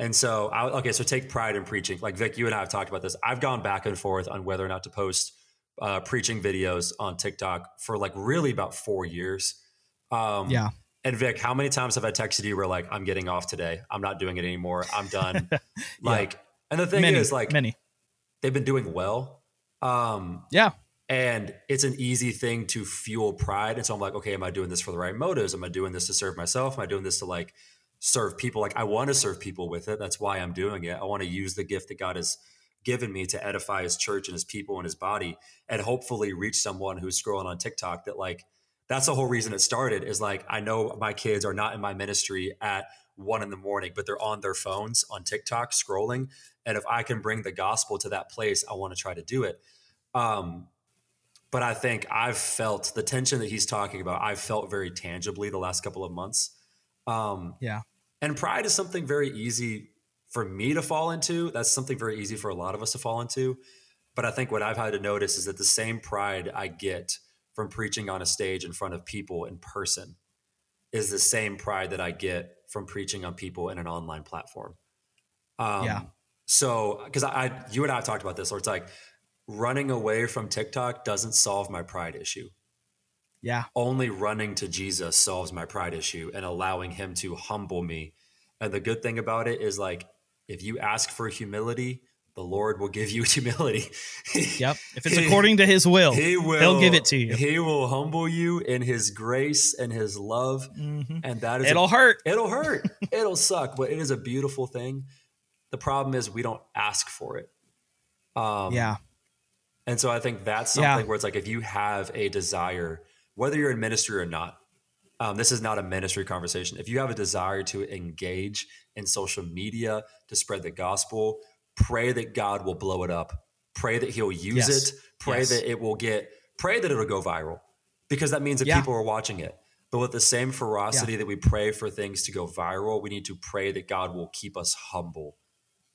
And 0.00 0.14
so, 0.14 0.48
I, 0.48 0.68
okay, 0.78 0.92
so 0.92 1.02
take 1.02 1.28
pride 1.28 1.56
in 1.56 1.64
preaching. 1.64 1.98
Like 2.00 2.16
Vic, 2.16 2.38
you 2.38 2.46
and 2.46 2.54
I 2.54 2.60
have 2.60 2.68
talked 2.68 2.88
about 2.88 3.02
this. 3.02 3.16
I've 3.22 3.40
gone 3.40 3.62
back 3.62 3.84
and 3.86 3.98
forth 3.98 4.28
on 4.28 4.44
whether 4.44 4.64
or 4.64 4.68
not 4.68 4.84
to 4.84 4.90
post 4.90 5.32
uh, 5.82 6.00
preaching 6.00 6.40
videos 6.42 6.92
on 7.00 7.16
TikTok 7.16 7.80
for 7.80 7.98
like 7.98 8.12
really 8.14 8.50
about 8.52 8.74
four 8.74 9.04
years. 9.04 9.54
Um, 10.10 10.50
Yeah. 10.50 10.70
and 11.04 11.16
Vic, 11.16 11.38
how 11.38 11.52
many 11.54 11.68
times 11.68 11.96
have 11.96 12.04
I 12.04 12.12
texted 12.12 12.44
you 12.44 12.56
where 12.56 12.66
like 12.66 12.86
I'm 12.92 13.04
getting 13.04 13.28
off 13.28 13.48
today? 13.48 13.80
I'm 13.90 14.00
not 14.00 14.18
doing 14.18 14.36
it 14.36 14.44
anymore. 14.44 14.84
I'm 14.94 15.06
done. 15.08 15.48
Like, 16.02 16.38
and 16.70 16.78
the 16.78 16.86
thing 16.86 17.02
many, 17.02 17.16
is, 17.18 17.32
like, 17.32 17.52
many. 17.52 17.74
they've 18.42 18.52
been 18.52 18.64
doing 18.64 18.92
well. 18.92 19.42
Um, 19.82 20.44
Yeah. 20.50 20.70
and 21.08 21.54
it's 21.68 21.82
an 21.84 21.94
easy 21.98 22.30
thing 22.30 22.66
to 22.68 22.84
fuel 22.84 23.32
pride. 23.32 23.76
And 23.78 23.86
so 23.86 23.94
I'm 23.94 24.00
like, 24.00 24.14
okay, 24.14 24.34
am 24.34 24.42
I 24.42 24.50
doing 24.50 24.68
this 24.68 24.80
for 24.80 24.92
the 24.92 24.98
right 24.98 25.14
motives? 25.14 25.54
Am 25.54 25.64
I 25.64 25.68
doing 25.68 25.92
this 25.92 26.06
to 26.06 26.14
serve 26.14 26.36
myself? 26.36 26.74
Am 26.74 26.80
I 26.80 26.86
doing 26.86 27.02
this 27.04 27.18
to 27.20 27.24
like 27.24 27.52
serve 27.98 28.38
people? 28.38 28.60
Like, 28.60 28.76
I 28.76 28.84
want 28.84 29.08
to 29.08 29.14
serve 29.14 29.40
people 29.40 29.68
with 29.68 29.88
it. 29.88 29.98
That's 29.98 30.20
why 30.20 30.38
I'm 30.38 30.52
doing 30.52 30.84
it. 30.84 30.98
I 31.00 31.04
want 31.04 31.22
to 31.22 31.28
use 31.28 31.54
the 31.54 31.64
gift 31.64 31.88
that 31.88 31.98
God 31.98 32.16
has 32.16 32.38
given 32.84 33.12
me 33.12 33.26
to 33.26 33.44
edify 33.44 33.82
his 33.82 33.96
church 33.96 34.28
and 34.28 34.34
his 34.34 34.44
people 34.44 34.76
and 34.76 34.84
his 34.84 34.94
body 34.94 35.36
and 35.68 35.82
hopefully 35.82 36.32
reach 36.32 36.56
someone 36.56 36.96
who's 36.98 37.20
scrolling 37.20 37.44
on 37.44 37.58
TikTok 37.58 38.04
that 38.04 38.16
like 38.16 38.44
that's 38.88 39.06
the 39.06 39.14
whole 39.14 39.26
reason 39.26 39.52
it 39.52 39.60
started 39.60 40.04
is 40.04 40.20
like 40.20 40.44
I 40.48 40.60
know 40.60 40.96
my 40.98 41.12
kids 41.12 41.44
are 41.44 41.52
not 41.52 41.74
in 41.74 41.80
my 41.80 41.92
ministry 41.92 42.54
at 42.60 42.86
one 43.16 43.42
in 43.42 43.50
the 43.50 43.56
morning, 43.56 43.92
but 43.94 44.06
they're 44.06 44.22
on 44.22 44.40
their 44.40 44.54
phones 44.54 45.04
on 45.10 45.24
TikTok 45.24 45.72
scrolling. 45.72 46.28
And 46.64 46.78
if 46.78 46.84
I 46.88 47.02
can 47.02 47.20
bring 47.20 47.42
the 47.42 47.52
gospel 47.52 47.98
to 47.98 48.08
that 48.10 48.30
place, 48.30 48.64
I 48.70 48.74
want 48.74 48.94
to 48.94 49.00
try 49.00 49.12
to 49.12 49.22
do 49.22 49.42
it. 49.42 49.60
Um, 50.14 50.68
but 51.50 51.62
I 51.62 51.74
think 51.74 52.06
I've 52.10 52.38
felt 52.38 52.92
the 52.94 53.02
tension 53.02 53.40
that 53.40 53.50
he's 53.50 53.66
talking 53.66 54.00
about. 54.00 54.22
I've 54.22 54.38
felt 54.38 54.70
very 54.70 54.90
tangibly 54.90 55.50
the 55.50 55.58
last 55.58 55.82
couple 55.82 56.04
of 56.04 56.12
months. 56.12 56.50
Um, 57.08 57.56
Yeah. 57.60 57.82
and 58.20 58.36
pride 58.36 58.66
is 58.66 58.74
something 58.74 59.06
very 59.06 59.30
easy 59.30 59.90
for 60.28 60.44
me 60.44 60.74
to 60.74 60.82
fall 60.82 61.10
into. 61.10 61.50
That's 61.50 61.70
something 61.70 61.98
very 61.98 62.20
easy 62.20 62.36
for 62.36 62.50
a 62.50 62.54
lot 62.54 62.74
of 62.74 62.82
us 62.82 62.92
to 62.92 62.98
fall 62.98 63.20
into. 63.20 63.58
But 64.14 64.24
I 64.24 64.30
think 64.30 64.50
what 64.50 64.62
I've 64.62 64.76
had 64.76 64.92
to 64.92 65.00
notice 65.00 65.38
is 65.38 65.46
that 65.46 65.56
the 65.58 65.64
same 65.64 66.00
pride 66.00 66.50
I 66.54 66.68
get 66.68 67.18
from 67.54 67.68
preaching 67.68 68.10
on 68.10 68.20
a 68.22 68.26
stage 68.26 68.64
in 68.64 68.72
front 68.72 68.94
of 68.94 69.04
people 69.04 69.44
in 69.44 69.58
person 69.58 70.16
is 70.92 71.10
the 71.10 71.18
same 71.18 71.56
pride 71.56 71.90
that 71.90 72.00
I 72.00 72.10
get 72.10 72.56
from 72.68 72.86
preaching 72.86 73.24
on 73.24 73.34
people 73.34 73.70
in 73.70 73.78
an 73.78 73.86
online 73.86 74.22
platform. 74.22 74.76
Um, 75.58 75.84
Yeah. 75.84 76.02
So, 76.46 77.02
because 77.04 77.24
I, 77.24 77.46
I, 77.46 77.66
you 77.70 77.82
and 77.82 77.92
I 77.92 77.96
have 77.96 78.04
talked 78.04 78.22
about 78.22 78.36
this, 78.36 78.50
where 78.50 78.58
it's 78.58 78.66
like 78.66 78.88
running 79.46 79.90
away 79.90 80.26
from 80.26 80.48
TikTok 80.48 81.04
doesn't 81.04 81.32
solve 81.32 81.70
my 81.70 81.82
pride 81.82 82.16
issue 82.16 82.48
Yeah. 83.42 83.64
only 83.76 84.10
running 84.10 84.54
to 84.56 84.68
Jesus 84.68 85.16
solves 85.16 85.52
my 85.52 85.64
pride 85.64 85.94
issue 85.94 86.30
and 86.34 86.44
allowing 86.44 86.90
him 86.90 87.14
to 87.14 87.34
humble 87.36 87.82
me. 87.82 88.12
And 88.60 88.72
the 88.72 88.80
good 88.80 89.02
thing 89.02 89.18
about 89.18 89.46
it 89.46 89.60
is 89.60 89.78
like 89.78 90.06
if 90.48 90.62
you 90.62 90.78
ask 90.78 91.10
for 91.10 91.28
humility, 91.28 92.02
the 92.34 92.42
Lord 92.42 92.80
will 92.80 92.88
give 92.88 93.10
you 93.10 93.22
humility. 93.34 93.84
Yep. 94.34 94.76
If 94.96 95.06
it's 95.06 95.16
according 95.16 95.58
to 95.58 95.66
his 95.66 95.86
will, 95.86 96.12
he 96.12 96.36
will 96.36 96.58
he'll 96.60 96.80
give 96.80 96.94
it 96.94 97.04
to 97.06 97.16
you. 97.16 97.34
He 97.36 97.58
will 97.58 97.86
humble 97.88 98.28
you 98.28 98.58
in 98.60 98.82
his 98.82 99.10
grace 99.10 99.74
and 99.74 99.92
his 99.92 100.16
love. 100.18 100.68
Mhm. 100.78 101.20
And 101.24 101.40
that 101.42 101.60
is 101.60 101.70
it'll 101.70 101.88
hurt. 101.88 102.18
it'll 102.24 102.48
hurt. 102.58 102.88
it'll 103.12 103.36
suck, 103.36 103.76
but 103.76 103.90
it 103.90 103.98
is 103.98 104.10
a 104.10 104.16
beautiful 104.16 104.66
thing. 104.66 105.04
The 105.70 105.78
problem 105.78 106.14
is 106.14 106.30
we 106.30 106.42
don't 106.42 106.62
ask 106.74 107.08
for 107.08 107.36
it. 107.38 107.50
Um 108.36 108.72
yeah. 108.72 108.96
and 109.86 109.98
so 110.00 110.10
I 110.10 110.18
think 110.20 110.44
that's 110.44 110.76
Yeah. 110.76 110.94
something 110.94 111.06
where 111.08 111.14
it's 111.14 111.24
like 111.24 111.36
if 111.36 111.46
you 111.48 111.60
have 111.60 112.10
a 112.14 112.28
desire, 112.28 113.02
whether 113.38 113.56
you're 113.56 113.70
in 113.70 113.78
ministry 113.78 114.20
or 114.20 114.26
not, 114.26 114.58
um, 115.20 115.36
this 115.36 115.52
is 115.52 115.62
not 115.62 115.78
a 115.78 115.82
ministry 115.82 116.24
conversation. 116.24 116.76
If 116.78 116.88
you 116.88 116.98
have 116.98 117.08
a 117.10 117.14
desire 117.14 117.62
to 117.64 117.84
engage 117.94 118.66
in 118.96 119.06
social 119.06 119.44
media 119.44 120.02
to 120.26 120.34
spread 120.36 120.64
the 120.64 120.72
gospel, 120.72 121.38
pray 121.76 122.10
that 122.12 122.34
God 122.34 122.64
will 122.66 122.74
blow 122.74 123.04
it 123.04 123.10
up. 123.12 123.44
Pray 123.76 123.98
that 123.98 124.10
He'll 124.10 124.32
use 124.32 124.68
Yes. 124.68 124.90
it. 124.90 124.94
Pray 125.20 125.38
Yes. 125.38 125.50
that 125.50 125.70
it 125.70 125.78
will 125.80 125.94
get. 125.94 126.30
Pray 126.58 126.80
that 126.80 126.90
it'll 126.90 127.04
go 127.06 127.22
viral, 127.22 127.60
because 128.08 128.32
that 128.32 128.42
means 128.42 128.58
that 128.58 128.66
Yeah. 128.66 128.80
people 128.80 128.92
are 128.92 129.02
watching 129.04 129.38
it. 129.38 129.56
But 129.92 129.98
with 130.00 130.10
the 130.10 130.20
same 130.20 130.50
ferocity 130.50 131.14
that 131.16 131.26
we 131.26 131.36
pray 131.36 131.70
for 131.70 131.88
things 131.90 132.24
to 132.24 132.32
go 132.32 132.46
viral, 132.48 133.00
we 133.00 133.08
need 133.08 133.24
to 133.26 133.36
pray 133.36 133.70
that 133.70 133.86
God 133.86 134.14
will 134.16 134.28
keep 134.32 134.56
us 134.56 134.74
humble 134.74 135.36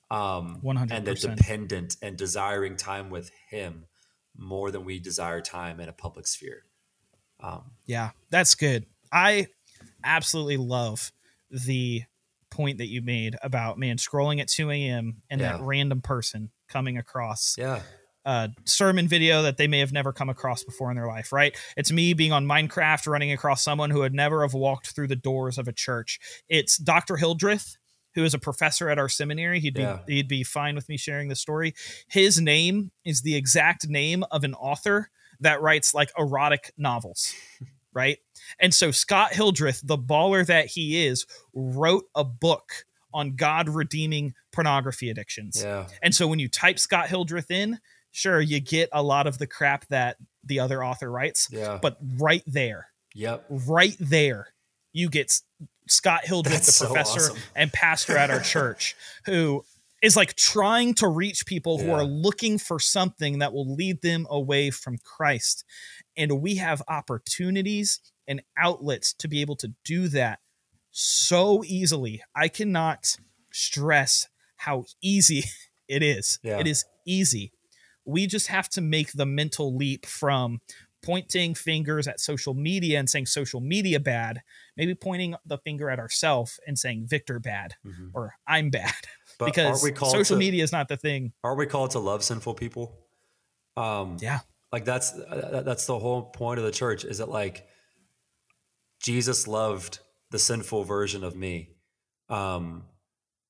um, 0.10 0.62
100%. 0.64 0.92
and 0.98 1.08
that 1.08 1.20
dependent 1.20 1.98
and 2.02 2.18
desiring 2.18 2.78
time 2.78 3.10
with 3.10 3.32
Him 3.50 3.88
more 4.36 4.72
than 4.72 4.86
we 4.86 5.00
desire 5.00 5.42
time 5.42 5.80
in 5.82 5.90
a 5.90 5.94
public 5.94 6.26
sphere. 6.28 6.64
Um, 7.44 7.62
Yeah, 7.86 8.12
that's 8.30 8.56
good. 8.56 8.86
I 9.12 9.48
absolutely 10.04 10.58
love 10.58 11.12
the 11.52 12.04
point 12.50 12.78
that 12.78 12.88
you 12.88 13.02
made 13.02 13.36
about 13.44 13.78
man 13.78 13.98
scrolling 13.98 14.40
at 14.40 14.48
2 14.48 14.72
a.m. 14.72 15.22
and 15.30 15.42
that 15.42 15.62
random 15.62 16.02
person 16.02 16.52
coming 16.70 16.98
across 16.98 17.56
yeah, 17.58 17.82
a 18.26 18.50
sermon 18.66 19.08
video 19.08 19.42
that 19.42 19.58
they 19.58 19.68
may 19.68 19.80
have 19.80 19.92
never 19.92 20.14
come 20.14 20.30
across 20.30 20.64
before 20.64 20.90
in 20.90 20.96
their 20.96 21.08
life, 21.08 21.32
right? 21.32 21.56
It's 21.76 21.92
me 21.92 22.14
being 22.14 22.32
on 22.32 22.46
Minecraft 22.46 23.08
running 23.08 23.32
across 23.32 23.64
someone 23.64 23.90
who 23.90 24.00
would 24.00 24.14
never 24.14 24.42
have 24.44 24.54
walked 24.54 24.96
through 24.96 25.08
the 25.08 25.16
doors 25.16 25.58
of 25.58 25.68
a 25.68 25.74
church. 25.74 26.20
It's 26.48 26.78
Dr. 26.78 27.18
Hildreth, 27.18 27.78
who 28.16 28.24
is 28.24 28.34
a 28.34 28.40
professor 28.40 28.90
at 28.90 29.00
our 29.00 29.10
seminary. 29.10 29.60
He'd 29.60 29.74
be 29.74 29.82
Yeah. 29.82 30.00
he'd 30.08 30.28
be 30.28 30.44
fine 30.44 30.76
with 30.76 30.88
me 30.88 30.98
sharing 30.98 31.30
the 31.30 31.36
story. 31.36 31.74
His 32.08 32.40
name 32.40 32.92
is 33.04 33.22
the 33.22 33.36
exact 33.36 33.88
name 33.88 34.24
of 34.32 34.44
an 34.44 34.54
author 34.54 35.10
that 35.44 35.62
writes 35.62 35.94
like 35.94 36.12
erotic 36.18 36.74
novels. 36.78 37.34
Right. 37.94 38.18
And 38.60 38.74
so 38.74 38.90
Scott 38.92 39.34
Hildreth, 39.34 39.82
the 39.84 39.98
baller 39.98 40.46
that 40.48 40.66
he 40.66 41.06
is, 41.06 41.26
wrote 41.54 42.06
a 42.16 42.24
book 42.24 42.86
on 43.14 43.36
God 43.36 43.70
redeeming 43.70 44.34
pornography 44.52 45.12
addictions. 45.12 45.62
yeah, 45.64 45.86
And 46.02 46.16
so 46.16 46.28
when 46.28 46.40
you 46.40 46.50
type 46.50 46.80
Scott 46.80 47.08
Hildreth 47.08 47.52
in, 47.52 47.80
sure, 48.12 48.42
you 48.42 48.60
get 48.60 48.90
a 48.92 49.04
lot 49.04 49.28
of 49.28 49.38
the 49.38 49.46
crap 49.46 49.86
that 49.90 50.18
the 50.44 50.60
other 50.60 50.84
author 50.84 51.12
writes. 51.12 51.48
yeah, 51.52 51.78
But 51.80 51.98
right 52.18 52.42
there, 52.48 52.88
yep, 53.14 53.46
right 53.50 53.96
there, 54.00 54.48
you 54.92 55.10
get 55.10 55.40
Scott 55.88 56.26
Hildreth, 56.26 56.54
That's 56.56 56.66
the 56.80 56.86
so 56.86 56.88
professor 56.88 57.20
awesome. 57.20 57.38
and 57.56 57.72
pastor 57.72 58.18
at 58.18 58.32
our 58.32 58.40
church, 58.40 58.96
who 59.26 59.64
is 60.04 60.16
like 60.16 60.36
trying 60.36 60.94
to 60.96 61.08
reach 61.08 61.46
people 61.48 61.80
who 61.80 61.92
are 61.92 62.04
looking 62.04 62.60
for 62.60 62.78
something 62.80 63.40
that 63.40 63.54
will 63.54 63.74
lead 63.74 64.02
them 64.02 64.28
away 64.30 64.70
from 64.70 64.98
Christ. 65.00 65.64
And 66.18 66.42
we 66.42 66.58
have 66.58 66.82
opportunities 66.88 68.00
and 68.28 68.42
outlets 68.58 69.14
to 69.14 69.28
be 69.28 69.42
able 69.42 69.56
to 69.58 69.74
do 69.86 70.08
that 70.10 70.40
so 70.92 71.64
easily. 71.66 72.22
I 72.36 72.50
cannot 72.50 73.16
stress 73.52 74.28
how 74.58 74.86
easy 75.02 75.44
It 75.90 76.02
is. 76.02 76.40
Yeah. 76.44 76.60
It 76.60 76.68
is 76.68 76.86
easy. 77.06 77.52
We 78.06 78.26
just 78.26 78.48
have 78.48 78.70
to 78.70 78.82
make 78.82 79.12
the 79.12 79.26
mental 79.26 79.76
leap 79.76 80.06
from 80.06 80.62
pointing 81.04 81.54
fingers 81.54 82.08
at 82.08 82.22
social 82.22 82.54
media 82.54 82.98
and 82.98 83.10
saying 83.10 83.26
social 83.26 83.60
media 83.60 84.00
bad, 84.00 84.42
maybe 84.78 84.96
pointing 84.96 85.36
the 85.46 85.58
finger 85.58 85.90
at 85.90 86.00
ourselves 86.00 86.58
and 86.66 86.80
saying 86.80 87.08
Victor 87.10 87.38
bad 87.38 87.76
Mhm. 87.86 88.12
or 88.14 88.36
I'm 88.48 88.70
bad. 88.70 88.94
But 89.44 89.54
because 89.54 89.84
aren't 89.84 89.84
we 89.84 89.92
called 89.92 90.12
social 90.12 90.36
to, 90.36 90.40
media 90.40 90.64
is 90.64 90.72
not 90.72 90.88
the 90.88 90.98
thing. 90.98 91.34
Aren't 91.44 91.58
we 91.58 91.66
called 91.66 91.92
to 91.92 92.00
love 92.00 92.24
sinful 92.24 92.56
people? 92.56 92.98
Um, 93.78 94.18
Yeah. 94.22 94.40
like 94.72 94.86
that's 94.86 95.14
uh, 95.14 95.64
that's 95.66 95.86
the 95.86 95.98
whole 96.00 96.24
point 96.24 96.60
of 96.60 96.66
the 96.66 96.72
church. 96.72 97.04
Is 97.06 97.18
that 97.20 97.30
like 97.30 97.66
Jesus 99.02 99.48
loved 99.48 100.00
the 100.32 100.40
sinful 100.40 100.84
version 100.84 101.24
of 101.24 101.36
me, 101.36 101.76
um, 102.30 102.86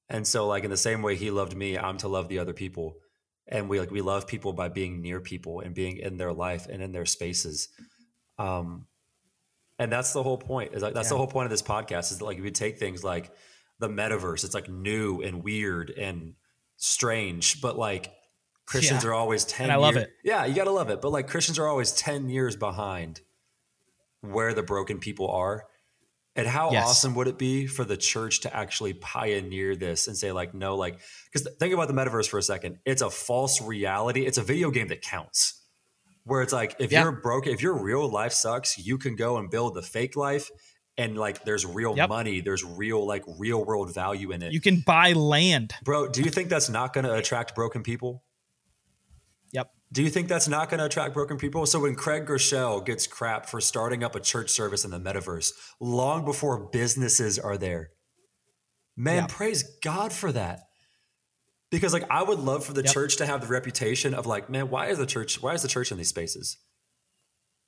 and 0.09 0.27
so 0.27 0.47
like 0.47 0.63
in 0.63 0.69
the 0.69 0.77
same 0.77 1.01
way 1.01 1.15
He 1.15 1.31
loved 1.31 1.55
me, 1.55 1.77
I'm 1.77 1.97
to 1.99 2.07
love 2.07 2.27
the 2.27 2.39
other 2.39 2.53
people, 2.53 2.97
and 3.47 3.69
we 3.69 3.79
like 3.79 3.91
we 3.91 4.01
love 4.01 4.27
people 4.27 4.53
by 4.53 4.69
being 4.69 5.01
near 5.01 5.19
people 5.19 5.59
and 5.59 5.73
being 5.75 5.97
in 5.97 6.17
their 6.17 6.33
life 6.33 6.67
and 6.69 6.81
in 6.81 6.91
their 6.91 7.05
spaces. 7.05 7.69
Um, 8.37 8.87
and 9.79 9.91
that's 9.91 10.13
the 10.13 10.23
whole 10.23 10.37
point. 10.37 10.73
Is 10.73 10.81
like 10.81 10.93
that's 10.93 11.09
the 11.09 11.17
whole 11.17 11.27
point 11.27 11.45
of 11.45 11.51
this 11.51 11.61
podcast. 11.61 12.11
Is 12.11 12.19
that 12.19 12.25
like 12.25 12.41
we 12.41 12.51
take 12.51 12.79
things 12.79 13.03
like 13.03 13.31
the 13.83 13.89
metaverse. 13.89 14.43
It's 14.43 14.53
like 14.55 14.69
new 14.69 15.21
and 15.21 15.43
weird 15.43 15.89
and 15.91 16.33
strange, 16.77 17.61
but 17.61 17.77
like 17.77 18.11
Christians 18.65 19.03
Yeah. 19.03 19.11
are 19.11 19.13
always 19.13 19.45
ten. 19.45 19.65
And 19.65 19.73
I 19.73 19.75
love 19.75 19.95
year- 19.95 20.03
it. 20.05 20.09
Yeah, 20.23 20.45
you 20.45 20.55
gotta 20.55 20.71
love 20.71 20.89
it. 20.89 21.01
But 21.01 21.11
like 21.11 21.27
Christians 21.27 21.59
are 21.59 21.67
always 21.67 21.91
ten 21.91 22.29
years 22.29 22.55
behind 22.55 23.21
where 24.21 24.53
the 24.53 24.63
broken 24.63 24.99
people 24.99 25.29
are. 25.29 25.65
And 26.35 26.47
how 26.47 26.71
Yes. 26.71 26.87
awesome 26.87 27.13
would 27.15 27.27
it 27.27 27.37
be 27.37 27.67
for 27.67 27.83
the 27.85 27.95
church 27.97 28.39
to 28.41 28.55
actually 28.55 28.93
pioneer 28.95 29.75
this 29.75 30.07
and 30.07 30.17
say, 30.17 30.31
like, 30.31 30.55
no, 30.55 30.75
like, 30.75 30.99
because 31.31 31.47
think 31.59 31.75
about 31.75 31.87
the 31.89 31.93
metaverse 31.93 32.27
for 32.27 32.39
a 32.39 32.41
second. 32.41 32.79
It's 32.85 33.03
a 33.03 33.11
false 33.11 33.61
reality. 33.61 34.25
It's 34.25 34.39
a 34.39 34.41
video 34.41 34.71
game 34.71 34.87
that 34.87 35.03
counts. 35.03 35.61
Where 36.23 36.41
it's 36.41 36.53
like, 36.53 36.75
if 36.79 36.91
Yeah. 36.91 37.03
you're 37.03 37.11
broken, 37.11 37.53
if 37.53 37.61
your 37.61 37.75
real 37.75 38.09
life 38.09 38.33
sucks, 38.33 38.79
you 38.79 38.97
can 38.97 39.15
go 39.15 39.37
and 39.37 39.47
build 39.51 39.75
the 39.75 39.83
fake 39.83 40.15
life, 40.15 40.49
and 40.97 41.17
like, 41.17 41.43
there's 41.43 41.65
real 41.65 41.95
Yep. 41.97 42.09
money, 42.09 42.41
there's 42.41 42.63
real 42.63 43.05
like 43.05 43.23
real 43.39 43.63
world 43.65 43.93
value 43.93 44.31
in 44.31 44.41
it. 44.43 44.53
You 44.53 44.61
can 44.61 44.81
buy 44.81 45.13
land. 45.13 45.73
Bro, 45.83 46.09
do 46.09 46.21
you 46.21 46.29
think 46.29 46.49
that's 46.49 46.69
not 46.69 46.93
going 46.93 47.05
to 47.05 47.13
attract 47.15 47.55
broken 47.55 47.81
people? 47.83 48.23
Yep. 49.51 49.71
Do 49.91 50.01
you 50.03 50.09
think 50.09 50.27
that's 50.27 50.47
not 50.47 50.69
going 50.69 50.79
to 50.79 50.85
attract 50.85 51.13
broken 51.13 51.37
people? 51.37 51.65
So 51.65 51.79
when 51.79 51.95
Craig 51.95 52.25
Groeschel 52.25 52.83
gets 52.85 53.05
crap 53.07 53.45
for 53.47 53.61
starting 53.61 54.03
up 54.03 54.15
a 54.15 54.19
church 54.19 54.49
service 54.49 54.83
in 54.85 54.91
the 54.91 54.99
metaverse 54.99 55.51
long 55.79 56.25
before 56.25 56.69
businesses 56.71 57.37
are 57.39 57.57
there, 57.57 57.91
man, 58.97 59.23
Yeah. 59.23 59.27
praise 59.29 59.63
God 59.83 60.11
for 60.11 60.31
that. 60.31 60.61
Because 61.71 61.93
like 61.93 62.05
I 62.11 62.21
would 62.21 62.39
love 62.39 62.63
for 62.65 62.73
the 62.73 62.83
Yep. 62.83 62.93
church 62.93 63.17
to 63.17 63.25
have 63.25 63.41
the 63.41 63.47
reputation 63.47 64.13
of 64.13 64.25
like, 64.27 64.49
man, 64.49 64.69
why 64.69 64.87
is 64.89 64.97
the 64.99 65.07
church 65.07 65.41
why 65.41 65.53
is 65.55 65.61
the 65.63 65.67
church 65.67 65.91
in 65.91 65.97
these 65.97 66.09
spaces? 66.09 66.57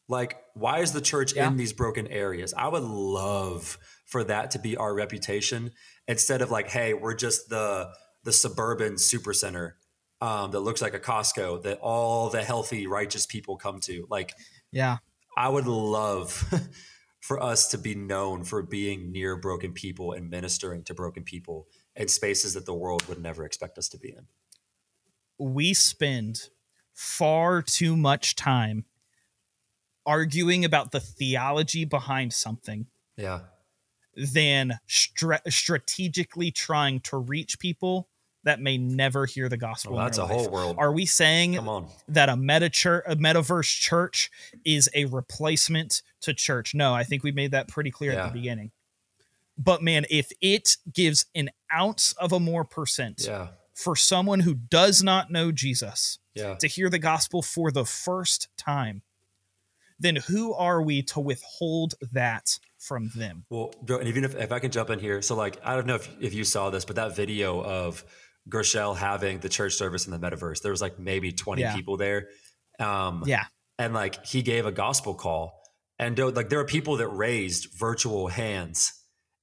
Like, 0.08 0.38
why 0.54 0.80
is 0.80 0.92
the 0.94 1.02
church 1.02 1.34
Yeah. 1.36 1.48
in 1.48 1.58
these 1.58 1.74
broken 1.74 2.08
areas? 2.08 2.54
I 2.56 2.68
would 2.68 2.84
love 2.84 3.78
for 4.06 4.24
that 4.26 4.52
to 4.52 4.60
be 4.60 4.78
our 4.78 4.94
reputation 4.94 5.72
instead 6.08 6.42
of 6.42 6.52
like, 6.52 6.70
hey, 6.70 6.94
we're 6.94 7.16
just 7.16 7.50
the 7.50 7.92
the 8.24 8.32
suburban 8.34 8.98
super 8.98 9.34
center 9.34 9.78
um, 10.22 10.50
that 10.52 10.62
looks 10.62 10.82
like 10.82 10.94
a 10.96 11.00
Costco 11.00 11.62
that 11.64 11.78
all 11.80 12.30
the 12.30 12.44
healthy, 12.44 12.88
righteous 12.88 13.26
people 13.28 13.56
come 13.58 13.80
to. 13.82 14.08
Like, 14.10 14.34
Yeah. 14.72 14.98
I 15.38 15.50
would 15.50 15.68
love 15.68 16.44
for 17.20 17.42
us 17.44 17.68
to 17.70 17.78
be 17.78 17.94
known 17.96 18.44
for 18.44 18.64
being 18.64 19.12
near 19.12 19.36
broken 19.36 19.74
people 19.74 20.12
and 20.14 20.30
ministering 20.30 20.84
to 20.86 20.94
broken 20.96 21.24
people 21.24 21.68
in 21.96 22.08
spaces 22.08 22.54
that 22.56 22.66
the 22.66 22.74
world 22.74 23.08
would 23.08 23.22
never 23.22 23.46
expect 23.46 23.78
us 23.78 23.90
to 23.90 23.98
be 24.00 24.10
in. 24.10 24.28
we 25.38 25.74
spend 25.74 26.50
far 26.94 27.62
too 27.62 27.96
much 27.98 28.36
time 28.36 28.86
arguing 30.06 30.64
about 30.66 30.92
the 30.92 31.00
theology 31.00 31.86
behind 31.86 32.34
something 32.34 32.88
Yeah. 33.18 33.42
than 34.16 34.80
stra- 34.88 35.42
strategically 35.50 36.52
trying 36.52 37.00
to 37.02 37.18
reach 37.18 37.60
people 37.60 38.08
that 38.44 38.62
may 38.62 38.78
never 38.78 39.26
hear 39.26 39.50
the 39.50 39.58
gospel. 39.58 39.94
Well, 39.96 40.06
that's 40.06 40.20
a 40.20 40.24
life. 40.24 40.32
whole 40.32 40.50
world. 40.50 40.76
Are 40.78 40.92
we 40.92 41.06
saying 41.08 41.56
Come 41.56 41.68
on. 41.68 41.90
that 42.08 42.30
a 42.30 42.36
meta 42.38 42.70
church, 42.70 43.04
a 43.08 43.16
metaverse 43.16 43.80
church, 43.80 44.30
is 44.64 44.88
a 44.94 45.06
replacement 45.06 46.04
to 46.22 46.34
church? 46.34 46.76
No, 46.76 46.94
I 46.94 47.04
think 47.04 47.24
we 47.24 47.32
made 47.32 47.52
that 47.52 47.68
pretty 47.68 47.90
clear 47.90 48.12
at 48.12 48.28
the 48.28 48.34
beginning. 48.40 48.72
But 49.58 49.82
man, 49.82 50.06
if 50.12 50.32
it 50.42 50.78
gives 50.94 51.26
an 51.34 51.50
ounce 51.74 52.12
of 52.14 52.32
a 52.32 52.40
more 52.40 52.64
percent 52.66 53.24
Yeah. 53.26 53.48
for 53.74 53.96
someone 53.96 54.42
who 54.42 54.54
does 54.54 55.02
not 55.02 55.32
know 55.32 55.52
Jesus 55.52 56.20
Yeah. 56.36 56.54
to 56.56 56.68
hear 56.68 56.90
the 56.90 57.00
gospel 57.00 57.42
for 57.42 57.72
the 57.72 57.86
first 57.86 58.50
time, 58.58 59.02
then 60.06 60.16
who 60.16 60.54
are 60.54 60.82
we 60.82 61.02
to 61.04 61.20
withhold 61.20 61.96
that 62.14 62.60
from 62.78 63.10
them? 63.16 63.46
Well, 63.50 63.74
Joe, 63.86 63.98
and 63.98 64.08
even 64.08 64.24
if, 64.24 64.36
if 64.36 64.52
I 64.52 64.60
can 64.60 64.72
jump 64.72 64.90
in 64.90 65.00
here, 65.00 65.22
so 65.22 65.36
like 65.36 65.60
I 65.64 65.76
don't 65.76 65.88
know 65.88 65.96
if, 65.96 66.10
if 66.20 66.34
you 66.34 66.44
saw 66.44 66.70
this, 66.70 66.86
but 66.86 66.96
that 66.98 67.16
video 67.16 67.62
of 67.64 68.04
Groeschel 68.48 68.96
having 68.96 69.40
the 69.40 69.50
church 69.50 69.74
service 69.74 70.06
in 70.06 70.12
the 70.12 70.20
metaverse, 70.20 70.62
there 70.62 70.72
was 70.72 70.82
like 70.82 71.00
maybe 71.00 71.32
20 71.32 71.62
Yeah. 71.62 71.76
people 71.76 71.98
there. 71.98 72.28
Um, 72.80 73.24
Yeah. 73.26 73.46
and 73.80 73.94
like 73.94 74.26
he 74.26 74.42
gave 74.42 74.66
a 74.66 74.72
gospel 74.72 75.16
call 75.16 75.62
and 75.98 76.18
like 76.36 76.50
there 76.50 76.60
are 76.60 76.66
people 76.66 76.98
that 76.98 77.08
raised 77.08 77.70
virtual 77.78 78.28
hands 78.28 78.92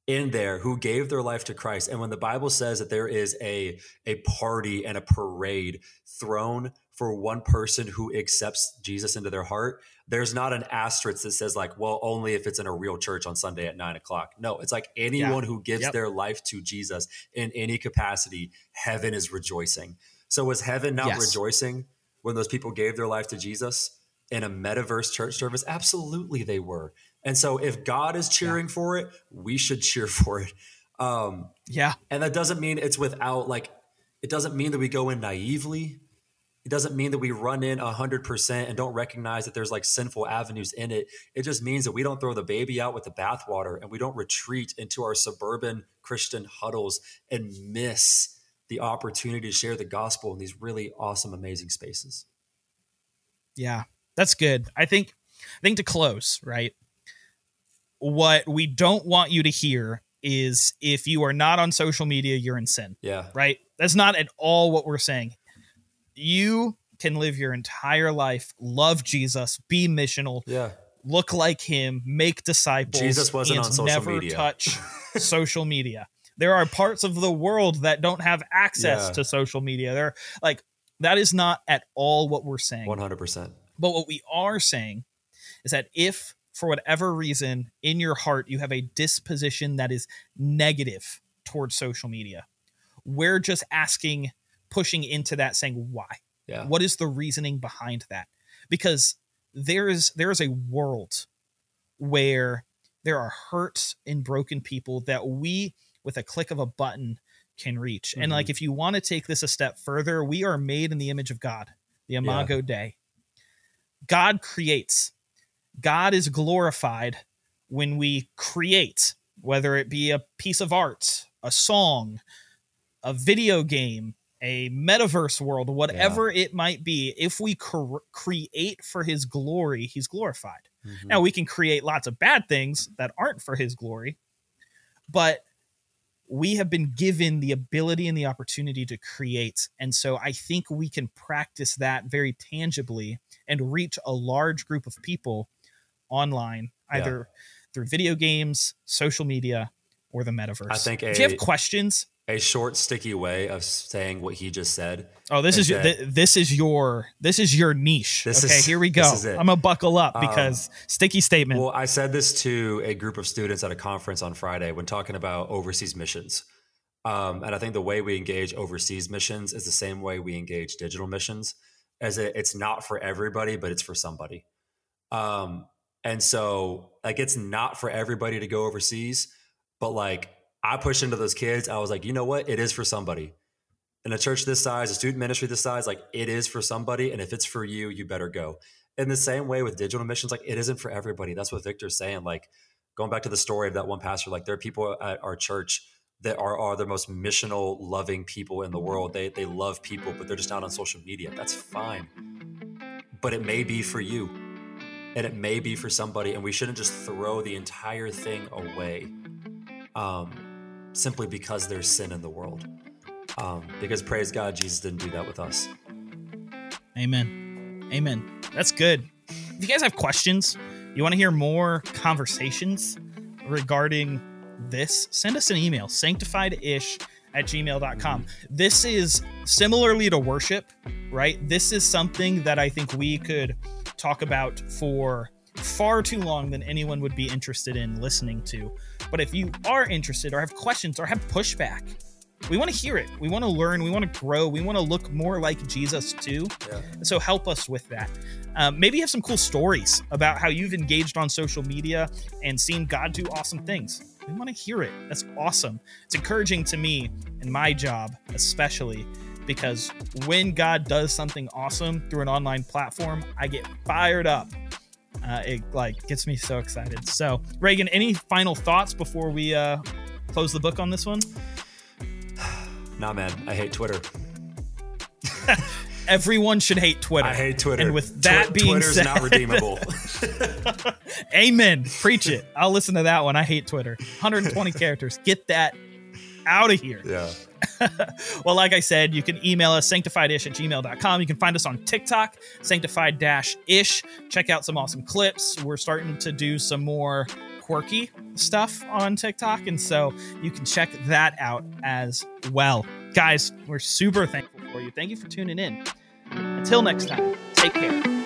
in 0.06 0.30
there 0.30 0.58
who 0.58 0.76
gave 0.78 1.08
their 1.08 1.22
life 1.22 1.44
to 1.44 1.54
Christ 1.54 1.88
and 1.88 1.98
when 2.00 2.10
the 2.10 2.16
bible 2.16 2.50
says 2.50 2.78
that 2.80 2.90
there 2.90 3.06
is 3.08 3.36
a 3.40 3.78
a 4.06 4.16
party 4.22 4.84
and 4.84 4.98
a 4.98 5.00
parade 5.00 5.80
thrown 6.20 6.72
for 6.94 7.14
one 7.14 7.40
person 7.40 7.86
who 7.86 8.14
accepts 8.14 8.78
Jesus 8.82 9.16
into 9.16 9.30
their 9.30 9.44
heart 9.44 9.80
there's 10.12 10.32
not 10.34 10.52
an 10.52 10.62
asterisk 10.70 11.22
that 11.24 11.32
says 11.32 11.56
like 11.56 11.76
well 11.78 11.98
only 12.02 12.34
if 12.34 12.46
it's 12.46 12.58
in 12.60 12.66
a 12.66 12.72
real 12.74 12.96
church 12.98 13.26
on 13.26 13.34
Sunday 13.34 13.66
at 13.66 13.76
nine 13.76 13.96
o'clock 13.96 14.34
no 14.38 14.58
it's 14.58 14.70
like 14.72 14.88
anyone 14.96 15.42
who 15.42 15.60
gives 15.62 15.82
Yep. 15.82 15.92
their 15.92 16.08
life 16.08 16.42
to 16.44 16.60
Jesus 16.62 17.08
in 17.34 17.50
any 17.54 17.78
capacity 17.78 18.52
heaven 18.72 19.14
is 19.14 19.32
rejoicing 19.32 19.96
so 20.28 20.44
was 20.44 20.60
heaven 20.60 20.94
not 20.94 21.08
Yes. 21.08 21.20
rejoicing 21.26 21.86
when 22.22 22.34
those 22.36 22.48
people 22.48 22.70
gave 22.70 22.96
their 22.96 23.08
life 23.08 23.26
to 23.28 23.36
Jesus 23.36 23.98
in 24.30 24.42
a 24.44 24.48
metaverse 24.48 25.12
church 25.12 25.34
service? 25.34 25.62
Absolutely, 25.66 26.42
they 26.42 26.58
were. 26.58 26.94
And 27.24 27.36
so, 27.36 27.58
if 27.58 27.84
God 27.84 28.16
is 28.16 28.28
cheering 28.30 28.66
for 28.68 28.96
it, 28.96 29.08
we 29.30 29.58
should 29.58 29.82
cheer 29.90 30.06
for 30.06 30.40
it. 30.40 30.52
Um, 30.98 31.50
Yeah. 31.66 31.94
and 32.10 32.22
that 32.22 32.32
doesn't 32.32 32.60
mean 32.60 32.78
it's 32.78 32.98
without 32.98 33.48
like, 33.48 33.70
it 34.22 34.30
doesn't 34.30 34.54
mean 34.54 34.70
that 34.72 34.78
we 34.78 34.88
go 34.88 35.10
in 35.10 35.20
naively. 35.20 35.98
It 36.64 36.68
doesn't 36.68 36.94
mean 36.94 37.10
that 37.10 37.18
we 37.18 37.32
run 37.32 37.64
in 37.64 37.78
100% 37.78 38.68
and 38.68 38.76
don't 38.76 38.92
recognize 38.92 39.46
that 39.46 39.54
there's 39.54 39.72
like 39.72 39.84
sinful 39.84 40.28
avenues 40.28 40.72
in 40.72 40.92
it. 40.92 41.08
It 41.34 41.42
just 41.42 41.60
means 41.62 41.84
that 41.84 41.92
we 41.92 42.04
don't 42.04 42.20
throw 42.20 42.34
the 42.34 42.44
baby 42.44 42.80
out 42.80 42.94
with 42.94 43.02
the 43.02 43.10
bathwater 43.10 43.80
and 43.80 43.90
we 43.90 43.98
don't 43.98 44.16
retreat 44.16 44.72
into 44.78 45.02
our 45.02 45.14
suburban 45.14 45.84
Christian 46.02 46.44
huddles 46.44 47.00
and 47.30 47.52
miss 47.66 48.38
the 48.68 48.78
opportunity 48.78 49.48
to 49.48 49.52
share 49.52 49.76
the 49.76 49.84
gospel 49.84 50.32
in 50.32 50.38
these 50.38 50.60
really 50.60 50.92
awesome, 50.96 51.34
amazing 51.34 51.68
spaces. 51.68 52.26
Yeah. 53.56 53.84
That's 54.16 54.34
good. 54.34 54.68
I 54.76 54.86
think 54.86 55.14
I 55.44 55.60
think 55.62 55.78
to 55.78 55.82
close, 55.82 56.40
right? 56.44 56.72
What 57.98 58.48
we 58.48 58.66
don't 58.66 59.04
want 59.04 59.32
you 59.32 59.42
to 59.42 59.50
hear 59.50 60.02
is 60.22 60.74
if 60.80 61.06
you 61.06 61.24
are 61.24 61.32
not 61.32 61.58
on 61.58 61.72
social 61.72 62.06
media, 62.06 62.36
you're 62.36 62.58
in 62.58 62.66
sin. 62.66 62.96
Yeah. 63.00 63.26
right? 63.34 63.58
That's 63.78 63.94
not 63.94 64.16
at 64.16 64.28
all 64.38 64.70
what 64.70 64.86
we're 64.86 64.98
saying. 64.98 65.34
You 66.14 66.76
can 66.98 67.14
live 67.16 67.36
your 67.38 67.52
entire 67.52 68.12
life, 68.12 68.52
love 68.60 69.02
Jesus, 69.04 69.58
be 69.68 69.88
missional, 69.88 70.42
Yeah. 70.46 70.70
look 71.04 71.32
like 71.32 71.60
him, 71.60 72.02
make 72.04 72.44
disciples. 72.44 73.00
Jesus 73.00 73.32
wasn't 73.32 73.58
on 73.60 73.64
social 73.64 73.84
never 73.86 74.10
media. 74.12 74.34
touch 74.36 74.78
social 75.16 75.64
media. 75.64 76.06
There 76.38 76.54
are 76.54 76.64
parts 76.66 77.04
of 77.04 77.14
the 77.16 77.30
world 77.32 77.82
that 77.82 78.00
don't 78.00 78.22
have 78.22 78.42
access 78.52 79.08
Yeah. 79.08 79.12
to 79.14 79.24
social 79.24 79.60
media. 79.60 79.94
They're 79.94 80.14
like 80.42 80.62
that 81.00 81.18
is 81.18 81.34
not 81.34 81.62
at 81.66 81.84
all 81.96 82.28
what 82.28 82.44
we're 82.44 82.58
saying. 82.58 82.86
100%. 82.86 83.50
But 83.78 83.90
what 83.90 84.06
we 84.06 84.20
are 84.32 84.60
saying 84.60 85.04
is 85.64 85.72
that 85.72 85.88
if 85.94 86.34
for 86.52 86.68
whatever 86.68 87.12
reason 87.14 87.72
in 87.82 87.98
your 87.98 88.14
heart 88.14 88.48
you 88.48 88.58
have 88.60 88.70
a 88.72 88.82
disposition 88.82 89.76
that 89.76 89.90
is 89.90 90.06
negative 90.36 91.20
towards 91.44 91.74
social 91.74 92.08
media, 92.08 92.46
we're 93.04 93.40
just 93.40 93.64
asking, 93.72 94.30
pushing 94.72 95.04
into 95.04 95.36
that, 95.36 95.54
saying 95.54 95.74
why. 95.92 96.06
Yeah. 96.46 96.66
What 96.66 96.82
is 96.82 96.96
the 96.96 97.06
reasoning 97.06 97.58
behind 97.58 98.06
that? 98.10 98.26
Because 98.68 99.16
there 99.54 99.88
is 99.88 100.10
there 100.16 100.30
is 100.30 100.40
a 100.40 100.48
world 100.48 101.26
where 101.98 102.64
there 103.04 103.18
are 103.18 103.32
hurt 103.50 103.94
and 104.06 104.24
broken 104.24 104.60
people 104.60 105.00
that 105.02 105.26
we, 105.26 105.74
with 106.04 106.16
a 106.16 106.22
click 106.22 106.50
of 106.50 106.58
a 106.58 106.66
button, 106.66 107.18
can 107.58 107.78
reach. 107.78 108.14
And 108.16 108.30
Mhm. 108.30 108.34
like, 108.36 108.50
if 108.50 108.62
you 108.62 108.72
want 108.72 108.94
to 108.94 109.00
take 109.00 109.26
this 109.26 109.42
a 109.42 109.48
step 109.48 109.78
further, 109.78 110.24
we 110.24 110.42
are 110.42 110.56
made 110.58 110.90
in 110.90 110.98
the 110.98 111.10
image 111.10 111.30
of 111.30 111.38
God, 111.38 111.74
the 112.08 112.14
Imago 112.14 112.60
Dei. 112.60 112.96
God 114.06 114.40
creates. 114.40 115.12
God 115.80 116.14
is 116.14 116.28
glorified 116.28 117.18
when 117.68 117.96
we 117.98 118.30
create, 118.36 119.14
whether 119.40 119.76
it 119.76 119.88
be 119.88 120.10
a 120.10 120.24
piece 120.38 120.60
of 120.60 120.72
art, 120.72 121.26
a 121.42 121.50
song, 121.50 122.20
a 123.02 123.12
video 123.12 123.62
game, 123.62 124.14
a 124.42 124.68
metaverse 124.70 125.40
world, 125.40 125.70
whatever 125.70 126.30
yeah. 126.30 126.42
it 126.42 126.54
might 126.54 126.82
be, 126.82 127.14
if 127.16 127.38
we 127.38 127.54
cr- 127.54 127.98
create 128.10 128.84
for 128.84 129.04
his 129.04 129.24
glory, 129.24 129.86
he's 129.86 130.08
glorified. 130.08 130.68
Mm-hmm. 130.84 131.08
Now, 131.08 131.20
we 131.20 131.30
can 131.30 131.46
create 131.46 131.84
lots 131.84 132.08
of 132.08 132.18
bad 132.18 132.48
things 132.48 132.90
that 132.98 133.12
aren't 133.16 133.40
for 133.40 133.54
his 133.54 133.76
glory, 133.76 134.18
but 135.08 135.44
we 136.28 136.56
have 136.56 136.68
been 136.68 136.92
given 136.96 137.40
the 137.40 137.52
ability 137.52 138.08
and 138.08 138.18
the 138.18 138.26
opportunity 138.26 138.84
to 138.86 138.96
create. 138.96 139.68
And 139.78 139.94
so 139.94 140.16
I 140.16 140.32
think 140.32 140.70
we 140.70 140.88
can 140.88 141.08
practice 141.08 141.76
that 141.76 142.06
very 142.06 142.32
tangibly 142.32 143.20
and 143.46 143.72
reach 143.72 143.98
a 144.04 144.12
large 144.12 144.66
group 144.66 144.86
of 144.86 144.96
people 145.02 145.48
online, 146.08 146.72
either 146.90 147.28
yeah. 147.28 147.40
through 147.74 147.86
video 147.86 148.14
games, 148.14 148.74
social 148.86 149.24
media, 149.24 149.70
or 150.10 150.24
the 150.24 150.30
metaverse. 150.30 150.70
I 150.70 150.78
think. 150.78 151.02
A, 151.02 151.14
Do 151.14 151.22
you 151.22 151.28
have 151.28 151.38
questions? 151.38 152.06
A 152.28 152.38
short, 152.38 152.76
sticky 152.76 153.14
way 153.14 153.48
of 153.48 153.64
saying 153.64 154.20
what 154.20 154.34
he 154.34 154.50
just 154.50 154.74
said. 154.74 155.08
Oh, 155.30 155.42
this 155.42 155.58
is, 155.58 155.68
your, 155.68 155.82
th- 155.82 155.98
this 156.06 156.36
is 156.36 156.56
your 156.56 157.08
this 157.20 157.40
is 157.40 157.58
your 157.58 157.74
niche. 157.74 158.22
This 158.24 158.44
okay, 158.44 158.58
is, 158.58 158.64
here 158.64 158.78
we 158.78 158.90
go. 158.90 159.02
I'm 159.02 159.46
gonna 159.46 159.56
buckle 159.56 159.98
up 159.98 160.20
because 160.20 160.68
um, 160.68 160.74
sticky 160.86 161.20
statement. 161.20 161.60
Well, 161.60 161.70
I 161.70 161.86
said 161.86 162.12
this 162.12 162.42
to 162.42 162.80
a 162.84 162.94
group 162.94 163.18
of 163.18 163.26
students 163.26 163.64
at 163.64 163.72
a 163.72 163.74
conference 163.74 164.22
on 164.22 164.34
Friday 164.34 164.70
when 164.70 164.86
talking 164.86 165.16
about 165.16 165.50
overseas 165.50 165.96
missions. 165.96 166.44
Um, 167.04 167.42
and 167.42 167.54
I 167.54 167.58
think 167.58 167.72
the 167.72 167.82
way 167.82 168.00
we 168.00 168.16
engage 168.16 168.54
overseas 168.54 169.10
missions 169.10 169.52
is 169.52 169.64
the 169.64 169.72
same 169.72 170.00
way 170.00 170.20
we 170.20 170.36
engage 170.36 170.76
digital 170.76 171.08
missions, 171.08 171.56
as 172.00 172.18
it, 172.18 172.32
it's 172.36 172.54
not 172.54 172.84
for 172.86 172.98
everybody, 172.98 173.56
but 173.56 173.72
it's 173.72 173.82
for 173.82 173.94
somebody. 173.94 174.44
Um, 175.10 175.66
and 176.04 176.22
so, 176.22 176.92
like, 177.02 177.18
it's 177.18 177.36
not 177.36 177.78
for 177.78 177.90
everybody 177.90 178.38
to 178.38 178.46
go 178.46 178.64
overseas, 178.66 179.28
but 179.80 179.90
like, 179.90 180.30
I 180.64 180.76
pushed 180.76 181.02
into 181.02 181.16
those 181.16 181.34
kids. 181.34 181.68
I 181.68 181.78
was 181.78 181.90
like, 181.90 182.04
you 182.04 182.12
know 182.12 182.24
what? 182.24 182.48
It 182.48 182.60
is 182.60 182.72
for 182.72 182.84
somebody. 182.84 183.34
In 184.04 184.12
a 184.12 184.18
church 184.18 184.44
this 184.44 184.60
size, 184.60 184.90
a 184.90 184.94
student 184.94 185.18
ministry 185.18 185.48
this 185.48 185.60
size, 185.60 185.86
like, 185.86 186.00
it 186.12 186.28
is 186.28 186.46
for 186.46 186.60
somebody. 186.60 187.12
And 187.12 187.20
if 187.20 187.32
it's 187.32 187.44
for 187.44 187.64
you, 187.64 187.88
you 187.88 188.04
better 188.04 188.28
go. 188.28 188.58
In 188.98 189.08
the 189.08 189.16
same 189.16 189.48
way 189.48 189.62
with 189.62 189.76
digital 189.76 190.04
missions, 190.06 190.30
like, 190.30 190.42
it 190.44 190.58
isn't 190.58 190.76
for 190.76 190.90
everybody. 190.90 191.34
That's 191.34 191.52
what 191.52 191.64
Victor's 191.64 191.96
saying. 191.96 192.24
Like, 192.24 192.48
going 192.96 193.10
back 193.10 193.22
to 193.22 193.28
the 193.28 193.36
story 193.36 193.68
of 193.68 193.74
that 193.74 193.86
one 193.86 194.00
pastor, 194.00 194.30
like, 194.30 194.44
there 194.44 194.54
are 194.54 194.58
people 194.58 194.96
at 195.00 195.22
our 195.22 195.36
church 195.36 195.86
that 196.22 196.38
are, 196.38 196.58
are 196.58 196.76
the 196.76 196.86
most 196.86 197.10
missional, 197.10 197.76
loving 197.80 198.24
people 198.24 198.62
in 198.62 198.70
the 198.70 198.78
world. 198.78 199.12
They, 199.12 199.28
they 199.28 199.44
love 199.44 199.82
people, 199.82 200.14
but 200.16 200.28
they're 200.28 200.36
just 200.36 200.50
not 200.50 200.62
on 200.62 200.70
social 200.70 201.00
media. 201.04 201.32
That's 201.34 201.54
fine. 201.54 202.08
But 203.20 203.34
it 203.34 203.44
may 203.44 203.64
be 203.64 203.82
for 203.82 204.00
you 204.00 204.30
and 205.14 205.26
it 205.26 205.34
may 205.34 205.60
be 205.60 205.76
for 205.76 205.90
somebody 205.90 206.34
and 206.34 206.42
we 206.42 206.52
shouldn't 206.52 206.78
just 206.78 206.92
throw 206.92 207.42
the 207.42 207.54
entire 207.54 208.10
thing 208.10 208.48
away 208.52 209.08
um, 209.94 210.51
simply 210.92 211.26
because 211.26 211.66
there's 211.66 211.88
sin 211.88 212.12
in 212.12 212.20
the 212.20 212.28
world. 212.28 212.66
Um, 213.38 213.66
because 213.80 214.02
praise 214.02 214.30
god 214.30 214.56
jesus 214.56 214.80
didn't 214.80 215.00
do 215.00 215.10
that 215.10 215.26
with 215.26 215.38
us. 215.38 215.68
Amen. 216.98 217.88
Amen. 217.92 218.40
That's 218.54 218.72
good. 218.72 219.08
If 219.28 219.60
you 219.60 219.66
guys 219.66 219.82
have 219.82 219.96
questions 219.96 220.56
you 220.94 221.02
want 221.02 221.12
to 221.12 221.16
hear 221.16 221.30
more 221.30 221.82
conversations 221.94 222.98
regarding 223.46 224.20
this 224.68 225.08
send 225.10 225.36
us 225.36 225.50
an 225.50 225.56
email 225.56 225.88
sanctified-ish 225.88 226.98
at 227.34 227.46
gmail.com 227.46 228.26
this 228.50 228.84
is 228.84 229.22
similarly 229.44 230.10
to 230.10 230.18
worship 230.18 230.70
right? 231.10 231.46
This 231.48 231.72
is 231.72 231.84
something 231.84 232.42
that 232.42 232.58
i 232.58 232.68
think 232.68 232.92
we 232.94 233.18
could 233.18 233.56
talk 233.96 234.22
about 234.22 234.60
for 234.68 235.30
far 235.56 236.02
too 236.02 236.18
long 236.18 236.50
than 236.50 236.62
anyone 236.62 237.00
would 237.00 237.14
be 237.14 237.28
interested 237.28 237.76
in 237.76 238.00
listening 238.00 238.42
to. 238.42 238.70
But 239.10 239.20
if 239.20 239.34
you 239.34 239.50
are 239.66 239.88
interested 239.88 240.32
or 240.32 240.40
have 240.40 240.54
questions 240.54 240.98
or 240.98 241.06
have 241.06 241.26
pushback, 241.28 241.96
we 242.50 242.56
want 242.56 242.70
to 242.70 242.76
hear 242.76 242.96
it. 242.96 243.08
We 243.20 243.28
want 243.28 243.44
to 243.44 243.50
learn. 243.50 243.82
We 243.82 243.90
want 243.90 244.12
to 244.12 244.20
grow. 244.20 244.48
We 244.48 244.60
want 244.60 244.76
to 244.76 244.82
look 244.82 245.10
more 245.12 245.40
like 245.40 245.66
Jesus 245.68 246.12
too. 246.12 246.46
Yeah. 246.68 246.80
So 247.02 247.18
help 247.18 247.46
us 247.46 247.68
with 247.68 247.88
that. 247.88 248.10
Um, 248.56 248.78
maybe 248.78 248.98
you 248.98 249.02
have 249.02 249.10
some 249.10 249.22
cool 249.22 249.36
stories 249.36 250.02
about 250.10 250.38
how 250.38 250.48
you've 250.48 250.74
engaged 250.74 251.16
on 251.16 251.28
social 251.28 251.62
media 251.62 252.08
and 252.42 252.60
seen 252.60 252.84
God 252.84 253.12
do 253.12 253.24
awesome 253.32 253.64
things. 253.64 254.16
We 254.26 254.34
want 254.34 254.48
to 254.48 254.54
hear 254.54 254.82
it. 254.82 254.92
That's 255.08 255.24
awesome. 255.38 255.80
It's 256.04 256.14
encouraging 256.14 256.64
to 256.64 256.76
me 256.76 257.10
and 257.40 257.50
my 257.50 257.72
job, 257.72 258.16
especially 258.34 259.06
because 259.46 259.90
when 260.26 260.52
God 260.52 260.84
does 260.84 261.12
something 261.12 261.48
awesome 261.52 262.08
through 262.08 262.22
an 262.22 262.28
online 262.28 262.64
platform, 262.64 263.24
I 263.38 263.48
get 263.48 263.66
fired 263.84 264.26
up. 264.26 264.48
Uh, 265.24 265.42
it 265.46 265.62
like 265.72 266.06
gets 266.06 266.26
me 266.26 266.36
so 266.36 266.58
excited. 266.58 267.08
So, 267.08 267.40
Reagan, 267.60 267.88
any 267.88 268.14
final 268.14 268.54
thoughts 268.54 268.92
before 268.94 269.30
we 269.30 269.54
uh, 269.54 269.78
close 270.28 270.52
the 270.52 270.60
book 270.60 270.78
on 270.80 270.90
this 270.90 271.06
one? 271.06 271.20
nah, 272.98 273.12
man, 273.12 273.30
I 273.46 273.54
hate 273.54 273.72
Twitter. 273.72 274.00
Everyone 276.08 276.58
should 276.60 276.78
hate 276.78 277.00
Twitter. 277.00 277.28
I 277.28 277.34
hate 277.34 277.58
Twitter. 277.58 277.84
And 277.84 277.94
with 277.94 278.22
that 278.22 278.48
Tw- 278.48 278.54
being 278.54 278.66
Twitter's 278.72 278.94
said, 278.96 279.04
not 279.04 279.22
redeemable. 279.22 279.78
Amen. 281.34 281.84
Preach 282.00 282.28
it. 282.28 282.44
I'll 282.56 282.72
listen 282.72 282.96
to 282.96 283.04
that 283.04 283.22
one. 283.24 283.36
I 283.36 283.44
hate 283.44 283.66
Twitter. 283.68 283.96
120 284.20 284.72
characters. 284.78 285.18
Get 285.24 285.46
that 285.46 285.76
out 286.44 286.72
of 286.72 286.80
here. 286.80 287.00
Yeah. 287.04 287.30
well, 288.44 288.54
like 288.54 288.72
I 288.72 288.80
said, 288.80 289.14
you 289.14 289.22
can 289.22 289.44
email 289.44 289.72
us 289.72 289.90
sanctifiedish 289.90 290.46
at 290.46 290.52
gmail.com. 290.52 291.20
You 291.20 291.26
can 291.26 291.36
find 291.36 291.56
us 291.56 291.66
on 291.66 291.78
TikTok, 291.84 292.36
sanctified 292.62 293.22
ish. 293.66 294.02
Check 294.28 294.50
out 294.50 294.64
some 294.64 294.76
awesome 294.76 295.02
clips. 295.02 295.62
We're 295.62 295.76
starting 295.76 296.18
to 296.18 296.32
do 296.32 296.58
some 296.58 296.84
more 296.84 297.26
quirky 297.60 298.10
stuff 298.34 298.84
on 298.88 299.16
TikTok. 299.16 299.66
And 299.66 299.80
so 299.80 300.12
you 300.42 300.50
can 300.50 300.64
check 300.64 300.90
that 301.06 301.34
out 301.38 301.64
as 301.82 302.26
well. 302.50 302.84
Guys, 303.14 303.52
we're 303.66 303.78
super 303.78 304.26
thankful 304.26 304.60
for 304.72 304.80
you. 304.80 304.90
Thank 304.90 305.10
you 305.10 305.16
for 305.16 305.28
tuning 305.28 305.58
in. 305.58 305.84
Until 306.30 306.82
next 306.82 307.08
time, 307.08 307.36
take 307.54 307.74
care. 307.74 308.21